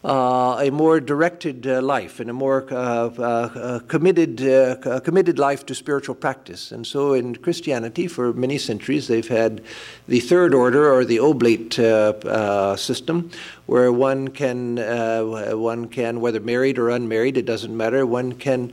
uh, 0.04 0.60
a 0.62 0.70
more 0.70 1.00
directed 1.00 1.66
uh, 1.66 1.82
life 1.82 2.20
and 2.20 2.30
a 2.30 2.34
more 2.34 2.66
uh, 2.72 2.76
uh 2.76 3.80
committed, 3.88 4.42
uh, 4.42 5.00
committed 5.00 5.40
life 5.40 5.66
to 5.66 5.74
spiritual 5.74 6.14
practice. 6.14 6.72
And 6.72 6.86
so 6.86 7.14
in 7.14 7.36
Christianity, 7.36 8.08
for 8.08 8.32
many 8.34 8.58
centuries, 8.58 9.08
they've 9.08 9.28
had 9.28 9.64
the 10.08 10.20
third 10.20 10.54
order 10.54 10.94
or 10.94 11.04
the 11.04 11.20
oblate 11.20 11.80
uh, 11.80 12.76
system, 12.76 13.32
where 13.66 13.92
one 13.92 14.28
can, 14.30 14.78
one 15.60 15.88
can, 15.90 16.22
whether 16.22 16.40
married 16.40 16.78
or 16.78 16.90
unmarried, 16.90 17.38
it 17.38 17.46
doesn't 17.46 17.76
matter, 17.76 18.06
one 18.06 18.34
can 18.34 18.72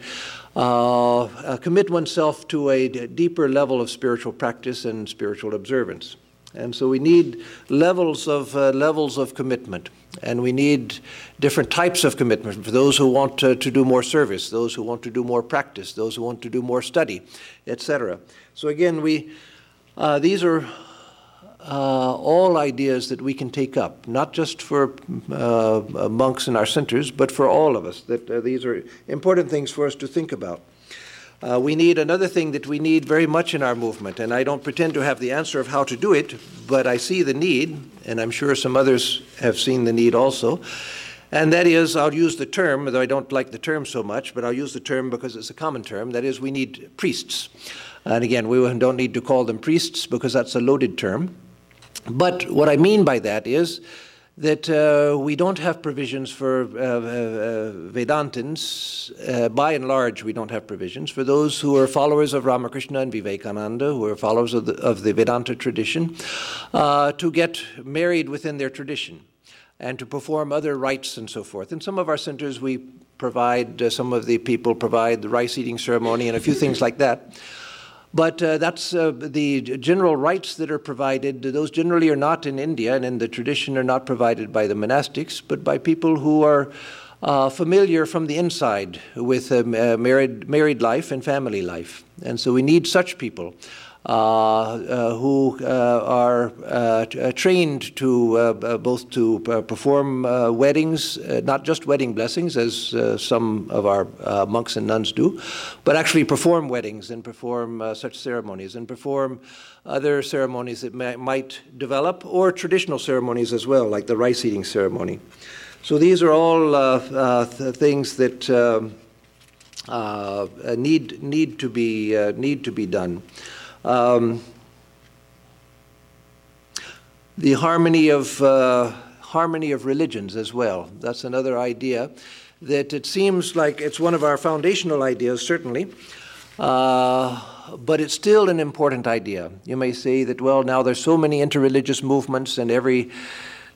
commit 0.54 1.90
oneself 1.90 2.46
to 2.48 2.68
a 2.70 2.88
deeper 2.88 3.48
level 3.48 3.80
of 3.80 3.90
spiritual 3.90 4.32
practice 4.32 4.84
and 4.84 5.08
spiritual 5.08 5.54
observance. 5.54 6.16
And 6.54 6.74
so 6.74 6.88
we 6.88 6.98
need 6.98 7.44
levels 7.68 8.28
of, 8.28 8.54
uh, 8.56 8.70
levels 8.70 9.18
of 9.18 9.34
commitment. 9.34 9.90
And 10.22 10.42
we 10.42 10.52
need 10.52 11.00
different 11.40 11.70
types 11.70 12.04
of 12.04 12.16
commitment 12.16 12.64
for 12.64 12.70
those 12.70 12.96
who 12.96 13.08
want 13.08 13.38
to, 13.38 13.56
to 13.56 13.70
do 13.70 13.84
more 13.84 14.02
service, 14.02 14.50
those 14.50 14.74
who 14.74 14.82
want 14.82 15.02
to 15.02 15.10
do 15.10 15.24
more 15.24 15.42
practice, 15.42 15.92
those 15.92 16.14
who 16.14 16.22
want 16.22 16.40
to 16.42 16.48
do 16.48 16.62
more 16.62 16.82
study, 16.82 17.22
etc. 17.66 18.20
So 18.54 18.68
again, 18.68 19.02
we, 19.02 19.32
uh, 19.96 20.20
these 20.20 20.44
are 20.44 20.64
uh, 21.66 22.14
all 22.14 22.58
ideas 22.58 23.08
that 23.08 23.22
we 23.22 23.32
can 23.32 23.50
take 23.50 23.76
up, 23.76 24.06
not 24.06 24.32
just 24.32 24.60
for 24.60 24.94
uh, 25.32 25.80
monks 26.10 26.46
in 26.46 26.56
our 26.56 26.66
centers, 26.66 27.10
but 27.10 27.32
for 27.32 27.48
all 27.48 27.76
of 27.76 27.86
us. 27.86 28.02
That 28.02 28.30
uh, 28.30 28.40
these 28.40 28.64
are 28.64 28.84
important 29.08 29.50
things 29.50 29.70
for 29.70 29.86
us 29.86 29.94
to 29.96 30.06
think 30.06 30.30
about. 30.30 30.60
Uh, 31.42 31.60
we 31.60 31.74
need 31.74 31.98
another 31.98 32.28
thing 32.28 32.52
that 32.52 32.66
we 32.66 32.78
need 32.78 33.04
very 33.04 33.26
much 33.26 33.54
in 33.54 33.62
our 33.62 33.74
movement, 33.74 34.18
and 34.18 34.32
I 34.32 34.44
don't 34.44 34.62
pretend 34.62 34.94
to 34.94 35.00
have 35.00 35.20
the 35.20 35.32
answer 35.32 35.60
of 35.60 35.66
how 35.66 35.84
to 35.84 35.96
do 35.96 36.12
it, 36.14 36.34
but 36.66 36.86
I 36.86 36.96
see 36.96 37.22
the 37.22 37.34
need, 37.34 37.78
and 38.06 38.20
I'm 38.20 38.30
sure 38.30 38.54
some 38.54 38.76
others 38.76 39.22
have 39.40 39.58
seen 39.58 39.84
the 39.84 39.92
need 39.92 40.14
also. 40.14 40.60
And 41.32 41.52
that 41.52 41.66
is, 41.66 41.96
I'll 41.96 42.14
use 42.14 42.36
the 42.36 42.46
term, 42.46 42.84
though 42.84 43.00
I 43.00 43.06
don't 43.06 43.30
like 43.32 43.50
the 43.50 43.58
term 43.58 43.84
so 43.84 44.02
much, 44.02 44.34
but 44.34 44.44
I'll 44.44 44.52
use 44.52 44.72
the 44.72 44.80
term 44.80 45.10
because 45.10 45.34
it's 45.34 45.50
a 45.50 45.54
common 45.54 45.82
term. 45.82 46.12
That 46.12 46.24
is, 46.24 46.40
we 46.40 46.50
need 46.50 46.90
priests. 46.96 47.48
And 48.04 48.22
again, 48.22 48.48
we 48.48 48.58
don't 48.78 48.96
need 48.96 49.14
to 49.14 49.20
call 49.20 49.44
them 49.44 49.58
priests 49.58 50.06
because 50.06 50.32
that's 50.32 50.54
a 50.54 50.60
loaded 50.60 50.96
term. 50.96 51.34
But 52.06 52.50
what 52.50 52.68
I 52.68 52.76
mean 52.76 53.04
by 53.04 53.18
that 53.20 53.46
is 53.46 53.80
that 54.36 54.68
uh, 54.68 55.16
we 55.16 55.36
don't 55.36 55.58
have 55.58 55.80
provisions 55.80 56.30
for 56.30 56.62
uh, 56.62 56.80
uh, 56.80 57.72
Vedantins. 57.92 59.12
Uh, 59.28 59.48
by 59.48 59.72
and 59.72 59.86
large, 59.86 60.24
we 60.24 60.32
don't 60.32 60.50
have 60.50 60.66
provisions. 60.66 61.10
For 61.10 61.22
those 61.22 61.60
who 61.60 61.76
are 61.76 61.86
followers 61.86 62.34
of 62.34 62.44
Ramakrishna 62.44 62.98
and 62.98 63.12
Vivekananda, 63.12 63.86
who 63.86 64.04
are 64.06 64.16
followers 64.16 64.52
of 64.52 64.66
the, 64.66 64.74
of 64.74 65.02
the 65.02 65.12
Vedanta 65.12 65.54
tradition, 65.54 66.16
uh, 66.72 67.12
to 67.12 67.30
get 67.30 67.62
married 67.84 68.28
within 68.28 68.58
their 68.58 68.70
tradition 68.70 69.20
and 69.78 69.98
to 69.98 70.06
perform 70.06 70.52
other 70.52 70.76
rites 70.76 71.16
and 71.16 71.30
so 71.30 71.44
forth. 71.44 71.72
In 71.72 71.80
some 71.80 71.98
of 71.98 72.08
our 72.08 72.16
centers, 72.16 72.60
we 72.60 72.78
provide, 73.18 73.80
uh, 73.80 73.90
some 73.90 74.12
of 74.12 74.26
the 74.26 74.38
people 74.38 74.74
provide 74.74 75.22
the 75.22 75.28
rice 75.28 75.58
eating 75.58 75.78
ceremony 75.78 76.26
and 76.26 76.36
a 76.36 76.40
few 76.40 76.54
things 76.54 76.80
like 76.80 76.98
that. 76.98 77.38
But 78.14 78.40
uh, 78.40 78.58
that's 78.58 78.94
uh, 78.94 79.10
the 79.10 79.60
general 79.60 80.16
rites 80.16 80.54
that 80.54 80.70
are 80.70 80.78
provided. 80.78 81.42
Those 81.42 81.72
generally 81.72 82.08
are 82.10 82.16
not 82.16 82.46
in 82.46 82.60
India 82.60 82.94
and 82.94 83.04
in 83.04 83.18
the 83.18 83.26
tradition 83.26 83.76
are 83.76 83.82
not 83.82 84.06
provided 84.06 84.52
by 84.52 84.68
the 84.68 84.74
monastics, 84.74 85.42
but 85.46 85.64
by 85.64 85.78
people 85.78 86.20
who 86.20 86.44
are 86.44 86.70
uh, 87.24 87.48
familiar 87.48 88.06
from 88.06 88.26
the 88.26 88.36
inside 88.36 89.00
with 89.16 89.50
uh, 89.50 89.64
married, 89.64 90.48
married 90.48 90.80
life 90.80 91.10
and 91.10 91.24
family 91.24 91.62
life. 91.62 92.04
And 92.22 92.38
so 92.38 92.52
we 92.52 92.62
need 92.62 92.86
such 92.86 93.18
people. 93.18 93.54
Uh, 94.06 94.10
uh, 94.10 95.14
who 95.14 95.58
uh, 95.62 96.04
are 96.04 96.52
trained 97.32 97.96
to 97.96 98.52
both 98.82 99.08
to 99.08 99.38
perform 99.40 100.24
weddings, 100.58 101.16
not 101.44 101.64
just 101.64 101.86
wedding 101.86 102.12
blessings, 102.12 102.58
as 102.58 102.94
some 103.16 103.66
of 103.70 103.86
our 103.86 104.04
monks 104.44 104.76
and 104.76 104.86
nuns 104.86 105.10
do, 105.10 105.40
but 105.84 105.96
actually 105.96 106.22
perform 106.22 106.68
weddings 106.68 107.10
and 107.10 107.24
perform 107.24 107.94
such 107.94 108.18
ceremonies 108.18 108.76
and 108.76 108.86
perform 108.86 109.40
other 109.86 110.20
ceremonies 110.20 110.82
that 110.82 110.92
may, 110.92 111.16
might 111.16 111.62
develop, 111.78 112.26
or 112.26 112.52
traditional 112.52 112.98
ceremonies 112.98 113.54
as 113.54 113.66
well, 113.66 113.88
like 113.88 114.06
the 114.06 114.18
rice 114.18 114.44
eating 114.44 114.64
ceremony. 114.64 115.18
So 115.80 115.96
these 115.96 116.22
are 116.22 116.30
all 116.30 116.74
uh, 116.74 116.98
uh, 116.98 117.46
th- 117.46 117.74
things 117.74 118.18
that 118.18 118.50
um, 118.50 118.96
uh, 119.88 120.46
need 120.76 121.22
need 121.22 121.58
to 121.60 121.70
be 121.70 122.14
need 122.32 122.64
to 122.64 122.70
be 122.70 122.84
done. 122.84 123.22
Um, 123.84 124.42
the 127.36 127.52
harmony 127.52 128.08
of 128.08 128.40
uh, 128.40 128.92
harmony 129.20 129.72
of 129.72 129.84
religions 129.84 130.36
as 130.36 130.54
well. 130.54 130.88
That's 131.00 131.24
another 131.24 131.58
idea 131.58 132.10
that 132.62 132.92
it 132.92 133.04
seems 133.04 133.54
like 133.56 133.80
it's 133.80 134.00
one 134.00 134.14
of 134.14 134.24
our 134.24 134.38
foundational 134.38 135.02
ideas, 135.02 135.42
certainly. 135.46 135.92
Uh, 136.58 137.40
but 137.76 138.00
it's 138.00 138.14
still 138.14 138.48
an 138.48 138.60
important 138.60 139.06
idea. 139.06 139.50
You 139.64 139.76
may 139.76 139.92
say 139.92 140.24
that, 140.24 140.40
well, 140.40 140.62
now 140.62 140.82
there's 140.82 141.02
so 141.02 141.16
many 141.16 141.40
interreligious 141.40 142.02
movements, 142.02 142.58
and 142.58 142.70
every 142.70 143.10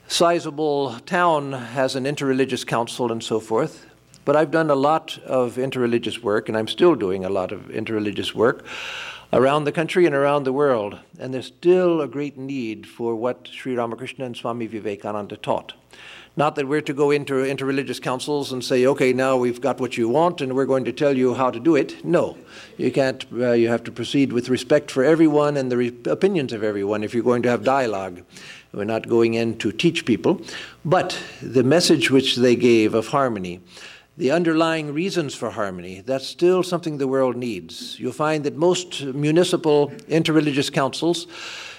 sizable 0.06 0.98
town 1.00 1.52
has 1.52 1.96
an 1.96 2.04
interreligious 2.04 2.66
council 2.66 3.10
and 3.10 3.22
so 3.22 3.40
forth. 3.40 3.86
But 4.24 4.36
I've 4.36 4.50
done 4.50 4.70
a 4.70 4.74
lot 4.74 5.18
of 5.26 5.56
interreligious 5.56 6.22
work, 6.22 6.48
and 6.48 6.56
I'm 6.56 6.68
still 6.68 6.94
doing 6.94 7.24
a 7.24 7.28
lot 7.28 7.50
of 7.50 7.62
interreligious 7.68 8.32
work 8.32 8.64
around 9.32 9.64
the 9.64 9.72
country 9.72 10.06
and 10.06 10.14
around 10.14 10.44
the 10.44 10.52
world. 10.52 10.98
And 11.18 11.32
there's 11.32 11.46
still 11.46 12.00
a 12.00 12.08
great 12.08 12.38
need 12.38 12.86
for 12.86 13.14
what 13.14 13.48
Sri 13.48 13.76
Ramakrishna 13.76 14.24
and 14.24 14.36
Swami 14.36 14.66
Vivekananda 14.66 15.36
taught. 15.36 15.74
Not 16.36 16.54
that 16.54 16.68
we're 16.68 16.82
to 16.82 16.94
go 16.94 17.10
into 17.10 17.34
interreligious 17.34 18.00
councils 18.00 18.52
and 18.52 18.64
say, 18.64 18.86
okay, 18.86 19.12
now 19.12 19.36
we've 19.36 19.60
got 19.60 19.80
what 19.80 19.96
you 19.98 20.08
want 20.08 20.40
and 20.40 20.54
we're 20.54 20.66
going 20.66 20.84
to 20.84 20.92
tell 20.92 21.16
you 21.16 21.34
how 21.34 21.50
to 21.50 21.58
do 21.58 21.74
it. 21.74 22.04
No, 22.04 22.38
you 22.76 22.92
can't. 22.92 23.26
Uh, 23.32 23.52
you 23.52 23.68
have 23.68 23.82
to 23.84 23.90
proceed 23.90 24.32
with 24.32 24.48
respect 24.48 24.88
for 24.92 25.02
everyone 25.02 25.56
and 25.56 25.70
the 25.70 25.76
re- 25.76 25.96
opinions 26.06 26.52
of 26.52 26.62
everyone 26.62 27.02
if 27.02 27.12
you're 27.12 27.24
going 27.24 27.42
to 27.42 27.50
have 27.50 27.64
dialogue. 27.64 28.22
We're 28.72 28.84
not 28.84 29.08
going 29.08 29.34
in 29.34 29.58
to 29.58 29.72
teach 29.72 30.04
people. 30.04 30.40
But 30.84 31.18
the 31.42 31.64
message 31.64 32.10
which 32.10 32.36
they 32.36 32.54
gave 32.54 32.94
of 32.94 33.08
harmony, 33.08 33.60
the 34.18 34.32
underlying 34.32 34.92
reasons 34.92 35.32
for 35.36 35.50
harmony, 35.50 36.00
that's 36.00 36.26
still 36.26 36.64
something 36.64 36.98
the 36.98 37.06
world 37.06 37.36
needs. 37.36 37.98
You'll 38.00 38.12
find 38.12 38.42
that 38.44 38.56
most 38.56 39.04
municipal 39.04 39.92
interreligious 40.08 40.72
councils, 40.72 41.28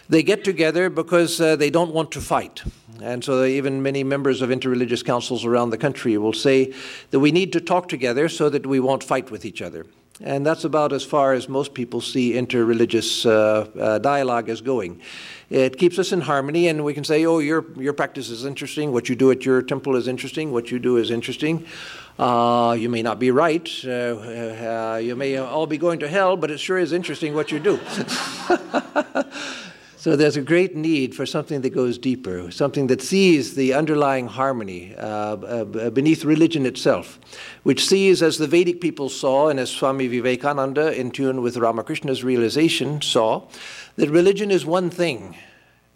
they 0.07 0.23
get 0.23 0.45
together 0.45 0.89
because 0.89 1.41
uh, 1.41 1.57
they 1.57 1.69
don't 1.69 1.93
want 1.93 2.13
to 2.13 2.21
fight. 2.21 2.63
And 3.01 3.21
so 3.23 3.43
even 3.43 3.83
many 3.83 4.05
members 4.05 4.41
of 4.41 4.49
interreligious 4.51 5.03
councils 5.03 5.43
around 5.43 5.71
the 5.71 5.77
country 5.77 6.17
will 6.17 6.33
say 6.33 6.73
that 7.11 7.19
we 7.19 7.33
need 7.33 7.51
to 7.53 7.59
talk 7.59 7.89
together 7.89 8.29
so 8.29 8.49
that 8.49 8.65
we 8.65 8.79
won't 8.79 9.03
fight 9.03 9.29
with 9.29 9.43
each 9.43 9.61
other. 9.61 9.85
And 10.21 10.45
that's 10.45 10.65
about 10.65 10.91
as 10.91 11.03
far 11.03 11.33
as 11.33 11.47
most 11.47 11.73
people 11.73 12.01
see 12.01 12.33
interreligious 12.33 13.25
uh, 13.25 13.69
uh, 13.79 13.99
dialogue 13.99 14.49
as 14.49 14.59
going. 14.59 15.01
It 15.49 15.77
keeps 15.77 15.97
us 15.97 16.11
in 16.11 16.21
harmony, 16.21 16.67
and 16.67 16.83
we 16.83 16.93
can 16.93 17.03
say, 17.05 17.25
oh, 17.25 17.39
your, 17.39 17.65
your 17.79 17.93
practice 17.93 18.29
is 18.29 18.43
interesting. 18.45 18.91
What 18.91 19.07
you 19.07 19.15
do 19.15 19.31
at 19.31 19.45
your 19.45 19.61
temple 19.61 19.95
is 19.95 20.07
interesting. 20.07 20.51
What 20.51 20.71
you 20.71 20.79
do 20.79 20.97
is 20.97 21.09
interesting. 21.09 21.65
Uh, 22.19 22.75
you 22.77 22.89
may 22.89 23.01
not 23.01 23.17
be 23.17 23.31
right. 23.31 23.71
Uh, 23.85 23.89
uh, 23.89 24.99
you 25.01 25.15
may 25.15 25.37
all 25.37 25.65
be 25.65 25.77
going 25.77 25.99
to 25.99 26.07
hell, 26.09 26.35
but 26.35 26.51
it 26.51 26.59
sure 26.59 26.77
is 26.77 26.91
interesting 26.91 27.33
what 27.33 27.49
you 27.49 27.59
do. 27.59 27.79
so 29.95 30.17
there's 30.17 30.35
a 30.35 30.41
great 30.41 30.75
need 30.75 31.15
for 31.15 31.25
something 31.25 31.61
that 31.61 31.69
goes 31.69 31.97
deeper, 31.97 32.51
something 32.51 32.87
that 32.87 33.01
sees 33.01 33.55
the 33.55 33.73
underlying 33.73 34.27
harmony 34.27 34.93
uh, 34.97 34.99
uh, 34.99 35.89
beneath 35.91 36.25
religion 36.25 36.65
itself, 36.65 37.21
which 37.63 37.87
sees, 37.87 38.21
as 38.21 38.37
the 38.37 38.47
Vedic 38.47 38.81
people 38.81 39.07
saw, 39.07 39.47
and 39.47 39.57
as 39.57 39.69
Swami 39.69 40.07
Vivekananda, 40.07 40.99
in 40.99 41.11
tune 41.11 41.41
with 41.41 41.55
Ramakrishna's 41.55 42.21
realization, 42.21 43.01
saw, 43.01 43.47
that 43.95 44.09
religion 44.09 44.51
is 44.51 44.65
one 44.65 44.89
thing. 44.89 45.37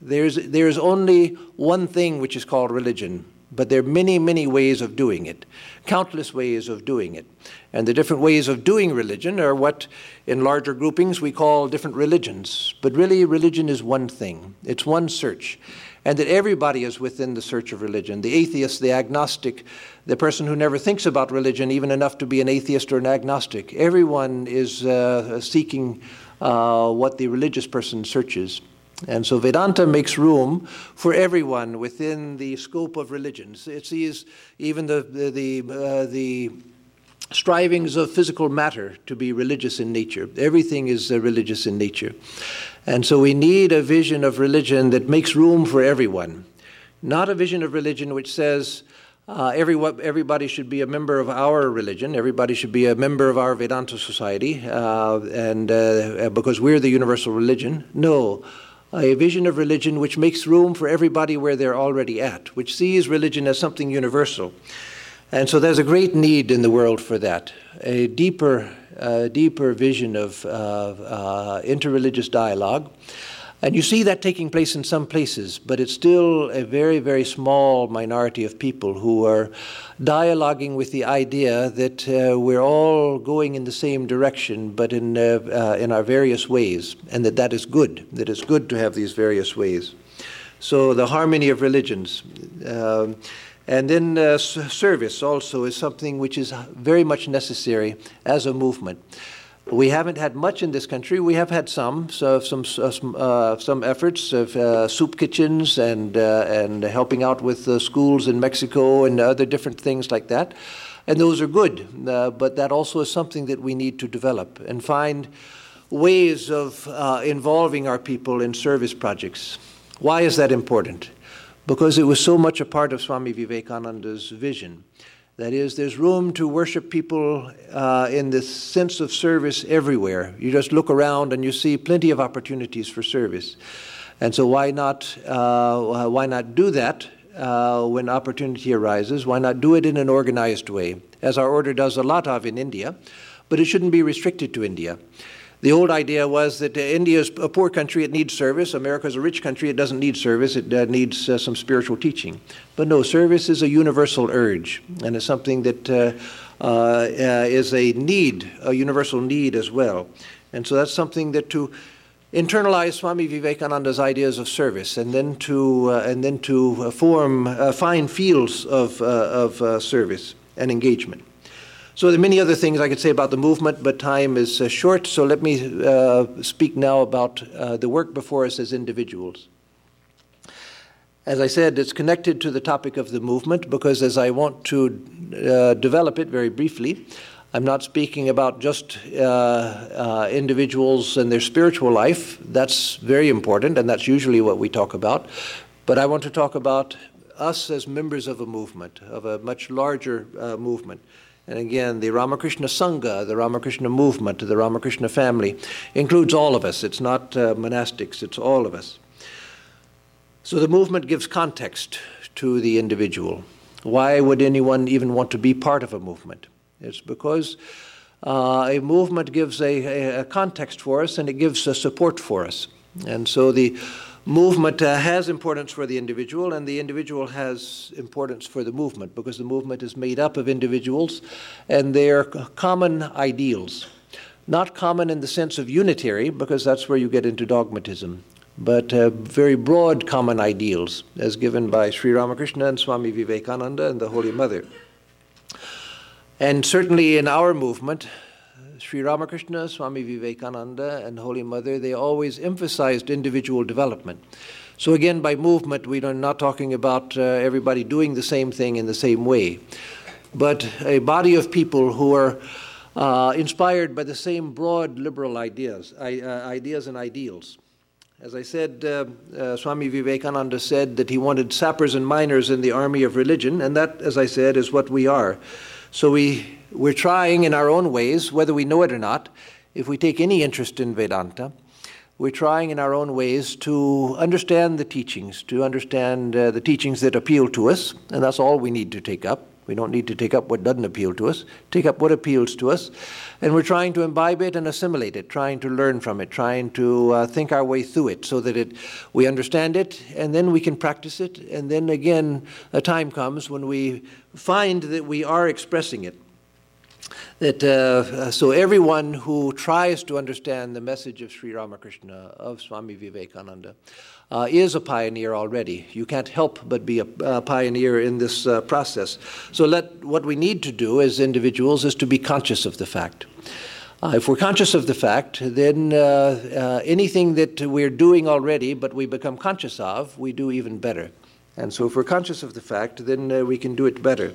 There's, 0.02 0.36
there's 0.36 0.78
only 0.78 1.34
one 1.58 1.86
thing 1.86 2.20
which 2.20 2.38
is 2.38 2.46
called 2.46 2.72
religion, 2.72 3.26
but 3.56 3.70
there 3.70 3.80
are 3.80 3.84
many, 3.84 4.20
many 4.20 4.48
ways 4.48 4.82
of 4.82 4.96
doing 4.96 5.26
it, 5.26 5.46
countless 5.86 6.34
ways 6.34 6.70
of 6.70 6.86
doing 6.86 7.16
it. 7.16 7.26
And 7.72 7.88
the 7.88 7.94
different 7.94 8.22
ways 8.22 8.48
of 8.48 8.64
doing 8.64 8.94
religion 8.94 9.40
are 9.40 9.56
what, 9.56 9.88
in 10.28 10.44
larger 10.44 10.74
groupings, 10.74 11.22
we 11.22 11.32
call 11.32 11.68
different 11.68 11.96
religions. 11.96 12.74
But 12.82 12.96
really, 12.96 13.26
religion 13.26 13.70
is 13.70 13.84
one 13.84 14.08
thing, 14.08 14.56
it's 14.64 14.86
one 14.86 15.10
search. 15.10 15.60
And 16.06 16.20
that 16.20 16.28
everybody 16.28 16.84
is 16.84 17.00
within 17.00 17.34
the 17.34 17.42
search 17.42 17.72
of 17.72 17.82
religion 17.82 18.22
the 18.22 18.34
atheist, 18.34 18.82
the 18.82 18.92
agnostic, 18.92 19.64
the 20.06 20.18
person 20.18 20.46
who 20.46 20.56
never 20.56 20.78
thinks 20.78 21.06
about 21.06 21.32
religion, 21.32 21.72
even 21.72 21.92
enough 21.92 22.18
to 22.18 22.26
be 22.26 22.42
an 22.42 22.50
atheist 22.50 22.92
or 22.92 22.98
an 22.98 23.08
agnostic. 23.08 23.74
Everyone 23.74 24.46
is 24.48 24.86
uh, 24.86 25.40
seeking 25.40 26.02
uh, 26.42 26.92
what 26.92 27.18
the 27.18 27.28
religious 27.28 27.66
person 27.66 28.04
searches. 28.04 28.60
And 29.08 29.26
so 29.26 29.40
Vedanta 29.40 29.86
makes 29.86 30.18
room 30.18 30.66
for 30.96 31.14
everyone 31.14 31.80
within 31.80 32.38
the 32.38 32.56
scope 32.56 32.98
of 32.98 33.12
religions. 33.12 33.68
It 33.68 33.86
sees 33.86 34.26
even 34.60 34.86
the, 34.86 35.04
the, 35.04 35.30
the, 35.30 35.62
uh, 35.72 36.06
the 36.06 36.52
strivings 37.32 37.96
of 37.96 38.12
physical 38.12 38.50
matter 38.50 38.98
to 39.06 39.16
be 39.16 39.34
religious 39.34 39.80
in 39.80 39.92
nature. 39.92 40.30
Everything 40.38 40.88
is 40.88 41.12
uh, 41.12 41.20
religious 41.20 41.66
in 41.66 41.78
nature. 41.78 42.14
And 42.86 43.06
so 43.06 43.20
we 43.20 43.34
need 43.34 43.72
a 43.72 43.82
vision 43.82 44.24
of 44.24 44.40
religion 44.40 44.90
that 44.92 45.10
makes 45.10 45.36
room 45.36 45.66
for 45.66 45.82
everyone, 45.84 46.46
not 47.02 47.30
a 47.30 47.36
vision 47.36 47.64
of 47.64 47.74
religion 47.74 48.14
which 48.14 48.32
says, 48.32 48.84
Uh, 49.26 49.56
every, 49.56 49.80
everybody 50.04 50.48
should 50.48 50.68
be 50.68 50.84
a 50.84 50.86
member 50.86 51.18
of 51.18 51.30
our 51.30 51.72
religion. 51.72 52.14
Everybody 52.14 52.54
should 52.54 52.74
be 52.74 52.92
a 52.92 52.96
member 52.96 53.30
of 53.30 53.38
our 53.38 53.56
Vedanta 53.56 53.98
society, 53.98 54.60
uh, 54.68 55.24
and 55.32 55.72
uh, 55.72 56.30
because 56.30 56.60
we're 56.60 56.82
the 56.82 56.92
universal 56.92 57.32
religion. 57.32 57.88
No, 57.94 58.44
a 58.96 59.16
vision 59.16 59.48
of 59.48 59.58
religion 59.58 60.00
which 60.00 60.18
makes 60.18 60.46
room 60.46 60.74
for 60.74 60.88
everybody 60.88 61.36
where 61.38 61.56
they're 61.56 61.76
already 61.76 62.22
at, 62.22 62.56
which 62.56 62.76
sees 62.76 63.08
religion 63.08 63.48
as 63.48 63.58
something 63.58 63.90
universal. 63.90 64.54
And 65.32 65.50
so 65.50 65.60
there's 65.60 65.80
a 65.80 65.84
great 65.84 66.14
need 66.14 66.52
in 66.52 66.62
the 66.62 66.70
world 66.70 67.02
for 67.02 67.18
that, 67.18 67.52
a 67.82 68.08
deeper, 68.08 68.70
uh, 69.00 69.30
deeper 69.30 69.74
vision 69.74 70.16
of 70.16 70.46
uh, 70.46 71.62
interreligious 71.64 72.30
dialogue. 72.30 72.92
And 73.64 73.78
you 73.78 73.82
see 73.82 74.04
that 74.04 74.22
taking 74.22 74.50
place 74.50 74.76
in 74.76 74.84
some 74.84 75.08
places, 75.08 75.58
but 75.58 75.80
it's 75.80 75.94
still 75.94 76.50
a 76.50 76.66
very, 76.66 77.00
very 77.00 77.24
small 77.24 77.88
minority 77.88 78.44
of 78.44 78.60
people 78.60 79.00
who 79.00 79.26
are 79.26 79.52
dialoguing 80.02 80.76
with 80.76 80.92
the 80.92 81.06
idea 81.06 81.70
that 81.70 82.06
uh, 82.10 82.38
we're 82.38 82.60
all 82.60 83.20
going 83.20 83.56
in 83.56 83.64
the 83.64 83.72
same 83.72 84.06
direction, 84.06 84.72
but 84.72 84.92
in, 84.92 85.18
uh, 85.18 85.40
uh, 85.50 85.78
in 85.80 85.94
our 85.94 86.04
various 86.04 86.50
ways, 86.50 86.98
and 87.10 87.24
that 87.24 87.38
that 87.38 87.54
is 87.54 87.66
good, 87.66 88.06
that 88.12 88.28
it's 88.28 88.44
good 88.44 88.68
to 88.68 88.78
have 88.78 88.96
these 88.96 89.14
various 89.14 89.56
ways. 89.56 89.96
So 90.60 90.94
the 90.94 91.08
harmony 91.08 91.48
of 91.48 91.62
religions. 91.62 92.22
Um, 92.68 93.16
and 93.66 93.90
then 93.90 94.18
uh, 94.18 94.38
service 94.40 95.24
also 95.24 95.64
is 95.64 95.78
something 95.78 96.20
which 96.20 96.38
is 96.38 96.52
very 96.76 97.06
much 97.06 97.30
necessary 97.30 97.96
as 98.26 98.46
a 98.46 98.54
movement. 98.54 99.02
We 99.72 99.90
haven't 99.90 100.18
had 100.18 100.36
much 100.36 100.62
in 100.62 100.72
this 100.72 100.86
country. 100.86 101.20
We 101.22 101.36
have 101.36 101.50
had 101.50 101.70
some, 101.70 102.10
so 102.10 102.40
some 102.42 102.66
uh, 102.78 103.58
some, 103.58 103.84
uh, 103.84 103.88
efforts 103.88 104.34
of 104.34 104.56
uh, 104.56 104.90
soup 104.90 105.18
kitchens 105.18 105.78
and 105.78 106.18
uh, 106.18 106.46
and 106.48 106.84
helping 106.84 107.24
out 107.24 107.42
with 107.42 107.82
schools 107.82 108.28
in 108.28 108.40
Mexico 108.40 109.06
and 109.06 109.20
other 109.22 109.46
different 109.46 109.80
things 109.80 110.12
like 110.12 110.28
that, 110.28 110.54
and 111.08 111.18
those 111.18 111.40
are 111.40 111.48
good. 111.48 111.88
Uh, 112.08 112.30
but 112.30 112.58
that 112.58 112.72
also 112.72 113.00
is 113.00 113.10
something 113.10 113.46
that 113.46 113.62
we 113.62 113.74
need 113.74 114.00
to 114.00 114.08
develop 114.08 114.60
and 114.68 114.84
find 114.84 115.30
ways 115.90 116.50
of 116.52 116.88
uh, 116.88 117.22
involving 117.24 117.88
our 117.88 118.00
people 118.00 118.42
in 118.42 118.54
service 118.54 118.94
projects. 118.94 119.58
Why 120.00 120.22
is 120.22 120.36
that 120.36 120.52
important? 120.52 121.12
Because 121.68 121.98
it 121.98 122.04
was 122.04 122.20
so 122.20 122.38
much 122.38 122.60
a 122.60 122.66
part 122.66 122.92
of 122.92 123.02
Swami 123.02 123.32
Vivekananda's 123.32 124.30
vision. 124.30 124.84
That 125.38 125.52
is, 125.52 125.76
there's 125.76 125.98
room 125.98 126.32
to 126.34 126.48
worship 126.48 126.92
people 126.92 127.52
uh, 127.72 128.08
in 128.12 128.30
this 128.30 128.48
sense 128.56 129.00
of 129.00 129.12
service 129.12 129.66
everywhere. 129.68 130.36
You 130.38 130.52
just 130.52 130.72
look 130.72 130.92
around 130.92 131.34
and 131.34 131.44
you 131.44 131.52
see 131.52 131.76
plenty 131.76 132.12
of 132.12 132.20
opportunities 132.20 132.88
for 132.88 133.02
service. 133.02 133.58
And 134.22 134.36
so, 134.36 134.46
why 134.46 134.70
not, 134.70 135.18
uh, 135.26 136.08
why 136.08 136.28
not 136.28 136.54
do 136.54 136.70
that 136.70 137.08
uh, 137.36 137.84
when 137.88 138.10
opportunity 138.10 138.76
arises? 138.76 139.26
Why 139.26 139.40
not 139.40 139.60
do 139.60 139.74
it 139.74 139.88
in 139.88 139.98
an 139.98 140.08
organized 140.08 140.70
way, 140.70 141.02
as 141.24 141.40
our 141.40 141.50
order 141.50 141.74
does 141.74 141.98
a 141.98 142.04
lot 142.04 142.28
of 142.28 142.46
in 142.46 142.60
India? 142.60 142.94
But 143.50 143.60
it 143.60 143.66
shouldn't 143.66 143.92
be 143.92 144.04
restricted 144.04 144.54
to 144.54 144.64
India. 144.64 145.00
The 145.64 145.72
old 145.72 145.90
idea 145.90 146.28
was 146.28 146.60
that 146.60 146.76
India 146.76 147.22
is 147.22 147.32
a 147.38 147.48
poor 147.48 147.70
country, 147.70 148.04
it 148.04 148.12
needs 148.12 148.34
service. 148.34 148.74
America 148.74 149.08
is 149.08 149.16
a 149.16 149.22
rich 149.22 149.42
country, 149.42 149.70
it 149.70 149.78
doesn't 149.78 149.98
need 149.98 150.18
service, 150.18 150.58
it 150.58 150.74
uh, 150.74 150.84
needs 150.84 151.30
uh, 151.30 151.38
some 151.38 151.56
spiritual 151.56 151.96
teaching. 151.96 152.42
But 152.76 152.90
no, 152.90 153.02
service 153.02 153.48
is 153.48 153.62
a 153.62 153.70
universal 153.70 154.30
urge, 154.30 154.84
and 155.06 155.16
it's 155.16 155.26
something 155.26 155.64
that 155.64 155.90
uh, 155.90 156.12
uh, 156.60 156.68
uh 156.68 157.46
is 157.48 157.74
a 157.74 157.94
need, 157.94 158.52
a 158.62 158.74
universal 158.74 159.22
need 159.22 159.56
as 159.56 159.72
well. 159.72 160.10
And 160.52 160.68
so 160.68 160.76
that's 160.76 160.94
something 160.94 161.32
that 161.32 161.50
to 161.52 161.72
internalize 162.34 162.96
Swami 162.96 163.26
Vivekananda's 163.26 164.02
ideas 164.02 164.40
of 164.40 164.50
service, 164.50 164.98
and 164.98 165.14
then 165.14 165.38
to 165.48 165.92
uh, 165.92 166.04
and 166.06 166.26
then 166.26 166.40
to 166.40 166.92
form 166.92 167.46
fine 167.72 168.10
fields 168.10 168.66
of 168.66 169.02
of 169.02 169.82
service 169.82 170.36
and 170.58 170.70
engagement. 170.70 171.24
So 171.96 172.10
there 172.10 172.18
are 172.18 172.22
many 172.22 172.40
other 172.40 172.56
things 172.56 172.80
I 172.80 172.90
could 172.90 173.00
say 173.00 173.12
about 173.12 173.30
the 173.30 173.38
movement, 173.38 173.84
but 173.84 174.00
time 174.00 174.36
is 174.36 174.60
uh, 174.60 174.68
short, 174.68 175.06
so 175.06 175.24
let 175.24 175.44
me 175.44 175.80
uh, 175.86 176.26
speak 176.42 176.76
now 176.76 177.02
about 177.02 177.44
uh, 177.54 177.78
the 177.78 177.88
work 177.88 178.16
before 178.16 178.46
us 178.46 178.58
as 178.58 178.74
individuals. 178.74 179.48
As 181.28 181.40
I 181.40 181.46
said, 181.46 181.78
it's 181.78 181.94
connected 181.94 182.42
to 182.42 182.50
the 182.50 182.60
topic 182.60 182.98
of 182.98 183.12
the 183.12 183.20
movement 183.20 183.70
because 183.70 184.02
as 184.02 184.18
I 184.18 184.32
want 184.32 184.64
to 184.66 184.88
uh, 185.48 185.74
develop 185.76 186.18
it 186.18 186.30
very 186.30 186.50
briefly, 186.50 187.06
I'm 187.54 187.64
not 187.64 187.84
speaking 187.84 188.28
about 188.28 188.60
just 188.60 188.98
uh, 189.14 189.20
uh, 189.20 190.30
individuals 190.32 191.16
and 191.16 191.32
their 191.32 191.40
spiritual 191.40 191.92
life. 191.92 192.40
That's 192.40 192.96
very 192.96 193.30
important, 193.30 193.78
and 193.78 193.88
that's 193.88 194.08
usually 194.08 194.42
what 194.42 194.58
we 194.58 194.68
talk 194.68 194.96
about. 194.96 195.30
But 195.86 196.00
I 196.00 196.08
want 196.08 196.24
to 196.24 196.32
talk 196.32 196.56
about 196.56 196.98
us 197.38 197.70
as 197.70 197.88
members 197.88 198.26
of 198.26 198.42
a 198.42 198.48
movement, 198.48 199.00
of 199.04 199.26
a 199.26 199.38
much 199.38 199.70
larger 199.70 200.26
movement. 200.58 201.02
And 201.48 201.60
again, 201.60 202.00
the 202.00 202.10
Ramakrishna 202.12 202.68
Sangha, 202.68 203.28
the 203.28 203.36
Ramakrishna 203.36 203.90
movement, 203.90 204.40
the 204.40 204.56
Ramakrishna 204.56 205.10
family 205.10 205.60
includes 205.94 206.34
all 206.34 206.56
of 206.56 206.64
us. 206.64 206.84
It's 206.84 207.02
not 207.02 207.36
uh, 207.36 207.54
monastics, 207.56 208.24
it's 208.24 208.38
all 208.38 208.66
of 208.66 208.74
us. 208.74 209.00
So 210.44 210.60
the 210.60 210.68
movement 210.68 211.08
gives 211.08 211.28
context 211.28 212.00
to 212.36 212.62
the 212.62 212.80
individual. 212.80 213.44
Why 213.84 214.22
would 214.22 214.42
anyone 214.42 214.88
even 214.88 215.14
want 215.14 215.32
to 215.32 215.38
be 215.38 215.54
part 215.54 215.84
of 215.84 215.94
a 215.94 216.00
movement? 216.00 216.48
It's 216.80 217.02
because 217.02 217.58
uh, 218.26 218.70
a 218.70 218.80
movement 218.80 219.32
gives 219.34 219.62
a, 219.62 219.86
a, 219.86 220.20
a, 220.22 220.26
context 220.26 220.80
for 220.80 221.04
us 221.04 221.18
and 221.18 221.28
it 221.28 221.34
gives 221.34 221.68
a 221.68 221.76
support 221.76 222.20
for 222.20 222.46
us. 222.46 222.68
And 223.06 223.28
so 223.28 223.52
the 223.52 223.78
movement 224.26 224.82
uh, 224.82 224.96
has 224.98 225.30
importance 225.30 225.72
for 225.72 225.86
the 225.86 225.98
individual, 225.98 226.54
and 226.54 226.68
the 226.68 226.80
individual 226.80 227.28
has 227.28 227.92
importance 227.98 228.46
for 228.46 228.64
the 228.64 228.72
movement 228.72 229.16
because 229.16 229.38
the 229.38 229.44
movement 229.44 229.84
is 229.84 229.98
made 229.98 230.20
up 230.20 230.38
of 230.38 230.48
individuals 230.48 231.22
and 231.68 231.94
their 231.94 232.24
common 232.24 233.04
ideals. 233.04 233.88
Not 234.48 234.76
common 234.76 235.10
in 235.10 235.22
the 235.22 235.28
sense 235.28 235.58
of 235.58 235.70
unitary, 235.70 236.30
because 236.30 236.64
that's 236.64 236.90
where 236.90 236.98
you 236.98 237.10
get 237.10 237.26
into 237.26 237.46
dogmatism, 237.46 238.24
but 238.58 238.94
uh, 238.94 239.10
very 239.10 239.56
broad 239.56 240.06
common 240.06 240.40
ideals, 240.40 241.04
as 241.18 241.36
given 241.36 241.70
by 241.70 241.90
Sri 241.90 242.12
Ramakrishna 242.12 242.66
and 242.66 242.80
Swami 242.80 243.12
Vivekananda 243.12 243.90
and 243.90 244.02
the 244.02 244.10
Holy 244.10 244.32
Mother. 244.32 244.66
And 246.40 246.66
certainly 246.66 247.18
in 247.18 247.28
our 247.28 247.54
movement, 247.54 248.08
Sri 248.84 249.02
Ramakrishna, 249.02 249.70
Swami 249.70 250.04
Vivekananda, 250.04 251.06
and 251.06 251.18
Holy 251.18 251.42
Mother, 251.42 251.80
they 251.80 251.94
always 251.94 252.38
emphasized 252.38 253.10
individual 253.10 253.64
development. 253.64 254.22
So, 254.78 254.94
again, 254.94 255.22
by 255.22 255.36
movement, 255.36 255.88
we 255.88 256.04
are 256.04 256.14
not 256.14 256.38
talking 256.38 256.74
about 256.74 257.18
uh, 257.18 257.22
everybody 257.22 257.86
doing 257.86 258.14
the 258.14 258.22
same 258.22 258.52
thing 258.52 258.76
in 258.76 258.86
the 258.86 258.94
same 258.94 259.24
way, 259.24 259.62
but 260.36 260.70
a 260.82 261.00
body 261.00 261.36
of 261.36 261.50
people 261.50 261.94
who 261.94 262.14
are 262.14 262.38
uh, 262.98 263.34
inspired 263.38 263.96
by 263.96 264.04
the 264.04 264.16
same 264.16 264.52
broad 264.52 265.00
liberal 265.00 265.38
ideas, 265.38 265.94
uh, 265.98 266.04
ideas 266.04 266.88
and 266.88 266.98
ideals. 266.98 267.58
As 268.20 268.36
I 268.36 268.42
said, 268.42 268.84
uh, 268.84 269.06
uh, 269.38 269.56
Swami 269.56 269.88
Vivekananda 269.88 270.60
said 270.60 270.98
that 270.98 271.10
he 271.10 271.18
wanted 271.18 271.54
sappers 271.54 271.96
and 271.96 272.06
miners 272.06 272.50
in 272.50 272.60
the 272.60 272.72
army 272.72 273.04
of 273.04 273.16
religion, 273.16 273.62
and 273.62 273.78
that, 273.78 274.02
as 274.02 274.18
I 274.18 274.26
said, 274.26 274.58
is 274.58 274.74
what 274.74 274.90
we 274.90 275.08
are. 275.08 275.38
So 275.92 276.12
we 276.12 276.58
we're 276.74 276.94
trying 276.94 277.44
in 277.44 277.54
our 277.54 277.70
own 277.70 277.92
ways, 277.92 278.32
whether 278.32 278.54
we 278.54 278.66
know 278.66 278.82
it 278.84 278.92
or 278.92 279.00
not, 279.00 279.30
if 279.74 279.88
we 279.88 279.98
take 279.98 280.20
any 280.20 280.44
interest 280.44 280.80
in 280.80 280.94
Vedanta, 280.96 281.52
we're 282.18 282.32
trying 282.32 282.70
in 282.70 282.80
our 282.80 282.94
own 282.94 283.16
ways 283.16 283.56
to 283.58 284.16
understand 284.18 284.78
the 284.78 284.86
teachings, 284.86 285.44
to 285.44 285.64
understand 285.64 286.36
uh, 286.36 286.52
the 286.52 286.62
teachings 286.62 287.02
that 287.02 287.16
appeal 287.16 287.50
to 287.50 287.70
us, 287.70 287.94
and 288.12 288.24
that's 288.24 288.40
all 288.40 288.60
we 288.60 288.72
need 288.72 288.92
to 288.92 289.02
take 289.02 289.26
up. 289.26 289.48
We 289.66 289.76
don't 289.76 289.92
need 289.92 290.08
to 290.08 290.16
take 290.16 290.34
up 290.34 290.50
what 290.50 290.64
doesn't 290.64 290.84
appeal 290.84 291.14
to 291.16 291.28
us, 291.28 291.46
take 291.72 291.86
up 291.86 292.00
what 292.00 292.12
appeals 292.12 292.56
to 292.58 292.70
us. 292.70 292.92
And 293.42 293.54
we're 293.54 293.64
trying 293.64 293.94
to 293.94 294.02
imbibe 294.02 294.42
it 294.42 294.58
and 294.58 294.68
assimilate 294.68 295.16
it, 295.16 295.30
trying 295.30 295.60
to 295.62 295.70
learn 295.70 296.02
from 296.02 296.20
it, 296.20 296.30
trying 296.30 296.70
to 296.72 297.12
uh, 297.12 297.28
think 297.28 297.54
our 297.54 297.64
way 297.64 297.82
through 297.82 298.10
it 298.10 298.26
so 298.26 298.42
that 298.42 298.58
it, 298.58 298.74
we 299.14 299.26
understand 299.26 299.78
it, 299.78 300.04
and 300.16 300.36
then 300.36 300.52
we 300.52 300.60
can 300.60 300.76
practice 300.76 301.22
it. 301.22 301.38
And 301.38 301.72
then 301.72 301.90
again, 301.90 302.46
a 302.74 302.82
time 302.82 303.10
comes 303.10 303.50
when 303.50 303.66
we 303.66 304.04
find 304.36 304.84
that 304.84 305.06
we 305.06 305.24
are 305.24 305.48
expressing 305.48 306.04
it 306.04 306.20
that 307.44 307.62
uh, 307.62 308.32
so 308.32 308.52
everyone 308.52 309.14
who 309.14 309.52
tries 309.52 310.02
to 310.02 310.18
understand 310.18 310.74
the 310.74 310.80
message 310.80 311.22
of 311.22 311.30
Sri 311.30 311.52
Ramakrishna, 311.52 312.32
of 312.38 312.62
Swami 312.62 312.96
Vivekananda, 312.96 313.76
uh, 314.32 314.48
is 314.50 314.76
a 314.76 314.80
pioneer 314.80 315.34
already. 315.34 315.86
You 315.92 316.06
can't 316.06 316.30
help 316.30 316.60
but 316.64 316.86
be 316.86 317.00
a, 317.00 317.08
a 317.20 317.42
pioneer 317.42 318.00
in 318.00 318.18
this 318.18 318.48
uh, 318.48 318.62
process. 318.62 319.18
So 319.52 319.66
let, 319.66 320.06
what 320.06 320.26
we 320.26 320.38
need 320.38 320.64
to 320.64 320.72
do 320.72 321.02
as 321.02 321.20
individuals 321.20 321.84
is 321.84 321.96
to 321.96 322.08
be 322.08 322.18
conscious 322.18 322.66
of 322.66 322.78
the 322.78 322.86
fact. 322.86 323.26
Uh, 324.02 324.14
if 324.16 324.30
we're 324.30 324.38
conscious 324.38 324.74
of 324.74 324.88
the 324.88 324.94
fact, 324.94 325.40
then 325.42 325.92
uh, 325.92 325.98
uh, 325.98 326.82
anything 326.86 327.36
that 327.36 327.60
we're 327.60 327.90
doing 327.90 328.26
already 328.26 328.74
but 328.74 328.94
we 328.94 329.06
become 329.06 329.38
conscious 329.38 329.82
of, 329.82 330.18
we 330.18 330.32
do 330.32 330.50
even 330.50 330.78
better. 330.78 331.12
And 331.58 331.74
so 331.74 331.88
if 331.88 331.96
we're 331.98 332.06
conscious 332.06 332.42
of 332.42 332.54
the 332.54 332.62
fact, 332.62 333.06
then 333.06 333.46
we 333.46 333.58
can 333.58 333.76
do 333.76 333.86
it 333.86 334.02
better. 334.02 334.34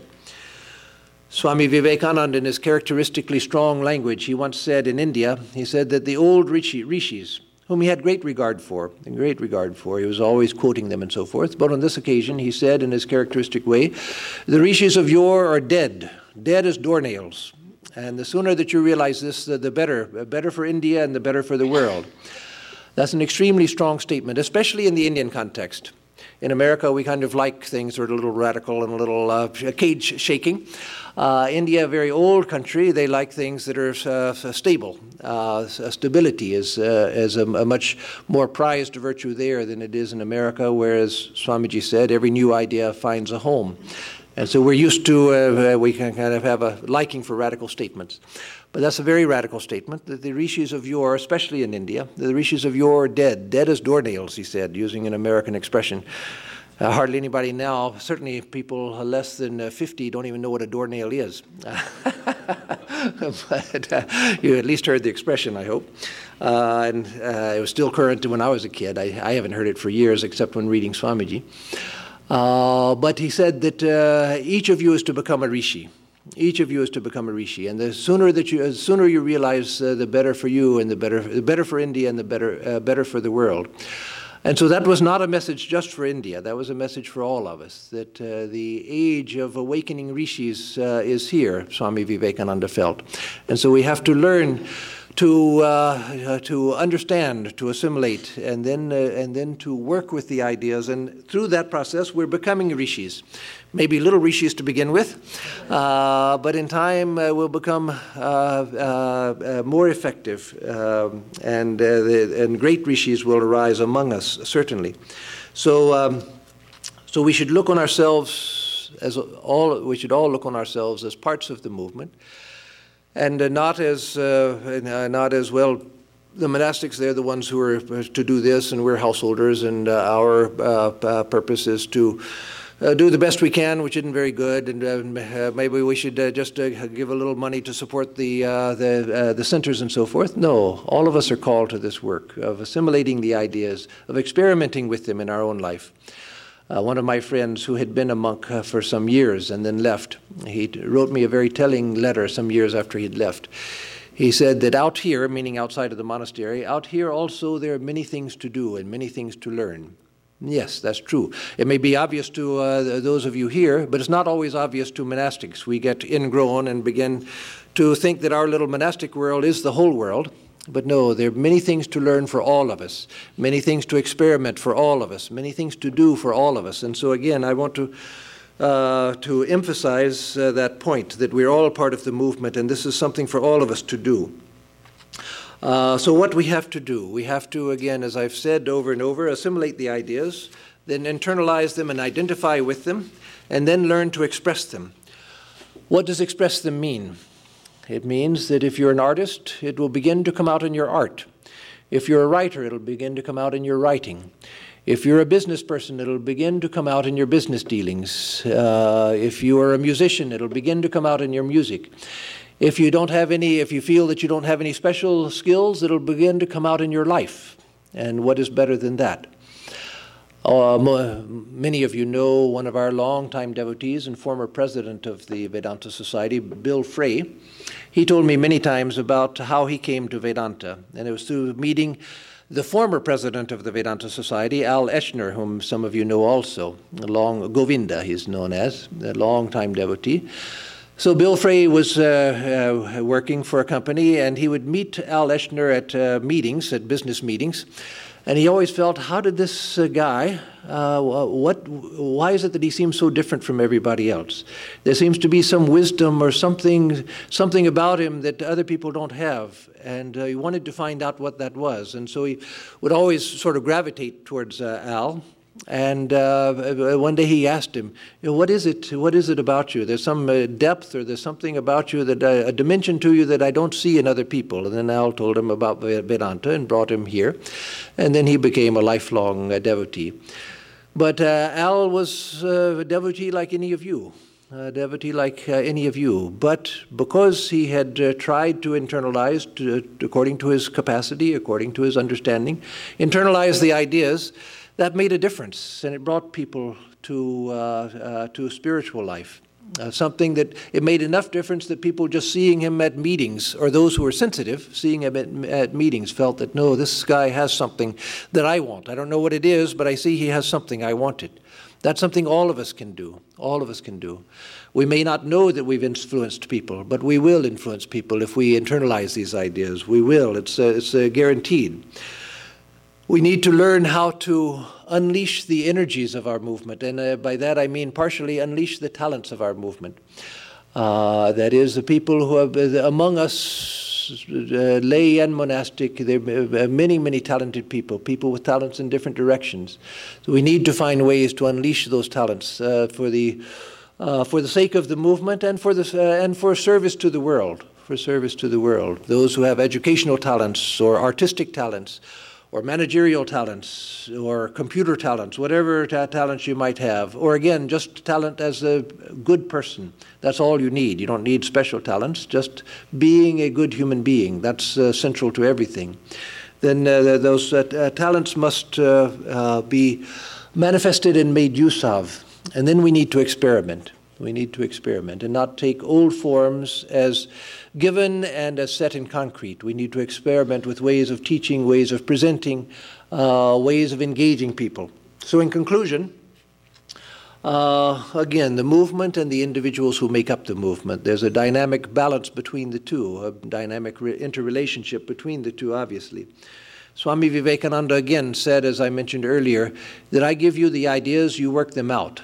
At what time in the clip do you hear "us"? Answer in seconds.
87.60-87.88, 114.12-114.38, 141.16-141.32, 172.80-173.08, 175.10-175.30, 176.66-176.82, 183.70-183.82, 312.58-312.72, 313.68-313.82, 333.16-334.26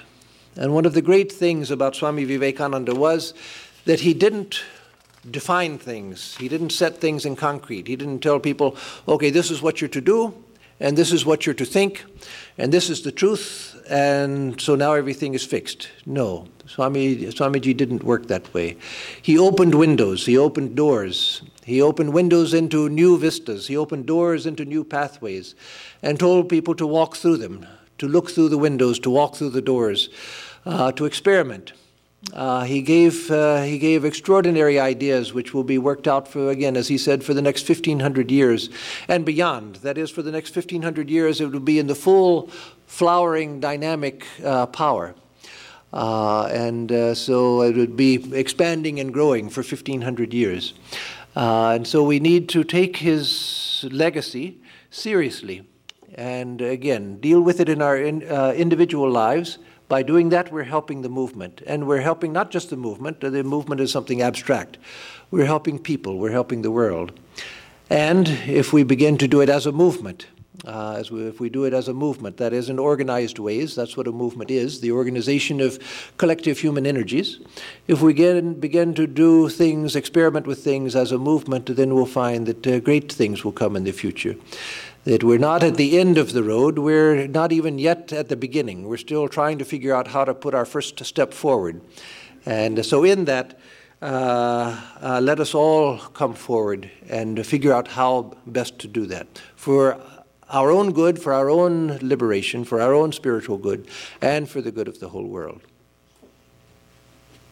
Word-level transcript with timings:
And 0.57 0.73
one 0.73 0.85
of 0.85 0.93
the 0.93 1.01
great 1.01 1.31
things 1.31 1.69
about 1.69 1.95
Swami 1.95 2.23
Vivekananda 2.23 2.95
was 2.95 3.33
that 3.85 4.01
he 4.01 4.13
didn't 4.13 4.63
define 5.29 5.77
things, 5.77 6.35
he 6.37 6.47
didn't 6.47 6.69
set 6.69 6.97
things 6.97 7.25
in 7.25 7.35
concrete. 7.35 7.87
He 7.87 7.95
didn't 7.95 8.19
tell 8.19 8.39
people, 8.39 8.77
okay, 9.07 9.31
this 9.31 9.49
is 9.49 9.61
what 9.61 9.81
you're 9.81 9.89
to 9.89 10.01
do, 10.01 10.33
and 10.79 10.97
this 10.97 11.11
is 11.11 11.25
what 11.25 11.45
you're 11.45 11.55
to 11.55 11.65
think, 11.65 12.05
and 12.57 12.71
this 12.71 12.89
is 12.89 13.01
the 13.01 13.11
truth, 13.11 13.81
and 13.89 14.59
so 14.61 14.75
now 14.75 14.93
everything 14.93 15.33
is 15.33 15.43
fixed. 15.43 15.89
No, 16.05 16.47
Swami, 16.67 17.17
Swamiji 17.17 17.75
didn't 17.75 18.03
work 18.03 18.27
that 18.27 18.53
way. 18.53 18.77
He 19.21 19.37
opened 19.37 19.75
windows, 19.75 20.25
he 20.25 20.37
opened 20.37 20.75
doors. 20.75 21.41
He 21.63 21.81
opened 21.81 22.13
windows 22.13 22.53
into 22.53 22.89
new 22.89 23.17
vistas, 23.17 23.65
he 23.65 23.75
opened 23.75 24.05
doors 24.05 24.45
into 24.45 24.65
new 24.65 24.83
pathways, 24.83 25.55
and 26.03 26.19
told 26.19 26.49
people 26.49 26.75
to 26.75 26.85
walk 26.85 27.15
through 27.15 27.37
them, 27.37 27.65
to 27.97 28.07
look 28.07 28.29
through 28.29 28.49
the 28.49 28.57
windows, 28.57 28.99
to 28.99 29.09
walk 29.09 29.35
through 29.35 29.49
the 29.49 29.63
doors, 29.63 30.09
uh, 30.65 30.91
to 30.93 31.05
experiment. 31.05 31.73
Uh, 32.33 32.63
he 32.63 32.81
gave 32.81 33.29
uh, 33.29 33.61
he 33.61 33.77
gave 33.77 34.03
extraordinary 34.03 34.79
ideas, 34.79 35.33
which 35.33 35.53
will 35.53 35.63
be 35.63 35.77
worked 35.77 36.07
out 36.07 36.27
for 36.27 36.49
again, 36.49 36.75
as 36.75 36.87
he 36.87 36.97
said, 36.97 37.23
for 37.23 37.33
the 37.33 37.41
next 37.41 37.67
1500 37.67 38.31
years 38.31 38.69
and 39.07 39.25
beyond. 39.25 39.75
That 39.77 39.97
is, 39.97 40.09
for 40.09 40.21
the 40.21 40.31
next 40.31 40.55
1500 40.55 41.09
years, 41.09 41.39
it 41.39 41.51
will 41.51 41.59
be 41.59 41.77
in 41.77 41.87
the 41.87 41.95
full 41.95 42.49
flowering 42.87 43.59
dynamic 43.59 44.25
uh, 44.43 44.65
power. 44.67 45.15
Uh, 45.93 46.47
and 46.47 46.91
uh, 46.91 47.13
so 47.13 47.61
it 47.61 47.77
would 47.77 47.95
be 47.95 48.15
expanding 48.33 48.99
and 48.99 49.13
growing 49.13 49.49
for 49.49 49.61
1500 49.61 50.33
years. 50.33 50.73
and 51.35 51.87
so 51.87 52.03
we 52.03 52.19
need 52.19 52.49
to 52.49 52.63
take 52.63 52.97
his 52.97 53.85
legacy 53.91 54.57
seriously 54.89 55.67
and 56.15 56.61
again 56.61 57.19
deal 57.19 57.41
with 57.41 57.59
it 57.59 57.69
in 57.69 57.81
our 57.81 57.97
in, 57.97 58.21
individual 58.55 59.09
lives 59.09 59.57
by 59.87 60.03
doing 60.03 60.29
that, 60.29 60.51
we're 60.51 60.63
helping 60.63 61.01
the 61.01 61.09
movement. 61.09 61.61
And 61.67 61.87
we're 61.87 62.01
helping 62.01 62.33
not 62.33 62.51
just 62.51 62.69
the 62.69 62.77
movement, 62.77 63.21
the 63.21 63.43
movement 63.43 63.81
is 63.81 63.91
something 63.91 64.21
abstract. 64.21 64.77
We're 65.31 65.45
helping 65.45 65.79
people, 65.79 66.17
we're 66.17 66.31
helping 66.31 66.61
the 66.61 66.71
world. 66.71 67.11
And 67.89 68.27
if 68.27 68.73
we 68.73 68.83
begin 68.83 69.17
to 69.19 69.27
do 69.27 69.41
it 69.41 69.49
as 69.49 69.65
a 69.65 69.71
movement, 69.71 70.27
uh, 70.65 70.95
as 70.97 71.11
we, 71.11 71.27
if 71.27 71.39
we 71.39 71.49
do 71.49 71.65
it 71.65 71.73
as 71.73 71.87
a 71.87 71.93
movement, 71.93 72.37
that 72.37 72.53
is 72.53 72.69
in 72.69 72.79
organized 72.79 73.37
ways, 73.37 73.75
that's 73.75 73.95
what 73.95 74.07
a 74.07 74.11
movement 74.11 74.49
is, 74.49 74.79
the 74.79 74.91
organization 74.91 75.61
of 75.61 75.77
collective 76.17 76.57
human 76.57 76.87
energies. 76.87 77.39
If 77.87 78.01
we 78.01 78.13
begin, 78.13 78.59
begin 78.59 78.95
to 78.95 79.05
do 79.05 79.49
things, 79.49 79.95
experiment 79.95 80.47
with 80.47 80.63
things 80.63 80.95
as 80.95 81.11
a 81.11 81.17
movement, 81.19 81.75
then 81.75 81.93
we'll 81.93 82.05
find 82.05 82.47
that 82.47 82.65
uh, 82.65 82.79
great 82.79 83.11
things 83.11 83.43
will 83.43 83.51
come 83.51 83.75
in 83.75 83.83
the 83.83 83.91
future 83.91 84.35
that 85.05 85.23
we're 85.23 85.37
not 85.37 85.63
at 85.63 85.75
the 85.75 85.99
end 85.99 86.17
of 86.17 86.33
the 86.33 86.43
road, 86.43 86.79
we're 86.79 87.27
not 87.27 87.51
even 87.51 87.77
yet 87.77 88.11
at 88.11 88.27
the 88.27 88.35
beginning. 88.35 88.87
We're 88.87 88.97
still 88.97 89.27
trying 89.27 89.59
to 89.59 89.65
figure 89.65 89.95
out 89.95 90.07
how 90.07 90.25
to 90.25 90.33
put 90.33 90.53
our 90.53 90.65
first 90.65 91.03
step 91.05 91.33
forward. 91.33 91.81
And 92.45 92.83
so, 92.83 93.03
in 93.03 93.25
that, 93.25 93.57
uh, 94.01 94.81
uh, 95.01 95.19
let 95.21 95.39
us 95.39 95.55
all 95.55 95.97
come 95.97 96.33
forward 96.33 96.91
and 97.07 97.45
figure 97.45 97.71
out 97.71 97.87
how 97.87 98.33
best 98.45 98.79
to 98.79 98.87
do 98.87 99.05
that 99.05 99.41
for 99.55 99.99
our 100.49 100.71
own 100.71 100.91
good, 100.91 101.21
for 101.21 101.33
our 101.33 101.49
own 101.49 101.97
liberation, 102.01 102.63
for 102.65 102.81
our 102.81 102.93
own 102.93 103.11
spiritual 103.11 103.57
good, 103.57 103.87
and 104.21 104.49
for 104.49 104.61
the 104.61 104.71
good 104.71 104.87
of 104.87 104.99
the 104.99 105.09
whole 105.09 105.27
world. 105.27 105.61